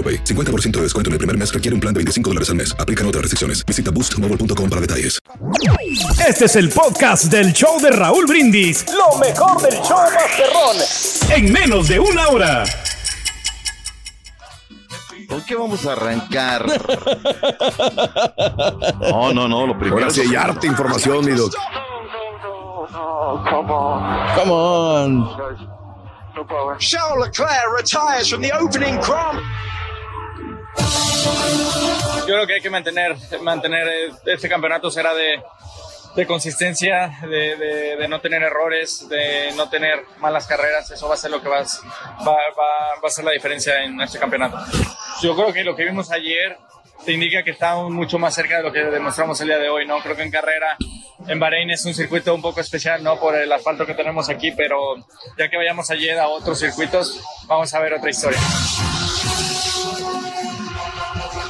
AroPay. 0.00 0.24
50% 0.24 0.70
de 0.78 0.82
descuento 0.84 1.10
en 1.10 1.12
el 1.12 1.18
primer 1.18 1.36
mes 1.36 1.52
requiere 1.52 1.74
un 1.74 1.80
plan 1.80 1.92
de 1.92 1.98
25 1.98 2.30
dólares 2.30 2.48
al 2.48 2.56
mes. 2.56 2.74
Aplican 2.78 3.06
otras 3.06 3.22
restricciones. 3.22 3.64
Visita 3.66 3.90
boostmobile.com 3.90 4.70
para 4.70 4.80
detalles. 4.80 5.18
Este 6.26 6.46
es 6.46 6.56
el 6.56 6.70
podcast 6.70 7.24
del 7.24 7.52
show 7.52 7.80
de 7.80 7.90
Raúl 7.90 8.26
Brindis. 8.26 8.86
Lo 8.92 9.18
mejor 9.18 9.60
del 9.62 9.74
show 9.82 9.98
Masterrón. 10.14 10.76
En 11.30 11.52
menos 11.52 11.88
de 11.88 11.98
una 11.98 12.28
hora. 12.28 12.64
¿Con 15.28 15.42
qué 15.44 15.54
vamos 15.54 15.86
a 15.86 15.92
arrancar? 15.92 16.66
No, 19.00 19.32
no, 19.32 19.46
no, 19.46 19.66
lo 19.66 19.78
primero. 19.78 19.98
Ahora 19.98 20.10
sí 20.10 20.22
hay 20.22 20.34
harta 20.34 20.66
información, 20.66 21.24
mi 21.24 21.32
doc. 21.32 21.54
Come 24.34 24.50
on. 24.50 25.28
Charles 26.78 27.26
Leclerc 27.26 27.72
retires 27.76 28.28
from 28.30 28.40
the 28.40 28.50
opening 28.52 28.98
Grand 29.00 29.38
Yo 30.76 32.24
creo 32.36 32.46
que 32.46 32.54
hay 32.54 32.60
que 32.60 32.70
mantener, 32.70 33.16
mantener 33.40 33.88
este 34.26 34.48
campeonato 34.48 34.90
será 34.90 35.12
de, 35.14 35.42
de 36.14 36.26
consistencia, 36.26 37.18
de, 37.22 37.56
de- 37.56 37.96
de 37.96 38.08
no 38.08 38.20
tener 38.20 38.42
errores, 38.42 39.08
de 39.08 39.52
no 39.56 39.68
tener 39.68 40.04
malas 40.18 40.46
carreras. 40.46 40.90
Eso 40.90 41.08
va 41.08 41.14
a 41.14 41.18
ser 41.18 41.30
lo 41.30 41.42
que 41.42 41.48
va, 41.48 41.58
a- 41.58 42.22
va, 42.24 42.32
va- 42.32 43.00
va 43.02 43.08
a 43.08 43.10
ser 43.10 43.24
la 43.24 43.32
diferencia 43.32 43.82
en 43.82 44.00
este 44.00 44.18
campeonato. 44.18 44.58
Yo 45.22 45.34
creo 45.34 45.52
que 45.52 45.64
lo 45.64 45.74
que 45.76 45.84
vimos 45.84 46.10
ayer 46.12 46.56
te 47.04 47.12
indica 47.12 47.42
que 47.42 47.50
estamos 47.50 47.90
mucho 47.90 48.18
más 48.18 48.34
cerca 48.34 48.58
de 48.58 48.62
lo 48.62 48.72
que 48.72 48.80
demostramos 48.84 49.40
el 49.40 49.48
día 49.48 49.58
de 49.58 49.68
hoy, 49.70 49.86
¿no? 49.86 49.98
Creo 50.00 50.14
que 50.16 50.22
en 50.22 50.30
carrera 50.30 50.76
en 51.26 51.38
Bahrein 51.40 51.70
es 51.70 51.84
un 51.84 51.94
circuito 51.94 52.34
un 52.34 52.42
poco 52.42 52.60
especial, 52.60 53.02
¿no? 53.02 53.18
Por 53.18 53.34
el 53.36 53.50
asfalto 53.52 53.86
que 53.86 53.94
tenemos 53.94 54.28
aquí, 54.28 54.52
pero 54.52 54.96
ya 55.38 55.48
que 55.48 55.56
vayamos 55.56 55.90
ayer 55.90 56.18
a 56.18 56.28
otros 56.28 56.58
circuitos, 56.60 57.20
vamos 57.46 57.72
a 57.74 57.80
ver 57.80 57.94
otra 57.94 58.10
historia. 58.10 58.38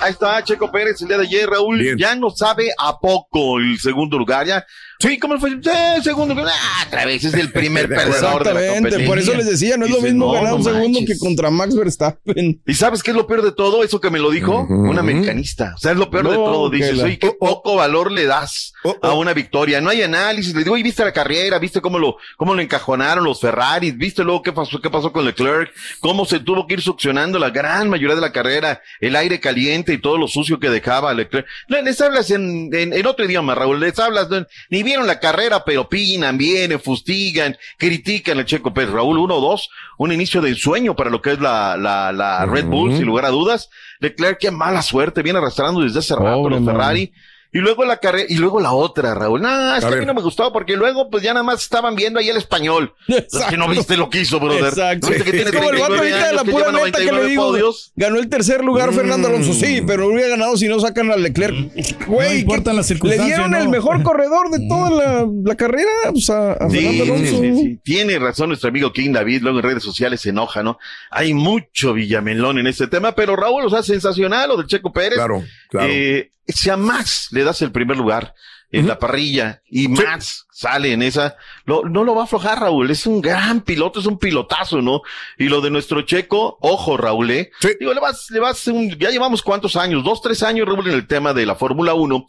Ahí 0.01 0.13
está 0.13 0.43
Checo 0.43 0.73
Pérez 0.73 1.01
el 1.03 1.09
día 1.09 1.19
de 1.19 1.25
ayer, 1.25 1.49
Raúl. 1.49 1.99
Ya 1.99 2.15
no 2.15 2.31
sabe 2.31 2.71
a 2.79 2.99
poco 2.99 3.59
el 3.59 3.79
segundo 3.79 4.17
lugar. 4.17 4.47
Ya, 4.47 4.65
sí, 5.01 5.19
¿cómo 5.19 5.39
fue? 5.39 5.51
Sí, 5.51 5.71
segundo. 6.05 6.35
Ah, 6.47 6.85
otra 6.87 7.05
vez 7.05 7.25
es 7.25 7.35
el 7.35 7.51
primer 7.51 7.89
perdedor 7.89 8.45
de 8.45 8.55
la 8.55 8.61
Exactamente, 8.61 8.75
competencia. 8.75 9.07
por 9.09 9.19
eso 9.19 9.35
les 9.35 9.47
decía, 9.51 9.77
no 9.77 9.87
es 9.87 9.91
lo 9.91 10.01
mismo 10.01 10.27
no, 10.27 10.33
ganar 10.33 10.51
no 10.51 10.57
un 10.57 10.65
segundo 10.65 11.01
manches. 11.01 11.19
que 11.19 11.25
contra 11.25 11.51
Max 11.51 11.75
Verstappen. 11.75 12.61
¿Y 12.67 12.75
sabes 12.75 13.03
qué 13.03 13.11
es 13.11 13.17
lo 13.17 13.27
peor 13.27 13.43
de 13.43 13.53
todo? 13.53 13.83
Eso 13.83 14.01
que 14.01 14.11
me 14.11 14.19
lo 14.19 14.31
dijo, 14.31 14.67
una 14.69 15.01
americanista. 15.01 15.73
O 15.75 15.79
sea, 15.79 15.93
es 15.93 15.99
lo 15.99 16.11
peor 16.11 16.29
de 16.29 16.35
todo. 16.37 16.71
que 16.71 16.77
Dices, 16.77 16.97
la- 16.99 17.05
oye, 17.05 17.19
qué 17.19 17.33
poco 17.33 17.77
valor 17.77 18.13
le 18.13 18.27
das 18.27 18.73
a 19.03 19.13
una 19.15 19.33
victoria. 19.33 19.81
No 19.81 19.91
hay 19.91 20.03
análisis. 20.03 20.55
Le 20.55 20.61
digo, 20.65 20.75
oye, 20.75 20.83
¿viste 20.83 21.05
la 21.05 21.13
carrera? 21.13 21.59
¿Viste 21.59 21.81
cómo 21.81 21.99
lo, 21.99 22.17
cómo 22.37 22.55
lo 22.55 22.63
encajonaron 22.63 23.25
los 23.25 23.41
Ferraris? 23.41 23.97
¿Viste 23.97 24.23
luego 24.25 24.43
qué 24.43 24.53
pasó, 24.53 24.81
qué 24.81 24.91
pasó 24.91 25.13
con 25.13 25.25
Leclerc? 25.25 25.73
¿Cómo 26.01 26.25
se 26.27 26.41
tuvo 26.41 26.67
que 26.67 26.75
ir 26.75 26.83
succionando 26.83 27.39
la 27.39 27.51
gran 27.51 27.89
mayoría 27.89 28.15
de 28.15 28.21
la 28.21 28.33
carrera? 28.33 28.81
El 29.01 29.17
aire 29.17 29.41
caliente 29.41 29.93
y 29.93 29.99
todo 29.99 30.19
lo 30.19 30.29
sucio 30.29 30.59
que 30.61 30.71
dejaba 30.71 31.13
Leclerc. 31.15 31.47
Le- 31.69 31.83
Les 31.83 32.01
hablas 32.01 32.31
en, 32.31 32.71
en, 32.75 32.93
en 32.93 33.07
otro 33.07 33.25
idioma, 33.25 33.55
Raúl. 33.55 33.81
Les 33.81 33.99
hablas, 33.99 34.29
no- 34.31 34.47
ni 34.71 34.83
vieron 34.91 35.07
la 35.07 35.21
carrera, 35.21 35.65
pero 35.65 35.83
opinan, 35.83 36.37
vienen, 36.37 36.81
fustigan, 36.81 37.57
critican 37.79 38.39
al 38.39 38.45
Checo 38.45 38.75
Pérez. 38.75 38.91
Raúl, 38.91 39.19
uno 39.19 39.37
o 39.37 39.41
dos, 39.41 39.69
un 39.99 40.13
inicio 40.13 40.41
de 40.41 40.51
ensueño 40.51 40.97
para 40.97 41.11
lo 41.11 41.23
que 41.23 41.33
es 41.33 41.41
la, 41.41 41.77
la, 41.77 42.11
la 42.11 42.45
Red 42.45 42.67
Bull, 42.67 42.97
sin 42.97 43.07
lugar 43.07 43.25
a 43.25 43.29
dudas. 43.29 43.71
Leclerc, 44.01 44.39
qué 44.39 44.51
mala 44.51 44.83
suerte, 44.83 45.23
viene 45.23 45.39
arrastrando 45.39 45.81
desde 45.81 46.01
hace 46.01 46.17
rato 46.17 46.43
Pobre 46.43 46.57
los 46.57 46.63
man. 46.63 47.11
Y 47.53 47.59
luego 47.59 47.85
la 47.85 47.97
carrera, 47.97 48.27
y 48.29 48.37
luego 48.37 48.61
la 48.61 48.73
otra, 48.73 49.13
Raúl. 49.15 49.41
No, 49.43 49.75
es 49.75 49.81
que 49.85 49.91
A 49.91 49.97
a, 49.97 50.01
mí 50.01 50.07
no 50.07 50.15
me 50.15 50.23
gustó 50.23 50.53
porque 50.53 50.77
luego 50.77 51.11
pues 51.11 51.23
ya 51.23 51.33
nada 51.35 51.43
más 51.43 51.63
estaban 51.63 51.97
viendo 51.97 52.21
ahí 52.21 52.29
el 52.29 52.37
español. 52.37 52.95
Es 53.09 53.27
que 53.49 53.57
no 53.57 53.69
viste 53.69 53.97
lo 53.97 54.09
que 54.09 54.21
hizo, 54.21 54.39
brother. 54.39 54.67
Exacto. 54.67 55.09
¿No 55.09 55.15
viste 55.15 55.25
que 55.25 55.33
tiene 55.33 55.51
Es 55.51 55.57
como 55.57 55.71
el 55.71 55.81
vato 55.81 55.95
39 55.97 56.13
ahorita 56.13 56.27
de 56.29 56.33
la 56.35 56.45
que 56.45 56.51
pura 56.53 56.73
neta 56.73 56.99
que 56.99 57.05
le 57.05 57.11
99 57.11 57.29
digo. 57.29 57.43
podios? 57.43 57.93
Ganó 57.97 58.19
el 58.19 58.29
tercer 58.29 58.65
lugar 58.65 58.93
Fernando 58.93 59.27
Alonso, 59.29 59.53
sí, 59.53 59.83
pero 59.87 60.07
hubiera 60.07 60.29
ganado 60.29 60.57
si 60.57 60.69
no 60.69 60.79
sacan 60.79 61.11
a 61.11 61.17
Leclerc. 61.17 62.07
Güey, 62.07 62.41
importan 62.43 62.77
las 62.77 62.87
circunstancias, 62.87 63.29
Le 63.29 63.35
dieron 63.35 63.51
no. 63.51 63.59
el 63.59 63.69
mejor 63.69 64.03
corredor 64.05 64.51
de 64.51 64.69
toda 64.69 64.91
la, 64.91 65.27
la 65.45 65.57
carrera 65.57 65.91
pues, 66.13 66.31
a, 66.31 66.53
a 66.53 66.71
Sí, 66.71 66.77
Fernando 66.77 67.05
sí, 67.05 67.11
Alonso. 67.11 67.41
sí, 67.41 67.55
sí. 67.57 67.81
Tiene 67.83 68.19
razón 68.21 68.49
nuestro 68.51 68.69
amigo 68.69 68.93
King 68.93 69.11
David, 69.13 69.43
luego 69.43 69.59
en 69.59 69.65
redes 69.65 69.83
sociales 69.83 70.21
se 70.21 70.29
enoja, 70.31 70.63
¿no? 70.63 70.79
Hay 71.11 71.35
mucho 71.35 71.95
Villamelón 71.95 72.59
en 72.59 72.69
este 72.69 72.87
tema, 72.87 73.13
pero 73.13 73.35
Raúl, 73.35 73.65
o 73.67 73.71
sea, 73.71 73.83
sensacional 73.83 74.51
lo 74.51 74.57
del 74.57 74.67
Checo 74.67 74.93
Pérez. 74.93 75.15
Claro, 75.15 75.43
claro. 75.69 75.89
Eh, 75.91 76.31
si 76.53 76.71
a 76.71 76.77
Max 76.77 77.29
le 77.31 77.45
das 77.45 77.63
el 77.63 77.73
primer 77.73 77.97
lugar 77.97 78.35
en 78.73 78.87
la 78.87 79.01
parrilla 79.01 79.63
y 79.69 79.89
Max 79.89 80.47
sale 80.53 80.93
en 80.93 81.03
esa, 81.03 81.37
lo- 81.65 81.83
no 81.89 82.05
lo 82.05 82.15
va 82.15 82.21
a 82.21 82.25
aflojar 82.27 82.61
Raúl, 82.61 82.89
es 82.93 83.05
un 83.05 83.21
gran 83.21 83.63
piloto, 83.63 83.99
es 83.99 84.07
un 84.07 84.17
pilotazo, 84.17 84.81
¿no? 84.81 85.03
Y 85.39 85.49
lo 85.49 85.61
de 85.61 85.71
nuestro 85.71 86.03
Checo, 86.03 86.57
ojo 86.61 86.97
Raúl, 86.97 87.33
¿eh? 87.33 87.51
Digo, 87.81 87.93
le 87.93 87.99
vas, 88.01 88.31
le 88.31 88.39
vas, 88.39 88.65
un- 88.69 88.97
ya 88.97 89.11
llevamos 89.11 89.43
cuántos 89.43 89.75
años, 89.75 90.05
dos, 90.05 90.23
tres 90.23 90.45
años 90.45 90.69
Raúl 90.69 90.87
en 90.87 90.95
el 90.95 91.09
tema 91.09 91.35
de 91.35 91.47
la 91.47 91.57
Fórmula 91.57 91.95
1 91.95 92.27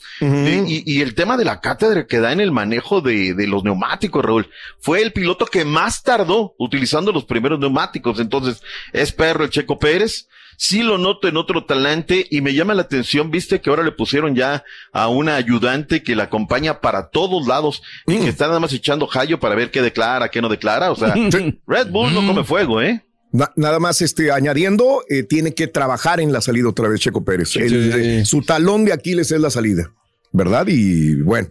eh, 0.48 0.64
y, 0.68 0.92
y 0.92 1.02
el 1.04 1.14
tema 1.14 1.38
de 1.38 1.46
la 1.46 1.62
cátedra 1.62 2.08
que 2.08 2.20
da 2.20 2.32
en 2.32 2.40
el 2.40 2.52
manejo 2.52 3.02
de, 3.02 3.36
de 3.36 3.46
los 3.46 3.64
neumáticos, 3.64 4.26
Raúl. 4.26 4.50
Fue 4.80 5.04
el 5.04 5.14
piloto 5.14 5.46
que 5.46 5.64
más 5.64 6.02
tardó 6.02 6.56
utilizando 6.58 7.12
los 7.12 7.26
primeros 7.26 7.60
neumáticos. 7.60 8.20
Entonces, 8.20 8.64
es 8.94 9.12
perro 9.12 9.44
el 9.44 9.52
Checo 9.52 9.78
Pérez. 9.78 10.28
Sí 10.64 10.84
lo 10.84 11.00
noto 11.00 11.28
en 11.28 11.38
otro 11.38 11.66
talante 11.66 12.28
y 12.30 12.42
me 12.42 12.54
llama 12.54 12.76
la 12.76 12.84
atención, 12.84 13.32
viste 13.32 13.62
que 13.62 13.72
ahora 13.72 13.82
le 13.82 13.92
pusieron 13.94 14.36
ya 14.36 14.64
a 14.94 15.08
una 15.08 15.36
ayudante 15.36 16.04
que 16.04 16.16
la 16.16 16.26
acompaña 16.26 16.82
para 16.82 17.10
todos 17.10 17.48
lados 17.48 17.82
y 18.06 18.20
que 18.20 18.30
está 18.30 18.46
nada 18.46 18.60
más 18.60 18.72
echando 18.72 19.08
jallo 19.08 19.40
para 19.40 19.56
ver 19.56 19.72
qué 19.72 19.82
declara, 19.82 20.30
qué 20.30 20.40
no 20.40 20.50
declara. 20.50 20.92
O 20.92 20.96
sea, 20.96 21.16
Red 21.66 21.88
Bull 21.90 22.14
no 22.14 22.28
come 22.28 22.44
fuego, 22.44 22.80
¿eh? 22.80 23.04
Na- 23.32 23.52
nada 23.56 23.80
más 23.80 24.04
este, 24.04 24.32
añadiendo, 24.32 25.04
eh, 25.10 25.24
tiene 25.24 25.56
que 25.56 25.66
trabajar 25.66 26.20
en 26.20 26.32
la 26.32 26.42
salida 26.42 26.70
otra 26.70 26.88
vez 26.90 27.00
Checo 27.00 27.26
Pérez. 27.26 27.56
El- 27.56 27.92
eh, 28.20 28.26
su 28.26 28.44
talón 28.44 28.86
de 28.86 28.94
Aquiles 28.94 29.32
es 29.32 29.42
la 29.42 29.50
salida, 29.50 29.92
¿verdad? 30.32 30.68
Y 30.68 31.16
bueno, 31.24 31.48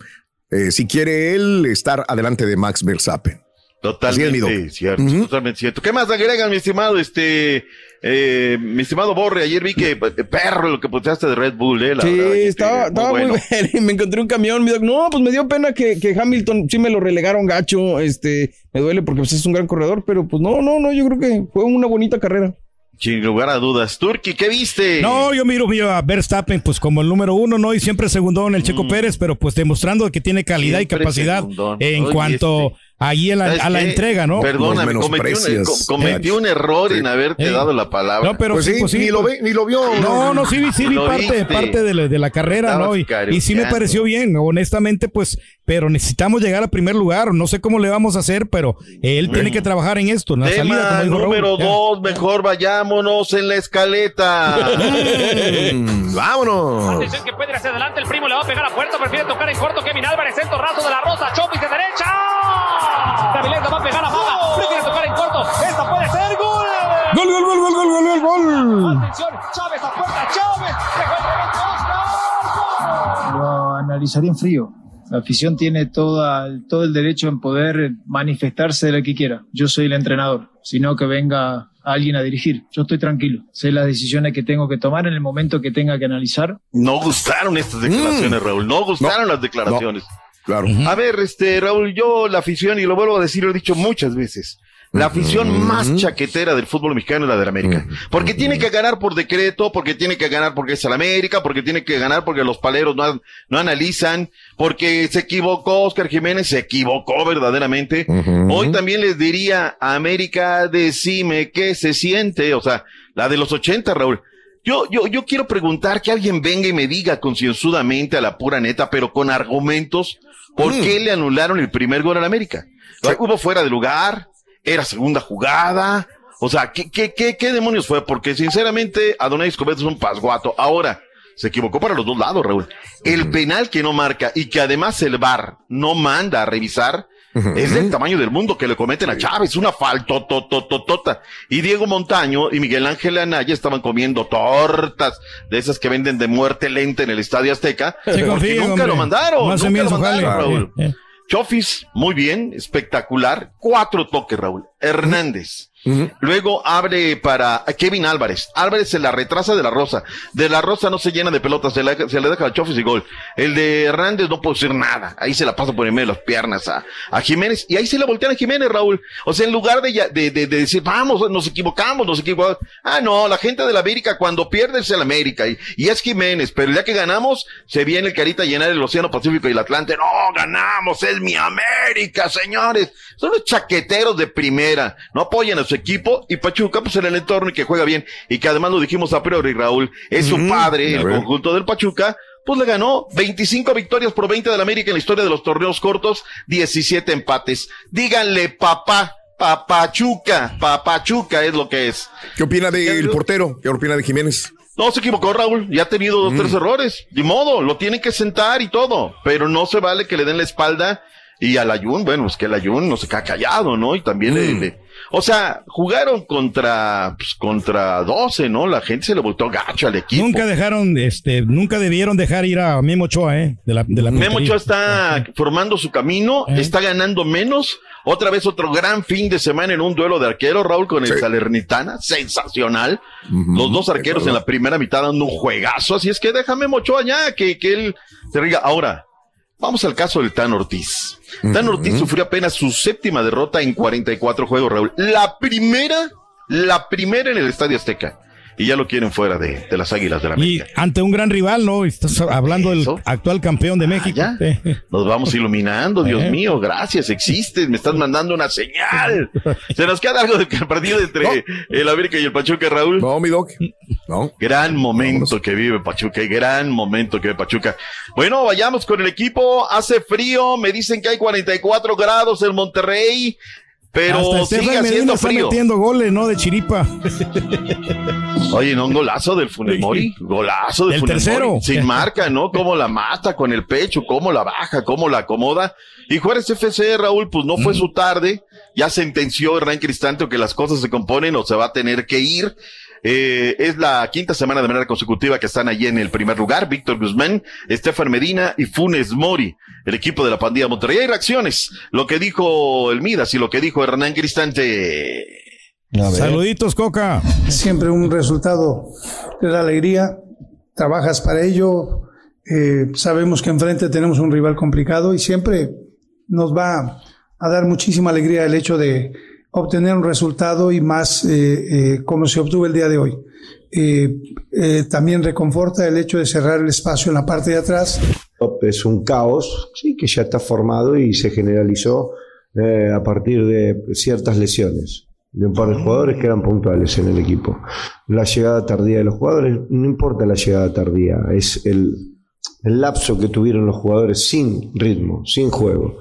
eh, 0.52 0.70
si 0.70 0.86
quiere 0.86 1.34
él 1.34 1.66
estar 1.66 2.04
adelante 2.06 2.46
de 2.46 2.56
Max 2.56 2.84
Verstappen. 2.84 3.40
Es, 3.82 3.88
mi 3.88 3.92
Totalmente 3.92 4.38
doc. 4.40 4.68
cierto, 4.70 5.02
totalmente 5.22 5.58
cierto. 5.58 5.80
¿Qué 5.82 5.92
más 5.92 6.10
agregan, 6.10 6.50
mi 6.50 6.56
estimado, 6.56 6.98
este, 6.98 7.64
eh, 8.02 8.58
mi 8.60 8.82
estimado 8.82 9.14
Borre? 9.14 9.44
Ayer 9.44 9.64
vi 9.64 9.72
que 9.72 9.92
eh, 9.92 9.96
perro 9.96 10.68
lo 10.68 10.80
que 10.80 10.88
posteaste 10.90 11.26
de 11.26 11.34
Red 11.34 11.54
Bull, 11.54 11.82
eh. 11.82 11.94
La 11.94 12.02
Sí, 12.02 12.10
verdad, 12.14 12.32
que 12.32 12.46
estaba, 12.46 12.78
muy 12.80 12.88
estaba 12.88 13.10
muy 13.10 13.20
bueno. 13.20 13.34
bien. 13.50 13.70
Y 13.72 13.80
me 13.80 13.92
encontré 13.94 14.20
un 14.20 14.26
camión. 14.28 14.62
me 14.62 14.72
dijo, 14.72 14.84
No, 14.84 15.08
pues 15.10 15.22
me 15.22 15.30
dio 15.30 15.48
pena 15.48 15.72
que, 15.72 15.98
que 15.98 16.14
Hamilton 16.18 16.66
sí 16.68 16.78
me 16.78 16.90
lo 16.90 17.00
relegaron 17.00 17.46
gacho. 17.46 18.00
Este, 18.00 18.52
me 18.74 18.80
duele 18.82 19.00
porque 19.02 19.20
pues, 19.20 19.32
es 19.32 19.46
un 19.46 19.54
gran 19.54 19.66
corredor, 19.66 20.04
pero 20.06 20.28
pues 20.28 20.42
no, 20.42 20.60
no, 20.60 20.78
no, 20.78 20.92
yo 20.92 21.06
creo 21.06 21.18
que 21.18 21.44
fue 21.50 21.64
una 21.64 21.86
bonita 21.86 22.18
carrera. 22.20 22.54
Sin 22.98 23.22
lugar 23.24 23.48
a 23.48 23.54
dudas. 23.54 23.98
Turki, 23.98 24.34
¿qué 24.34 24.50
viste? 24.50 25.00
No, 25.00 25.32
yo 25.32 25.46
miro, 25.46 25.66
miro 25.66 25.90
a 25.90 26.02
Verstappen 26.02 26.60
pues 26.60 26.78
como 26.78 27.00
el 27.00 27.08
número 27.08 27.32
uno, 27.34 27.56
¿no? 27.56 27.72
Y 27.72 27.80
siempre 27.80 28.10
segundón 28.10 28.54
el 28.54 28.62
Checo 28.62 28.86
Pérez, 28.86 29.16
pero 29.16 29.36
pues 29.36 29.54
demostrando 29.54 30.12
que 30.12 30.20
tiene 30.20 30.44
calidad 30.44 30.80
y 30.80 30.84
Mm. 30.84 30.88
Capacidad 30.88 31.38
segundón. 31.38 31.78
en 31.80 32.04
Oye, 32.04 32.12
cuanto 32.12 32.74
allí 33.00 33.32
a 33.32 33.36
la, 33.36 33.46
¿Sabes 33.46 33.62
a 33.62 33.70
la 33.70 33.80
entrega, 33.80 34.26
¿no? 34.26 34.40
Perdóname, 34.40 34.92
cometí 34.94 35.32
un, 35.32 35.64
cometí 35.88 36.30
un 36.30 36.46
error 36.46 36.92
en 36.92 37.06
haberte 37.06 37.50
dado 37.50 37.72
la 37.72 37.90
palabra. 37.90 38.30
No, 38.30 38.38
pero 38.38 38.54
Pues 38.54 38.66
sí, 38.66 38.74
sí, 38.74 38.80
pues 38.80 38.92
sí, 38.92 38.98
ni 38.98 39.08
lo 39.08 39.22
ve, 39.22 39.38
ni 39.42 39.52
lo 39.52 39.64
vio. 39.66 39.80
No, 40.00 40.32
no, 40.34 40.44
sí, 40.46 40.58
vi- 40.58 40.72
sí 40.72 40.86
vi 40.86 40.96
parte, 40.96 41.44
parte 41.46 41.82
de 41.82 41.94
la, 41.94 42.08
de 42.08 42.18
la 42.18 42.30
carrera, 42.30 42.76
¿no? 42.76 42.94
Y, 42.94 43.04
sí 43.40 43.54
me 43.56 43.66
pareció 43.66 44.02
bien, 44.04 44.36
honestamente, 44.36 45.08
pues, 45.08 45.38
pero 45.64 45.88
necesitamos 45.90 46.42
llegar 46.42 46.62
al 46.62 46.70
primer 46.70 46.94
lugar. 46.94 47.32
No 47.32 47.46
sé 47.46 47.60
cómo 47.60 47.78
le 47.78 47.88
vamos 47.88 48.16
a 48.16 48.20
hacer, 48.20 48.48
pero 48.50 48.76
él 49.02 49.30
tiene 49.32 49.50
que 49.50 49.62
trabajar 49.62 49.98
en 49.98 50.10
esto, 50.10 50.34
en 50.34 50.40
la 50.40 50.46
Tema 50.50 50.56
salida, 50.76 50.88
como 50.90 51.02
dijo 51.02 51.14
Raúl. 51.18 51.24
número 51.40 51.58
Ya. 51.58 51.64
dos, 51.64 52.00
mejor 52.02 52.42
vayámonos 52.42 53.32
en 53.32 53.48
la 53.48 53.54
escaleta. 53.56 54.58
Vámonos. 56.14 56.96
Atención 56.96 57.24
que 57.24 57.32
puede 57.32 57.50
ir 57.50 57.56
hacia 57.56 57.70
adelante, 57.70 58.00
el 58.00 58.06
primo 58.06 58.28
le 58.28 58.34
va 58.34 58.40
a 58.42 58.46
pegar 58.46 58.64
a 58.66 58.70
puerta, 58.74 58.98
prefiere 58.98 59.24
tocar 59.26 59.48
en 59.48 59.56
corto 59.56 59.82
Kevin 59.82 60.04
Álvarez, 60.04 60.34
centro 60.34 60.58
raso 60.58 60.82
de 60.82 60.90
la 60.90 61.00
Rosa, 61.00 61.32
Chopis 61.34 61.60
de 61.60 61.66
derecha. 61.68 62.04
Davilés 63.34 63.60
va 63.60 63.78
a 63.78 63.82
pegar 63.82 64.04
a 64.04 64.10
Maga, 64.10 64.54
prefiere 64.56 64.82
tocar 64.82 65.06
en 65.06 65.14
corto, 65.14 65.40
esta 65.42 65.90
puede 65.90 66.08
ser 66.10 66.36
gol. 66.36 66.66
Gol, 67.14 67.28
gol, 67.28 67.44
gol, 67.44 67.60
gol, 67.74 67.88
gol, 67.90 68.20
gol, 68.20 68.80
gol. 68.82 68.96
Atención, 68.96 69.28
Chávez 69.54 69.82
a 69.82 69.90
puerta, 69.94 70.28
Chávez, 70.34 70.74
dejó 70.98 71.14
el 71.16 71.22
remate, 71.30 71.58
Lo 73.38 73.74
analizaría 73.76 74.30
en 74.30 74.36
frío. 74.36 74.72
La 75.10 75.18
afición 75.18 75.56
tiene 75.56 75.86
toda, 75.86 76.48
todo 76.68 76.84
el 76.84 76.92
derecho 76.92 77.28
en 77.28 77.40
poder 77.40 77.92
manifestarse 78.06 78.86
de 78.86 78.92
lo 78.92 79.02
que 79.02 79.14
quiera. 79.14 79.42
Yo 79.52 79.66
soy 79.66 79.86
el 79.86 79.92
entrenador, 79.92 80.50
sino 80.62 80.94
que 80.94 81.04
venga 81.04 81.70
alguien 81.82 82.14
a 82.14 82.22
dirigir. 82.22 82.64
Yo 82.70 82.82
estoy 82.82 82.98
tranquilo. 82.98 83.42
Sé 83.52 83.72
las 83.72 83.86
decisiones 83.86 84.32
que 84.32 84.44
tengo 84.44 84.68
que 84.68 84.78
tomar 84.78 85.08
en 85.08 85.14
el 85.14 85.20
momento 85.20 85.60
que 85.60 85.72
tenga 85.72 85.98
que 85.98 86.04
analizar. 86.04 86.58
No 86.72 87.00
gustaron 87.00 87.56
estas 87.56 87.80
declaraciones, 87.80 88.42
Raúl. 88.42 88.66
No 88.68 88.84
gustaron 88.84 89.26
las 89.26 89.40
declaraciones. 89.40 90.04
Claro. 90.44 90.68
A 90.86 90.94
ver, 90.94 91.20
este, 91.20 91.60
Raúl, 91.60 91.94
yo 91.94 92.28
la 92.28 92.38
afición, 92.38 92.78
y 92.78 92.84
lo 92.84 92.96
vuelvo 92.96 93.18
a 93.18 93.20
decir, 93.20 93.44
lo 93.44 93.50
he 93.50 93.54
dicho 93.54 93.74
muchas 93.74 94.14
veces. 94.14 94.58
La 94.92 95.06
afición 95.06 95.64
más 95.68 95.94
chaquetera 95.94 96.56
del 96.56 96.66
fútbol 96.66 96.96
mexicano 96.96 97.24
es 97.24 97.28
la 97.28 97.36
del 97.36 97.48
América. 97.48 97.86
Porque 98.10 98.34
tiene 98.34 98.58
que 98.58 98.70
ganar 98.70 98.98
por 98.98 99.14
decreto, 99.14 99.70
porque 99.70 99.94
tiene 99.94 100.16
que 100.16 100.28
ganar 100.28 100.52
porque 100.52 100.72
es 100.72 100.84
el 100.84 100.92
América, 100.92 101.44
porque 101.44 101.62
tiene 101.62 101.84
que 101.84 101.96
ganar 102.00 102.24
porque 102.24 102.42
los 102.42 102.58
paleros 102.58 102.96
no, 102.96 103.22
no 103.48 103.58
analizan, 103.58 104.30
porque 104.56 105.06
se 105.06 105.20
equivocó 105.20 105.82
Oscar 105.82 106.08
Jiménez, 106.08 106.48
se 106.48 106.58
equivocó 106.58 107.24
verdaderamente. 107.24 108.04
Hoy 108.50 108.72
también 108.72 109.00
les 109.00 109.16
diría 109.16 109.76
a 109.78 109.94
América, 109.94 110.66
decime 110.66 111.52
qué 111.52 111.76
se 111.76 111.94
siente, 111.94 112.52
o 112.54 112.60
sea, 112.60 112.84
la 113.14 113.28
de 113.28 113.36
los 113.36 113.52
80, 113.52 113.94
Raúl. 113.94 114.20
Yo, 114.64 114.90
yo, 114.90 115.06
yo 115.06 115.24
quiero 115.24 115.46
preguntar 115.46 116.02
que 116.02 116.10
alguien 116.10 116.42
venga 116.42 116.66
y 116.66 116.72
me 116.72 116.88
diga 116.88 117.20
concienzudamente 117.20 118.16
a 118.16 118.20
la 118.20 118.36
pura 118.36 118.60
neta, 118.60 118.90
pero 118.90 119.12
con 119.12 119.30
argumentos, 119.30 120.18
¿por 120.56 120.72
qué 120.72 121.00
le 121.00 121.12
anularon 121.12 121.58
el 121.58 121.70
primer 121.70 122.02
gol 122.02 122.16
al 122.16 122.24
América? 122.24 122.66
O 123.02 123.06
sea, 123.06 123.16
Hubo 123.18 123.38
fuera 123.38 123.62
de 123.62 123.70
lugar, 123.70 124.28
era 124.62 124.84
segunda 124.84 125.20
jugada, 125.20 126.06
o 126.40 126.48
sea, 126.48 126.72
¿qué, 126.72 126.90
qué, 126.90 127.12
qué, 127.14 127.36
qué 127.36 127.52
demonios 127.52 127.86
fue? 127.86 128.04
Porque 128.04 128.34
sinceramente, 128.34 129.14
Adonai 129.18 129.48
Escobedo 129.48 129.76
es 129.76 129.84
un 129.84 129.98
pasguato. 129.98 130.54
Ahora, 130.56 131.02
se 131.36 131.48
equivocó 131.48 131.78
para 131.80 131.94
los 131.94 132.06
dos 132.06 132.16
lados, 132.16 132.44
Raúl. 132.44 132.68
El 133.04 133.30
penal 133.30 133.68
que 133.68 133.82
no 133.82 133.92
marca 133.92 134.32
y 134.34 134.46
que 134.46 134.60
además 134.60 135.02
el 135.02 135.18
VAR 135.18 135.58
no 135.68 135.94
manda 135.94 136.42
a 136.42 136.46
revisar, 136.46 137.08
es 137.34 137.74
del 137.74 137.90
tamaño 137.90 138.18
del 138.18 138.30
mundo 138.30 138.58
que 138.58 138.66
le 138.66 138.76
cometen 138.76 139.10
a 139.10 139.16
Chávez, 139.16 139.54
una 139.56 139.72
falta, 139.72 140.14
Y 141.48 141.60
Diego 141.60 141.86
Montaño 141.86 142.50
y 142.50 142.60
Miguel 142.60 142.86
Ángel 142.86 143.18
Anaya 143.18 143.54
estaban 143.54 143.80
comiendo 143.80 144.26
tortas 144.26 145.20
de 145.48 145.58
esas 145.58 145.78
que 145.78 145.88
venden 145.88 146.18
de 146.18 146.26
muerte 146.26 146.68
lenta 146.68 147.02
en 147.02 147.10
el 147.10 147.18
Estadio 147.18 147.52
Azteca, 147.52 147.96
Sí, 148.04 148.22
porque 148.26 148.54
nunca 148.56 148.72
hombre. 148.72 148.86
lo 148.88 148.96
mandaron, 148.96 149.52
hacen 149.52 149.72
nunca 149.72 149.84
lo 149.84 149.90
jale. 149.90 150.22
mandaron, 150.22 150.38
Raúl. 150.40 150.72
Eh, 150.78 150.86
eh. 150.86 150.94
Chofis, 151.28 151.86
muy 151.94 152.14
bien, 152.14 152.52
espectacular. 152.54 153.52
Cuatro 153.58 154.08
toques, 154.08 154.36
Raúl. 154.38 154.64
Hernández. 154.80 155.69
Luego 156.20 156.66
abre 156.66 157.16
para 157.16 157.64
Kevin 157.78 158.04
Álvarez. 158.06 158.48
Álvarez 158.54 158.88
se 158.90 158.98
la 158.98 159.10
retrasa 159.12 159.54
de 159.54 159.62
la 159.62 159.70
Rosa. 159.70 160.04
De 160.32 160.48
la 160.48 160.60
Rosa 160.60 160.90
no 160.90 160.98
se 160.98 161.12
llena 161.12 161.30
de 161.30 161.40
pelotas, 161.40 161.72
se, 161.74 161.82
la- 161.82 162.08
se 162.08 162.20
le 162.20 162.28
deja 162.28 162.46
a 162.46 162.52
Chofis 162.52 162.76
y 162.76 162.82
gol. 162.82 163.04
El 163.36 163.54
de 163.54 163.84
Hernández 163.84 164.28
no 164.28 164.40
puede 164.40 164.54
decir 164.54 164.74
nada. 164.74 165.16
Ahí 165.18 165.32
se 165.34 165.44
la 165.46 165.56
pasa 165.56 165.72
por 165.72 165.86
en 165.86 165.94
medio 165.94 166.08
de 166.08 166.12
las 166.14 166.22
piernas 166.24 166.68
a, 166.68 166.84
a 167.10 167.20
Jiménez. 167.20 167.66
Y 167.68 167.76
ahí 167.76 167.86
se 167.86 167.98
la 167.98 168.06
voltean 168.06 168.32
a 168.32 168.34
Jiménez, 168.36 168.68
Raúl. 168.68 169.00
O 169.24 169.32
sea, 169.32 169.46
en 169.46 169.52
lugar 169.52 169.80
de, 169.80 169.92
de, 170.12 170.30
de- 170.30 170.46
de 170.46 170.56
decir, 170.58 170.82
vamos, 170.82 171.30
nos 171.30 171.46
equivocamos, 171.46 172.06
nos 172.06 172.18
equivocamos. 172.20 172.58
Ah, 172.84 173.00
no, 173.00 173.26
la 173.28 173.38
gente 173.38 173.64
de 173.64 173.72
la 173.72 173.80
América 173.80 174.18
cuando 174.18 174.48
pierde 174.50 174.80
es 174.80 174.90
el 174.90 175.00
América. 175.00 175.46
Y, 175.48 175.56
y 175.76 175.88
es 175.88 176.00
Jiménez. 176.02 176.52
Pero 176.52 176.72
ya 176.72 176.84
que 176.84 176.92
ganamos, 176.92 177.46
se 177.66 177.84
viene 177.84 178.08
el 178.08 178.14
carita 178.14 178.42
a 178.42 178.46
llenar 178.46 178.70
el 178.70 178.82
Océano 178.82 179.10
Pacífico 179.10 179.48
y 179.48 179.52
el 179.52 179.58
Atlante. 179.58 179.96
No, 179.96 180.04
ganamos, 180.34 181.02
es 181.02 181.20
mi 181.20 181.34
América, 181.36 182.28
señores. 182.28 182.92
Son 183.16 183.30
los 183.32 183.44
chaqueteros 183.44 184.16
de 184.16 184.26
primera. 184.26 184.96
No 185.14 185.22
apoyan 185.22 185.58
a 185.58 185.64
su 185.70 185.74
equipo 185.74 186.26
y 186.28 186.36
Pachuca, 186.36 186.82
pues 186.82 186.94
en 186.96 187.06
el 187.06 187.14
entorno 187.16 187.48
y 187.48 187.52
que 187.54 187.64
juega 187.64 187.84
bien. 187.84 188.04
Y 188.28 188.38
que 188.38 188.48
además 188.48 188.70
lo 188.72 188.78
dijimos 188.80 189.12
a 189.14 189.22
priori, 189.22 189.54
Raúl, 189.54 189.90
es 190.10 190.26
su 190.26 190.36
padre, 190.48 190.94
el 190.94 191.02
conjunto 191.02 191.54
del 191.54 191.64
Pachuca. 191.64 192.16
Pues 192.44 192.58
le 192.58 192.64
ganó 192.66 193.06
25 193.14 193.72
victorias 193.74 194.12
por 194.12 194.26
20 194.26 194.48
del 194.50 194.60
América 194.60 194.90
en 194.90 194.94
la 194.94 194.98
historia 194.98 195.22
de 195.24 195.30
los 195.30 195.42
torneos 195.42 195.78
cortos, 195.80 196.24
17 196.46 197.12
empates. 197.12 197.68
Díganle 197.90 198.48
papá, 198.48 199.14
papachuca, 199.38 200.56
papachuca 200.58 201.44
es 201.44 201.54
lo 201.54 201.68
que 201.68 201.88
es. 201.88 202.08
¿Qué 202.36 202.42
opina 202.42 202.70
del 202.70 203.08
portero? 203.10 203.58
¿Qué 203.62 203.68
opina 203.68 203.96
de 203.96 204.02
Jiménez? 204.02 204.52
No 204.76 204.90
se 204.90 205.00
equivocó 205.00 205.32
Raúl, 205.32 205.68
ya 205.70 205.82
ha 205.82 205.88
tenido 205.88 206.20
dos, 206.22 206.32
Mm. 206.32 206.38
tres 206.38 206.54
errores. 206.54 207.06
De 207.10 207.22
modo, 207.22 207.60
lo 207.60 207.76
tienen 207.76 208.00
que 208.00 208.12
sentar 208.12 208.62
y 208.62 208.68
todo. 208.68 209.14
Pero 209.24 209.48
no 209.48 209.66
se 209.66 209.80
vale 209.80 210.06
que 210.06 210.16
le 210.16 210.24
den 210.24 210.38
la 210.38 210.42
espalda. 210.44 211.02
Y 211.38 211.56
al 211.56 211.70
Ayun, 211.70 212.04
bueno, 212.04 212.26
es 212.26 212.36
que 212.36 212.46
el 212.46 212.54
Ayun 212.54 212.88
no 212.88 212.96
se 212.96 213.06
queda 213.08 213.24
callado, 213.24 213.76
¿no? 213.76 213.94
Y 213.96 214.02
también 214.02 214.34
le, 214.34 214.40
Mm. 214.54 214.60
le- 214.60 214.78
O 215.10 215.22
sea, 215.22 215.62
jugaron 215.66 216.24
contra, 216.24 217.14
pues, 217.16 217.34
contra 217.34 218.02
12, 218.04 218.48
¿no? 218.48 218.66
La 218.66 218.80
gente 218.80 219.06
se 219.06 219.14
le 219.14 219.20
volvió 219.20 219.50
gacho 219.50 219.88
al 219.88 219.96
equipo. 219.96 220.22
Nunca 220.22 220.46
dejaron, 220.46 220.96
este, 220.98 221.42
nunca 221.42 221.78
debieron 221.78 222.16
dejar 222.16 222.44
ir 222.44 222.60
a 222.60 222.80
Memo 222.82 223.04
Ochoa, 223.04 223.38
¿eh? 223.38 223.56
De 223.64 223.74
la, 223.74 223.84
de 223.86 224.02
la 224.02 224.10
Memo. 224.10 224.38
Ochoa 224.38 224.56
está 224.56 225.24
formando 225.34 225.76
su 225.76 225.90
camino, 225.90 226.46
está 226.48 226.80
ganando 226.80 227.24
menos. 227.24 227.80
Otra 228.04 228.30
vez 228.30 228.46
otro 228.46 228.72
gran 228.72 229.04
fin 229.04 229.28
de 229.28 229.38
semana 229.38 229.74
en 229.74 229.80
un 229.80 229.94
duelo 229.94 230.18
de 230.18 230.26
arquero, 230.26 230.62
Raúl, 230.62 230.86
con 230.86 231.04
el 231.04 231.18
Salernitana. 231.18 231.98
Sensacional. 232.00 233.00
Los 233.30 233.70
dos 233.70 233.88
arqueros 233.88 234.26
en 234.26 234.34
la 234.34 234.44
primera 234.44 234.78
mitad 234.78 235.02
dando 235.02 235.24
un 235.26 235.30
juegazo. 235.30 235.96
Así 235.96 236.08
es 236.08 236.18
que 236.18 236.32
déjame 236.32 236.66
Mochoa 236.66 237.04
ya, 237.04 237.34
que, 237.34 237.58
que 237.58 237.72
él 237.72 237.94
se 238.32 238.40
riga. 238.40 238.58
Ahora, 238.58 239.04
vamos 239.60 239.84
al 239.84 239.94
caso 239.94 240.20
del 240.20 240.32
Tan 240.32 240.52
Ortiz. 240.52 241.18
Tan 241.52 241.68
Ortiz 241.68 241.98
sufrió 241.98 242.24
apenas 242.24 242.54
su 242.54 242.70
séptima 242.72 243.22
derrota 243.22 243.60
en 243.60 243.74
44 243.74 244.46
juegos, 244.46 244.72
Raúl. 244.72 244.92
La 244.96 245.38
primera, 245.38 246.10
la 246.48 246.88
primera 246.88 247.30
en 247.30 247.38
el 247.38 247.46
Estadio 247.46 247.76
Azteca. 247.76 248.18
Y 248.60 248.66
ya 248.66 248.76
lo 248.76 248.86
quieren 248.86 249.10
fuera 249.10 249.38
de, 249.38 249.66
de 249.70 249.78
las 249.78 249.90
Águilas 249.90 250.22
de 250.22 250.28
la 250.28 250.38
Y 250.38 250.62
ante 250.76 251.00
un 251.00 251.10
gran 251.10 251.30
rival, 251.30 251.64
¿no? 251.64 251.86
Estás 251.86 252.20
hablando 252.20 252.68
del 252.68 252.86
actual 253.06 253.40
campeón 253.40 253.78
de 253.78 253.86
México. 253.86 254.20
Sí. 254.38 254.74
Nos 254.90 255.06
vamos 255.06 255.34
iluminando, 255.34 256.04
Dios 256.04 256.22
Eh. 256.24 256.30
mío, 256.30 256.60
gracias, 256.60 257.08
existes, 257.08 257.70
me 257.70 257.76
estás 257.76 257.94
mandando 257.94 258.34
una 258.34 258.50
señal. 258.50 259.30
¿Se 259.74 259.86
nos 259.86 259.98
queda 259.98 260.20
algo 260.20 260.36
del 260.36 260.46
partido 260.68 261.00
entre 261.00 261.42
el 261.70 261.88
América 261.88 262.18
y 262.18 262.24
el 262.26 262.32
Pachuca, 262.32 262.68
Raúl? 262.68 263.00
No, 263.00 263.18
mi 263.18 263.30
doc. 263.30 263.50
No. 264.06 264.30
Gran 264.38 264.76
momento 264.76 265.40
que 265.40 265.54
vive 265.54 265.80
Pachuca, 265.80 266.22
y 266.22 266.28
gran 266.28 266.68
momento 266.68 267.18
que 267.18 267.28
vive 267.28 267.38
Pachuca. 267.38 267.74
Bueno, 268.14 268.44
vayamos 268.44 268.84
con 268.84 269.00
el 269.00 269.06
equipo, 269.06 269.66
hace 269.70 270.02
frío, 270.02 270.58
me 270.58 270.70
dicen 270.70 271.00
que 271.00 271.08
hay 271.08 271.16
44 271.16 271.96
grados 271.96 272.42
en 272.42 272.54
Monterrey, 272.54 273.38
pero 273.92 274.18
Hasta 274.42 274.56
sigue 274.60 274.78
haciendo 274.78 275.14
está 275.14 275.28
frío. 275.28 275.46
metiendo 275.46 275.76
goles, 275.76 276.12
¿no? 276.12 276.26
De 276.28 276.36
chiripa. 276.36 276.86
Oye, 278.52 278.74
no, 278.74 278.86
un 278.86 278.92
golazo 278.92 279.36
del 279.36 279.48
Funes 279.48 279.78
Mori, 279.80 280.14
golazo 280.20 280.86
del 280.86 280.94
El 280.94 281.00
Funes 281.00 281.24
tercero. 281.24 281.48
Mori, 281.50 281.62
sin 281.62 281.84
marca, 281.86 282.28
¿no? 282.30 282.50
Cómo 282.50 282.74
la 282.76 282.88
mata 282.88 283.36
con 283.36 283.52
el 283.52 283.66
pecho, 283.66 284.02
cómo 284.06 284.32
la 284.32 284.42
baja, 284.44 284.84
cómo 284.84 285.08
la 285.08 285.18
acomoda. 285.18 285.74
Y 286.08 286.18
Juárez 286.18 286.48
FC, 286.50 286.96
Raúl, 286.98 287.30
pues 287.30 287.44
no 287.44 287.56
fue 287.58 287.74
su 287.74 287.92
tarde, 287.92 288.44
ya 288.74 288.90
sentenció 288.90 289.56
Hernán 289.56 289.78
Cristante 289.78 290.28
que 290.28 290.38
las 290.38 290.54
cosas 290.54 290.80
se 290.80 290.90
componen 290.90 291.36
o 291.36 291.44
se 291.44 291.54
va 291.54 291.66
a 291.66 291.72
tener 291.72 292.06
que 292.06 292.18
ir. 292.20 292.56
Eh, 293.02 293.56
es 293.58 293.78
la 293.78 294.08
quinta 294.12 294.34
semana 294.34 294.60
de 294.62 294.68
manera 294.68 294.86
consecutiva 294.86 295.38
que 295.38 295.46
están 295.46 295.68
allí 295.68 295.86
en 295.86 295.98
el 295.98 296.10
primer 296.10 296.38
lugar. 296.38 296.68
Víctor 296.68 296.98
Guzmán, 296.98 297.42
Estefan 297.68 298.10
Medina 298.10 298.54
y 298.58 298.66
Funes 298.66 299.12
Mori, 299.12 299.56
el 299.86 299.94
equipo 299.94 300.24
de 300.24 300.30
la 300.30 300.38
pandilla 300.38 300.68
Monterrey. 300.68 300.98
Hay 300.98 301.06
reacciones. 301.06 301.70
Lo 301.90 302.06
que 302.06 302.18
dijo 302.18 302.92
el 302.92 303.02
Midas 303.02 303.32
y 303.34 303.38
lo 303.38 303.50
que 303.50 303.60
dijo 303.60 303.82
Hernán 303.82 304.12
Cristante. 304.12 305.26
Saluditos, 306.12 306.74
Coca. 306.74 307.20
Siempre 307.48 307.90
un 307.90 308.10
resultado 308.10 308.90
te 309.40 309.48
da 309.48 309.60
alegría, 309.60 310.18
trabajas 310.74 311.20
para 311.20 311.42
ello, 311.42 312.02
eh, 312.44 312.90
sabemos 312.94 313.42
que 313.42 313.50
enfrente 313.50 313.88
tenemos 313.88 314.18
un 314.18 314.30
rival 314.30 314.54
complicado 314.56 315.14
y 315.14 315.18
siempre 315.18 315.70
nos 316.28 316.56
va 316.56 317.02
a 317.38 317.48
dar 317.48 317.64
muchísima 317.64 318.10
alegría 318.10 318.44
el 318.44 318.54
hecho 318.54 318.78
de 318.78 319.12
obtener 319.52 319.96
un 319.96 320.04
resultado 320.04 320.70
y 320.72 320.80
más 320.80 321.24
eh, 321.24 321.94
eh, 321.94 322.04
como 322.04 322.26
se 322.26 322.40
obtuvo 322.40 322.66
el 322.66 322.72
día 322.72 322.88
de 322.88 322.98
hoy. 322.98 323.18
Eh, 323.72 324.84
también 324.90 325.22
reconforta 325.22 325.86
el 325.86 325.96
hecho 325.96 326.18
de 326.18 326.26
cerrar 326.26 326.60
el 326.60 326.68
espacio 326.68 327.10
en 327.10 327.14
la 327.14 327.26
parte 327.26 327.50
de 327.50 327.58
atrás. 327.58 328.00
Es 328.62 328.84
un 328.84 329.04
caos, 329.04 329.70
sí, 329.74 329.96
que 329.96 330.06
ya 330.06 330.22
está 330.22 330.38
formado 330.38 330.96
y 330.96 331.14
se 331.14 331.30
generalizó 331.30 332.12
a 332.56 333.02
partir 333.02 333.46
de 333.46 333.76
ciertas 333.92 334.36
lesiones 334.36 335.06
de 335.32 335.46
un 335.46 335.52
par 335.52 335.68
de 335.68 335.80
jugadores 335.80 336.18
que 336.18 336.26
eran 336.26 336.42
puntuales 336.42 336.98
en 336.98 337.08
el 337.08 337.18
equipo. 337.18 337.60
La 338.08 338.24
llegada 338.24 338.66
tardía 338.66 338.98
de 338.98 339.04
los 339.04 339.14
jugadores, 339.14 339.56
no 339.68 339.86
importa 339.86 340.26
la 340.26 340.34
llegada 340.34 340.72
tardía, 340.72 341.18
es 341.32 341.64
el, 341.64 342.16
el 342.64 342.80
lapso 342.80 343.18
que 343.18 343.28
tuvieron 343.28 343.66
los 343.66 343.76
jugadores 343.76 344.26
sin 344.26 344.72
ritmo, 344.74 345.24
sin 345.24 345.50
juego. 345.50 345.98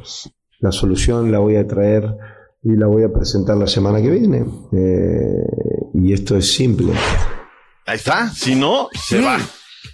La 0.59 0.71
solución 0.71 1.31
la 1.31 1.39
voy 1.39 1.57
a 1.57 1.67
traer 1.67 2.15
y 2.64 2.76
la 2.76 2.88
voy 2.88 3.03
a 3.03 3.12
presentar 3.12 3.57
la 3.57 3.68
semana 3.68 4.01
que 4.01 4.10
viene. 4.10 4.45
Eh, 4.74 5.89
y 5.93 6.14
esto 6.14 6.38
es 6.38 6.51
simple. 6.53 6.93
Ahí 7.86 7.95
está, 7.95 8.30
si 8.30 8.55
no, 8.55 8.89
se 8.93 9.22
va. 9.22 9.39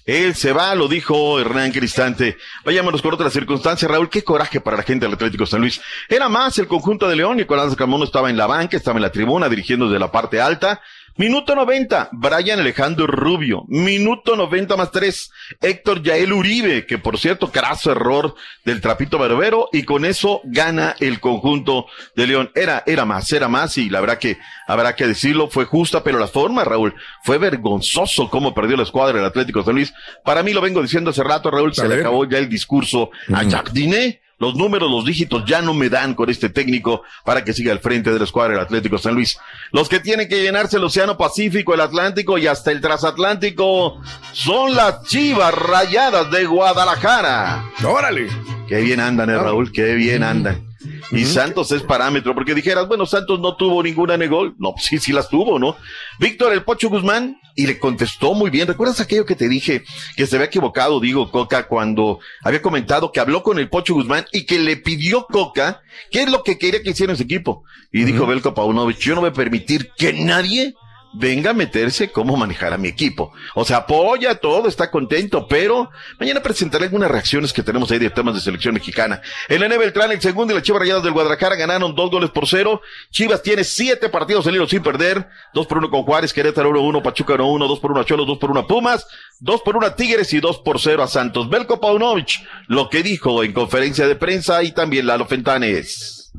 Él 0.06 0.36
se 0.36 0.52
va, 0.52 0.76
lo 0.76 0.88
dijo 0.88 1.40
Hernán 1.40 1.72
Cristante. 1.72 2.38
Vayámonos 2.64 3.02
con 3.02 3.14
otra 3.14 3.30
circunstancia, 3.30 3.88
Raúl. 3.88 4.10
Qué 4.10 4.24
coraje 4.24 4.62
para 4.62 4.78
la 4.78 4.84
gente 4.84 5.06
del 5.06 5.16
Atlético 5.16 5.46
San 5.46 5.62
Luis. 5.62 5.82
Era 6.10 6.30
más 6.30 6.58
el 6.60 6.68
conjunto 6.68 7.08
de 7.08 7.16
León. 7.16 7.38
Nicolás 7.38 7.76
Camono 7.76 8.04
estaba 8.04 8.30
en 8.30 8.38
la 8.38 8.46
banca, 8.46 8.78
estaba 8.78 8.98
en 8.98 9.04
la 9.04 9.12
tribuna, 9.12 9.50
dirigiendo 9.50 9.88
desde 9.88 10.00
la 10.00 10.12
parte 10.12 10.42
alta. 10.42 10.82
Minuto 11.18 11.56
90, 11.56 12.10
Brian 12.12 12.60
Alejandro 12.60 13.08
Rubio. 13.08 13.64
Minuto 13.70 14.36
90 14.36 14.76
más 14.76 14.92
3, 14.92 15.32
Héctor 15.62 16.04
Yael 16.04 16.34
Uribe, 16.34 16.86
que 16.86 16.98
por 16.98 17.18
cierto, 17.18 17.54
craso 17.54 17.94
error 17.94 18.36
del 18.66 18.82
trapito 18.82 19.18
barbero, 19.18 19.70
y 19.72 19.84
con 19.84 20.04
eso 20.04 20.42
gana 20.44 20.94
el 21.00 21.22
conjunto 21.22 21.86
de 22.18 22.28
León. 22.28 22.52
Era, 22.54 22.84
era 22.86 23.06
más, 23.06 23.32
era 23.32 23.48
más, 23.48 23.78
y 23.78 23.90
la 23.90 24.02
verdad 24.02 24.18
que 24.18 24.38
habrá 24.68 24.94
que 24.98 25.08
decirlo, 25.08 25.48
fue 25.48 25.64
justa, 25.64 26.04
pero 26.04 26.20
la 26.20 26.28
forma, 26.28 26.66
Raúl, 26.66 26.94
fue 27.24 27.38
vergonzoso 27.38 28.30
cómo 28.30 28.54
perdió 28.54 28.76
la 28.76 28.84
escuadra 28.84 29.18
del 29.18 29.26
Atlético 29.26 29.64
San 29.64 29.76
Luis. 29.76 29.94
Para 30.26 30.44
mí 30.44 30.52
lo 30.52 30.60
vengo 30.60 30.82
diciendo 30.82 31.12
hace 31.12 31.24
rato, 31.24 31.50
Raúl, 31.50 31.74
se 31.74 31.88
le 31.88 31.96
acabó 31.96 32.26
ya 32.26 32.40
el 32.40 32.50
discurso 32.50 33.10
a 33.34 33.44
Jacques 33.44 33.74
Diné. 33.74 34.25
Los 34.38 34.56
números, 34.56 34.92
los 34.92 35.06
dígitos 35.06 35.46
ya 35.46 35.62
no 35.62 35.74
me 35.74 35.90
dan 35.90 36.14
con 36.14 36.30
este 36.30 36.50
técnico 36.50 37.04
para 37.24 37.44
que 37.44 37.54
siga 37.54 37.72
al 37.72 37.80
frente 37.80 38.12
de 38.12 38.20
la 38.20 38.26
escuadra 38.26 38.54
del 38.54 38.64
Atlético 38.64 38.98
San 38.98 39.16
Luis. 39.16 39.38
Los 39.72 39.88
que 39.88 40.00
tienen 40.00 40.28
que 40.28 40.42
llenarse 40.42 40.78
el 40.78 40.84
Océano 40.84 41.18
Pacífico, 41.18 41.74
el 41.74 41.82
Atlántico 41.82 42.38
y 42.38 42.48
hasta 42.48 42.72
el 42.72 42.82
Transatlántico 42.82 44.02
son 44.34 44.76
las 44.76 45.04
chivas 45.04 45.54
rayadas 45.54 46.30
de 46.32 46.46
Guadalajara. 46.46 47.64
¡Órale! 47.84 48.28
Qué 48.68 48.82
bien 48.82 49.00
andan, 49.00 49.30
eh, 49.30 49.38
Raúl, 49.38 49.72
qué 49.72 49.94
bien 49.94 50.24
andan. 50.24 50.65
Y 51.12 51.26
Santos 51.26 51.72
es 51.72 51.84
parámetro, 51.84 52.34
porque 52.34 52.56
dijeras, 52.56 52.88
bueno, 52.88 53.06
Santos 53.06 53.40
no 53.40 53.56
tuvo 53.56 53.84
ninguna 53.84 54.18
negol. 54.18 54.56
No, 54.58 54.74
sí, 54.78 54.98
sí 55.00 55.12
las 55.12 55.30
tuvo, 55.30 55.60
¿no? 55.60 55.76
Víctor 56.20 56.54
El 56.54 56.64
Pocho 56.64 56.90
Guzmán, 56.90 57.38
y 57.56 57.68
le 57.68 57.80
contestó 57.80 58.34
muy 58.34 58.50
bien. 58.50 58.68
¿Recuerdas 58.68 59.00
aquello 59.00 59.26
que 59.26 59.36
te 59.36 59.48
dije 59.48 59.84
que 60.16 60.28
se 60.28 60.36
había 60.36 60.48
equivocado, 60.48 61.00
digo, 61.00 61.32
Coca, 61.32 61.68
cuando 61.68 62.20
había 62.44 62.62
comentado 62.62 63.12
que 63.12 63.20
habló 63.20 63.44
con 63.44 63.58
el 63.58 63.70
Pocho 63.70 63.94
Guzmán 63.94 64.26
y 64.32 64.46
que 64.46 64.60
le 64.60 64.78
pidió 64.78 65.26
Coca 65.26 65.82
qué 66.12 66.24
es 66.24 66.30
lo 66.30 66.44
que 66.44 66.58
quería 66.58 66.84
que 66.84 66.92
hiciera 66.92 67.14
en 67.14 67.18
su 67.18 67.24
equipo? 67.24 67.64
Y 67.92 68.04
dijo 68.04 68.28
Belko 68.28 68.54
Paunovic, 68.54 68.98
yo 68.98 69.16
no 69.16 69.22
voy 69.22 69.30
a 69.30 69.34
permitir 69.34 69.92
que 69.98 70.12
nadie 70.14 70.76
venga 71.18 71.52
a 71.52 71.54
meterse 71.54 72.12
cómo 72.12 72.36
manejar 72.36 72.74
a 72.74 72.78
mi 72.78 72.88
equipo. 72.88 73.32
O 73.54 73.66
sea, 73.66 73.78
apoya 73.78 74.36
todo, 74.36 74.68
está 74.68 74.92
contento, 74.92 75.48
pero 75.48 75.90
mañana 76.20 76.42
presentaré 76.42 76.86
algunas 76.86 77.10
reacciones 77.10 77.54
que 77.54 77.64
tenemos 77.64 77.90
ahí 77.92 78.00
de 78.00 78.10
temas 78.10 78.36
de 78.36 78.42
selección 78.42 78.74
mexicana. 78.74 79.22
El 79.48 79.64
N. 79.64 79.78
Beltrán, 79.78 80.12
el 80.12 80.22
segundo 80.22 80.54
y 80.54 80.56
las 80.56 80.64
Chivas 80.64 80.82
Rayadas 80.82 81.04
del 81.04 81.14
Guadalajara 81.14 81.56
ganaron 81.56 81.96
dos 81.96 82.12
goles 82.12 82.30
por 82.32 82.48
cero. 82.48 82.82
Chivas 83.12 83.42
tiene 83.42 83.64
siete 83.64 84.10
partidos 84.10 84.46
en 84.48 84.56
hilo 84.56 84.68
sin 84.68 84.84
perder. 84.84 85.28
Dos 85.54 85.68
por 85.68 85.78
uno 85.78 85.90
con 85.90 86.04
Juárez, 86.04 86.34
Querétaro 86.34 86.72
1-1, 86.72 87.02
Pachuca 87.02 87.36
1-1, 87.36 87.68
dos 87.68 87.80
por 87.80 87.92
uno 87.92 88.02
a 88.02 88.06
Cholos, 88.06 88.28
dos 88.28 88.38
por 88.38 88.52
uno 88.52 88.62
a 88.62 88.68
Pumas, 88.68 89.08
dos 89.40 89.62
por 89.62 89.78
uno 89.78 89.88
a 89.88 89.96
Tigres 89.96 90.34
y 90.34 90.40
dos 90.40 90.60
por 90.60 90.80
cero 90.80 91.04
a 91.04 91.08
Santos. 91.08 91.50
Belko 91.50 91.80
Paunovic, 91.80 92.42
lo 92.68 92.90
que 92.90 93.04
dijo 93.04 93.44
en 93.44 93.54
conferencia 93.54 94.08
de 94.08 94.16
prensa 94.16 94.64
y 94.64 94.72
también 94.72 95.08
Lalo 95.08 95.26
Fentanes. 95.26 96.32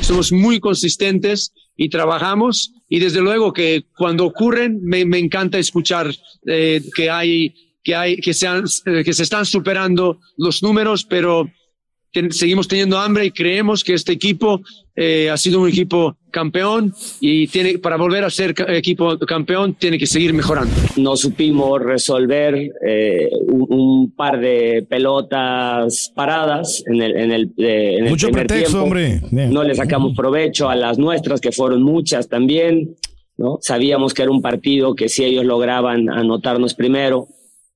somos 0.00 0.32
muy 0.32 0.60
consistentes 0.60 1.52
y 1.76 1.88
trabajamos 1.88 2.72
y 2.94 2.98
desde 3.00 3.20
luego 3.20 3.52
que 3.52 3.68
cuando 3.96 4.24
ocurren 4.24 4.78
me, 4.82 5.04
me 5.04 5.18
encanta 5.18 5.58
escuchar 5.58 6.06
eh, 6.46 6.80
que 6.96 7.10
hay 7.10 7.52
que 7.82 7.94
hay 8.00 8.16
que 8.24 8.32
se 8.32 8.46
han- 8.46 8.64
eh, 8.86 9.02
que 9.04 9.12
se 9.12 9.24
están 9.24 9.44
superando 9.44 10.20
los 10.36 10.62
números 10.62 11.04
pero 11.04 11.50
ten- 12.14 12.32
seguimos 12.32 12.66
teniendo 12.68 12.96
hambre 12.98 13.26
y 13.26 13.30
creemos 13.30 13.84
que 13.84 13.92
este 13.92 14.12
equipo 14.12 14.60
eh, 14.96 15.28
ha 15.28 15.36
sido 15.36 15.60
un 15.60 15.68
equipo 15.68 16.16
campeón 16.30 16.94
y 17.20 17.46
tiene 17.48 17.78
para 17.78 17.96
volver 17.96 18.24
a 18.24 18.30
ser 18.30 18.54
ca- 18.54 18.72
equipo 18.74 19.18
campeón 19.18 19.74
tiene 19.74 19.98
que 19.98 20.06
seguir 20.06 20.32
mejorando 20.32 20.72
no 20.96 21.16
supimos 21.16 21.80
resolver 21.82 22.54
eh, 22.86 23.28
un, 23.48 23.66
un 23.68 24.10
par 24.12 24.40
de 24.40 24.86
pelotas 24.88 26.12
paradas 26.14 26.82
en 26.86 27.02
el, 27.02 27.16
en 27.16 27.32
el, 27.32 27.42
eh, 27.58 27.96
en 27.98 28.04
el 28.04 28.10
Mucho 28.10 28.28
primer 28.28 28.46
pretexto, 28.46 28.70
tiempo. 28.84 28.84
hombre. 28.84 29.20
No 29.50 29.62
le 29.64 29.74
sacamos 29.74 30.14
provecho 30.16 30.68
a 30.68 30.76
las 30.76 30.98
nuestras, 30.98 31.40
que 31.40 31.52
fueron 31.52 31.82
muchas 31.82 32.28
también. 32.28 32.94
¿no? 33.36 33.58
Sabíamos 33.60 34.14
que 34.14 34.22
era 34.22 34.30
un 34.30 34.40
partido 34.42 34.94
que 34.94 35.08
si 35.08 35.24
ellos 35.24 35.44
lograban 35.44 36.08
anotarnos 36.08 36.74
primero, 36.74 37.26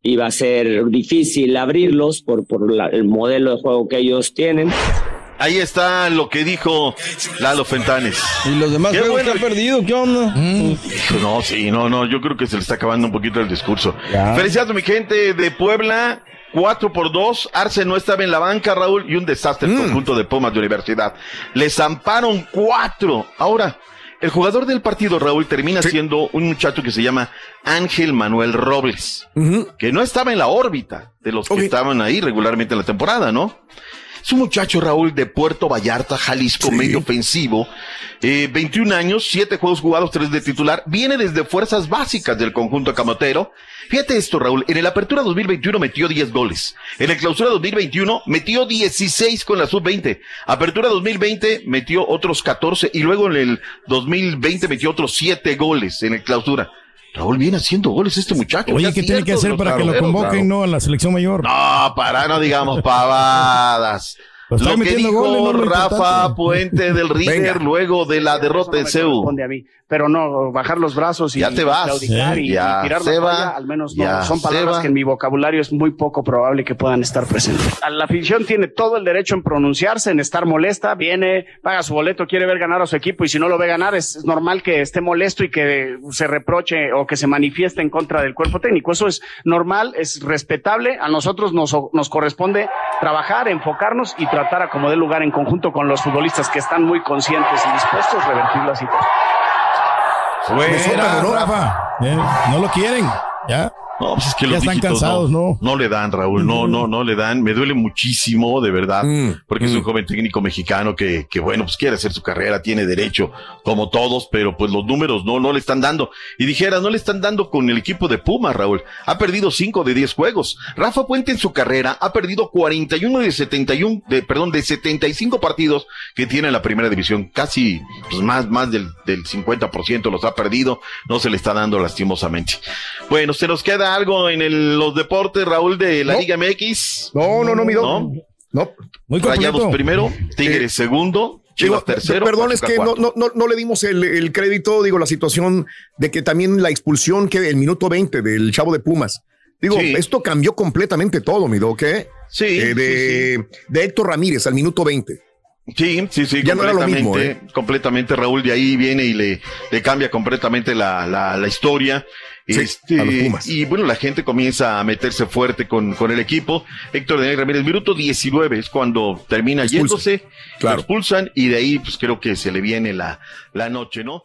iba 0.03 0.27
a 0.27 0.31
ser 0.31 0.87
difícil 0.87 1.57
abrirlos 1.57 2.23
por, 2.23 2.47
por 2.47 2.73
la- 2.73 2.87
el 2.89 3.05
modelo 3.05 3.57
de 3.57 3.63
juego 3.63 3.89
que 3.89 3.99
ellos 3.99 4.35
tienen. 4.35 4.71
Ahí 5.41 5.59
está 5.59 6.11
lo 6.11 6.29
que 6.29 6.43
dijo 6.43 6.95
Lalo 7.39 7.65
Fentanes. 7.65 8.21
Y 8.45 8.59
los 8.59 8.73
demás 8.73 8.91
Qué 8.93 8.99
juegos 8.99 9.23
bueno. 9.23 9.33
que 9.33 9.39
ha 9.39 9.43
perdido, 9.43 9.85
¿qué 9.87 9.95
onda? 9.95 10.35
Hijo, 10.37 11.15
No, 11.23 11.41
sí, 11.43 11.71
no, 11.71 11.89
no, 11.89 12.07
yo 12.07 12.21
creo 12.21 12.37
que 12.37 12.47
se 12.49 12.57
le 12.57 12.63
está 12.63 12.75
acabando 12.75 13.07
un 13.07 13.13
poquito 13.13 13.39
el 13.41 13.49
discurso. 13.49 13.95
Felicidades, 14.35 14.75
mi 14.75 14.83
gente 14.83 15.35
de 15.35 15.51
Puebla. 15.53 16.23
4 16.51 16.91
por 16.95 17.13
2, 17.13 17.51
Arce 17.53 17.85
no 17.85 17.95
estaba 17.95 18.25
en 18.25 18.31
la 18.31 18.39
banca, 18.39 18.75
Raúl, 18.75 19.05
y 19.07 19.17
un 19.17 19.27
desastre 19.27 19.69
el 19.71 19.77
conjunto 19.77 20.15
de 20.17 20.25
Pumas 20.25 20.51
de 20.55 20.59
Universidad. 20.61 21.13
Les 21.53 21.75
zamparon 21.75 22.49
4. 22.51 23.27
Ahora, 23.37 23.79
el 24.21 24.31
jugador 24.31 24.67
del 24.67 24.81
partido, 24.81 25.19
Raúl, 25.19 25.47
termina 25.47 25.83
siendo 25.83 26.29
un 26.33 26.49
muchacho 26.49 26.83
que 26.83 26.91
se 26.91 27.03
llama 27.03 27.31
Ángel 27.65 28.13
Manuel 28.13 28.53
Robles, 28.53 29.29
que 29.79 29.93
no 29.93 30.03
estaba 30.03 30.33
en 30.33 30.39
la 30.39 30.49
órbita 30.49 31.13
de 31.21 31.33
los 31.33 31.49
que 31.49 31.65
estaban 31.65 32.01
ahí 32.03 32.21
regularmente 32.21 32.75
en 32.75 32.79
la 32.79 32.87
temporada, 32.87 33.31
¿no? 33.33 33.59
Es 34.23 34.33
un 34.33 34.41
muchacho, 34.41 34.81
Raúl, 34.81 35.15
de 35.15 35.27
Puerto 35.27 35.69
Vallarta, 35.69 36.17
Jalisco, 36.17 36.71
medio 36.71 36.99
ofensivo. 36.99 37.69
Eh, 38.21 38.49
21 38.53 38.95
años, 38.95 39.27
7 39.31 39.57
juegos 39.59 39.81
jugados, 39.81 40.11
3 40.11 40.31
de 40.31 40.41
titular. 40.41 40.83
Viene 40.87 41.17
desde 41.17 41.45
fuerzas 41.45 41.89
básicas 41.89 42.37
del 42.39 42.53
conjunto 42.53 42.95
camotero. 42.95 43.53
Fíjate 43.89 44.17
esto, 44.17 44.39
Raúl. 44.39 44.65
En 44.69 44.77
el 44.77 44.87
Apertura 44.87 45.23
2021 45.23 45.79
metió 45.79 46.09
10 46.09 46.33
goles. 46.33 46.75
En 46.99 47.11
el 47.11 47.17
Clausura 47.17 47.51
2021 47.51 48.23
metió 48.27 48.67
16 48.67 49.45
con 49.45 49.59
la 49.59 49.67
Sub-20. 49.67 50.21
Apertura 50.47 50.89
2020 50.89 51.63
metió 51.67 52.07
otros 52.07 52.43
14 52.43 52.91
y 52.93 53.01
luego 53.01 53.29
en 53.31 53.37
el 53.37 53.61
2020 53.87 54.69
metió 54.69 54.91
otros 54.91 55.15
7 55.15 55.55
goles 55.55 56.03
en 56.03 56.15
el 56.15 56.23
Clausura. 56.23 56.71
Raúl 57.19 57.37
viene 57.37 57.57
haciendo 57.57 57.91
goles 57.91 58.17
este 58.17 58.35
muchacho. 58.35 58.75
Oye, 58.75 58.93
¿qué 58.93 59.03
tiene 59.03 59.25
que 59.25 59.33
hacer 59.33 59.57
para 59.57 59.77
que 59.77 59.85
lo 59.85 59.99
convoquen, 59.99 60.31
claro. 60.31 60.45
no, 60.45 60.63
a 60.63 60.67
la 60.67 60.81
selección 60.81 61.13
mayor? 61.13 61.43
No, 61.43 61.93
para, 61.95 62.27
no 62.29 62.41
digamos 62.41 62.81
pavadas. 62.83 64.17
Pues 64.49 64.63
Lo 64.63 64.77
que 64.77 64.97
dijo 64.97 65.13
goles, 65.13 65.55
¿no? 65.55 65.65
Rafa 65.65 65.87
importante. 66.29 66.35
Puente 66.37 66.93
del 66.93 67.09
River 67.11 67.63
luego 67.63 68.05
de 68.07 68.21
la 68.21 68.39
derrota 68.39 68.79
en 68.79 68.87
Seúl. 68.87 69.41
a 69.41 69.49
mí. 69.49 69.65
Pero 69.87 70.11
no 70.11 70.53
bajar 70.53 70.77
los 70.77 70.95
brazos 70.95 71.35
y 71.35 71.41
Ya 71.41 71.51
te 71.51 71.65
vas. 71.65 72.03
y, 72.03 72.09
ya 72.09 72.37
y 72.37 72.49
tirar 72.83 73.03
se 73.03 73.15
la 73.15 73.21
va, 73.21 73.49
al 73.51 73.67
menos 73.67 73.97
no. 73.97 74.23
Son 74.23 74.41
palabras 74.41 74.81
que 74.81 74.89
en 74.89 74.93
mi 74.93 75.03
vocabulario 75.03 75.63
es 75.63 75.73
muy 75.73 75.93
poco 75.93 76.23
probable 76.23 76.63
que 76.63 76.75
puedan 76.75 77.01
estar 77.01 77.25
presentes. 77.27 77.81
La 77.89 78.05
afición 78.05 78.45
tiene 78.45 78.69
todo 78.69 78.99
el 78.99 79.05
derecho 79.05 79.35
en 79.35 79.43
pronunciarse, 79.43 80.11
en 80.11 80.21
estar 80.21 80.45
molesta, 80.45 80.95
viene, 80.95 81.47
paga 81.63 81.83
su 81.83 81.95
boleto, 81.95 82.27
quiere 82.27 82.45
ver 82.45 82.59
ganar 82.59 82.83
a 82.83 82.87
su 82.87 82.97
equipo 82.97 83.25
y 83.25 83.29
si 83.29 83.39
no 83.39 83.49
lo 83.49 83.57
ve 83.57 83.67
ganar 83.67 83.95
es, 83.95 84.17
es 84.17 84.25
normal 84.27 84.63
que 84.63 84.83
esté 84.83 85.01
molesto 85.01 85.43
y 85.43 85.51
que 85.51 85.97
se 86.11 86.27
reproche 86.27 86.93
o 86.93 87.07
que 87.07 87.17
se 87.17 87.27
manifieste 87.27 87.81
en 87.81 87.89
contra 87.89 88.21
del 88.21 88.35
cuerpo 88.35 88.61
técnico. 88.61 88.93
Eso 88.93 89.07
es 89.07 89.23
normal, 89.45 89.95
es 89.97 90.21
respetable. 90.23 90.99
A 91.01 91.09
nosotros 91.09 91.55
nos, 91.55 91.75
nos 91.95 92.11
corresponde 92.11 92.69
trabajar, 93.01 93.49
enfocarnos 93.49 94.15
y 94.19 94.27
tratar 94.39 94.63
a 94.63 94.71
como 94.71 94.89
dé 94.89 94.95
lugar 94.95 95.23
en 95.23 95.33
conjunto 95.33 95.73
con 95.73 95.89
los 95.89 96.01
futbolistas 96.01 96.49
que 96.49 96.61
están 96.61 96.85
muy 96.85 97.03
conscientes 97.03 97.61
y 97.67 97.73
dispuestos 97.73 98.23
a 98.23 98.29
revertir 98.29 98.63
la 98.63 98.75
situación. 98.77 99.13
Fuera, 100.47 101.21
Rafa. 101.21 101.97
Eh, 102.01 102.19
no 102.51 102.59
lo 102.61 102.69
quieren. 102.69 103.05
Ya. 103.49 103.73
No, 104.01 104.15
pues 104.15 104.29
es 104.29 104.35
que 104.35 104.47
Ya 104.47 104.53
los 104.53 104.63
están 104.63 104.79
cansados, 104.81 105.31
no, 105.31 105.59
no 105.61 105.77
le 105.77 105.89
dan, 105.89 106.13
Raúl, 106.13 106.47
no, 106.47 106.69
no, 106.69 106.87
no 106.87 107.03
le 107.03 107.17
dan. 107.17 107.43
Me 107.43 107.53
duele 107.53 107.75
muchísimo, 107.75 108.61
de 108.61 108.71
verdad, 108.71 109.03
Mm, 109.05 109.43
porque 109.47 109.65
es 109.65 109.73
un 109.73 109.83
joven 109.83 110.07
técnico 110.07 110.41
mexicano 110.41 110.95
que, 110.95 111.27
que, 111.31 111.41
bueno, 111.41 111.65
pues 111.65 111.77
quiere 111.77 111.97
hacer 111.97 112.13
su 112.13 112.23
carrera, 112.23 112.63
tiene 112.63 112.87
derecho, 112.87 113.33
como 113.65 113.91
todos, 113.91 114.29
pero 114.31 114.57
pues 114.57 114.71
los 114.71 114.85
números 114.85 115.25
no, 115.25 115.41
no 115.41 115.53
le 115.53 115.59
están 115.59 115.81
dando. 115.81 116.11
Y 116.39 116.47
dijeras, 116.47 116.83
no 116.83 116.91
le 116.91 116.97
están 116.97 117.21
dando 117.21 117.51
con 117.51 117.69
el 117.71 117.79
equipo 117.79 118.07
de 118.09 118.19
Pumas, 118.19 118.55
Raúl. 118.55 118.83
Ha 119.07 119.19
perdido 119.19 119.51
5 119.51 119.83
de 119.85 119.95
10 119.95 120.15
juegos. 120.15 120.59
Rafa 120.77 121.07
Puente 121.07 121.33
en 121.33 121.39
su 121.39 121.53
carrera 121.53 121.97
ha 122.01 122.13
perdido 122.13 122.51
41 122.51 123.19
de 123.21 123.33
71, 123.33 124.03
de, 124.09 124.23
perdón, 124.23 124.51
de 124.53 124.63
75 124.63 125.41
partidos 125.41 125.87
que 126.15 126.27
tiene 126.27 126.49
en 126.49 126.53
la 126.53 126.63
primera 126.63 126.89
división. 126.89 127.31
Casi, 127.33 127.81
pues 128.11 128.23
más, 128.23 128.49
más 128.49 128.71
del, 128.71 128.89
del 129.07 129.25
50% 129.25 130.11
los 130.11 130.25
ha 130.25 130.35
perdido. 130.35 130.81
No 131.09 131.19
se 131.19 131.31
le 131.31 131.37
está 131.37 131.53
dando 131.55 131.79
lastimosamente. 131.79 132.55
Bueno, 133.11 133.33
se 133.33 133.49
nos 133.49 133.63
queda 133.63 133.88
algo 133.95 134.29
en 134.31 134.43
el- 134.43 134.79
los 134.79 134.95
deportes, 134.95 135.45
Raúl, 135.45 135.79
de 135.79 136.05
la 136.05 136.15
No. 136.15 136.21
Liga 136.21 136.37
MX. 136.37 137.11
No, 137.15 137.45
no, 137.45 137.55
no, 137.55 137.65
mi. 137.65 137.75
¿No? 137.75 138.13
No. 138.53 138.71
Muy 139.07 139.21
Rayados 139.21 139.71
primero, 139.73 140.13
Tigres 140.37 140.73
segundo, 140.73 141.43
Chivas 141.55 141.85
Digo, 141.85 141.95
tercero. 141.95 142.25
Perdón, 142.25 142.53
es 142.53 142.61
que 142.61 142.77
no, 142.77 142.95
no, 142.95 143.13
no, 143.17 143.31
no 143.35 143.47
le 143.49 143.57
dimos 143.57 143.83
el, 143.85 144.03
el 144.05 144.33
crédito, 144.33 144.83
digo, 144.83 144.99
la 144.99 145.07
situación 145.07 145.67
de 145.99 146.11
que 146.11 146.23
también 146.23 146.63
la 146.63 146.71
expulsión 146.71 147.29
que 147.29 147.49
el 147.49 147.57
minuto 147.57 147.89
20 147.89 148.23
del 148.23 148.53
chavo 148.53 148.73
de 148.73 148.79
Pumas. 148.81 149.23
Digo, 149.61 149.77
Sí. 149.81 149.93
esto 149.97 150.23
cambió 150.23 150.55
completamente 150.55 151.21
todo, 151.21 151.49
mi 151.49 151.59
doc, 151.59 151.83
¿eh? 151.83 152.09
Sí, 152.31 152.45
Eh, 152.61 152.75
de, 152.75 153.45
de 153.69 153.85
Héctor 153.85 154.07
Ramírez 154.09 154.47
al 154.47 154.55
minuto 154.55 154.85
20. 154.85 155.21
Sí, 155.77 156.07
sí, 156.11 156.25
sí, 156.27 156.43
Ya 156.45 156.55
no 156.55 156.63
era 156.63 156.73
lo 156.73 156.87
mismo, 156.87 157.11
completamente, 157.11 157.47
¿eh? 157.47 157.53
completamente 157.53 158.17
Raúl 158.17 158.43
de 158.43 158.53
ahí 158.53 158.77
viene 158.77 159.05
y 159.05 159.13
le, 159.13 159.41
le 159.71 159.83
cambia 159.83 160.11
completamente 160.11 160.75
la, 160.75 161.07
la, 161.07 161.37
la 161.37 161.49
historia. 161.49 162.07
Sí, 162.49 162.61
Este, 162.61 163.31
y 163.47 163.65
bueno, 163.67 163.85
la 163.85 163.95
gente 163.95 164.25
comienza 164.25 164.81
a 164.81 164.85
meterse 164.85 165.27
fuerte 165.27 165.69
con, 165.69 165.95
con 165.95 166.11
el 166.11 166.19
equipo. 166.19 166.65
Héctor 166.93 167.19
Daniel 167.21 167.39
Ramírez, 167.39 167.63
minuto 167.65 167.93
19 167.95 168.59
es 168.59 168.71
cuando 168.71 169.23
termina 169.29 169.67
yéndose, 169.67 170.25
Claro. 170.59 170.77
lo 170.77 170.81
expulsan 170.83 171.31
y 171.35 171.49
de 171.49 171.57
ahí 171.57 171.79
pues 171.79 171.99
creo 171.99 172.21
que 172.21 172.37
se 172.37 172.51
le 172.51 172.61
viene 172.63 172.93
la, 172.95 173.21
la 173.53 173.69
noche, 173.69 174.03
¿no? 174.03 174.25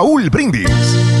Brindis. 0.31 1.20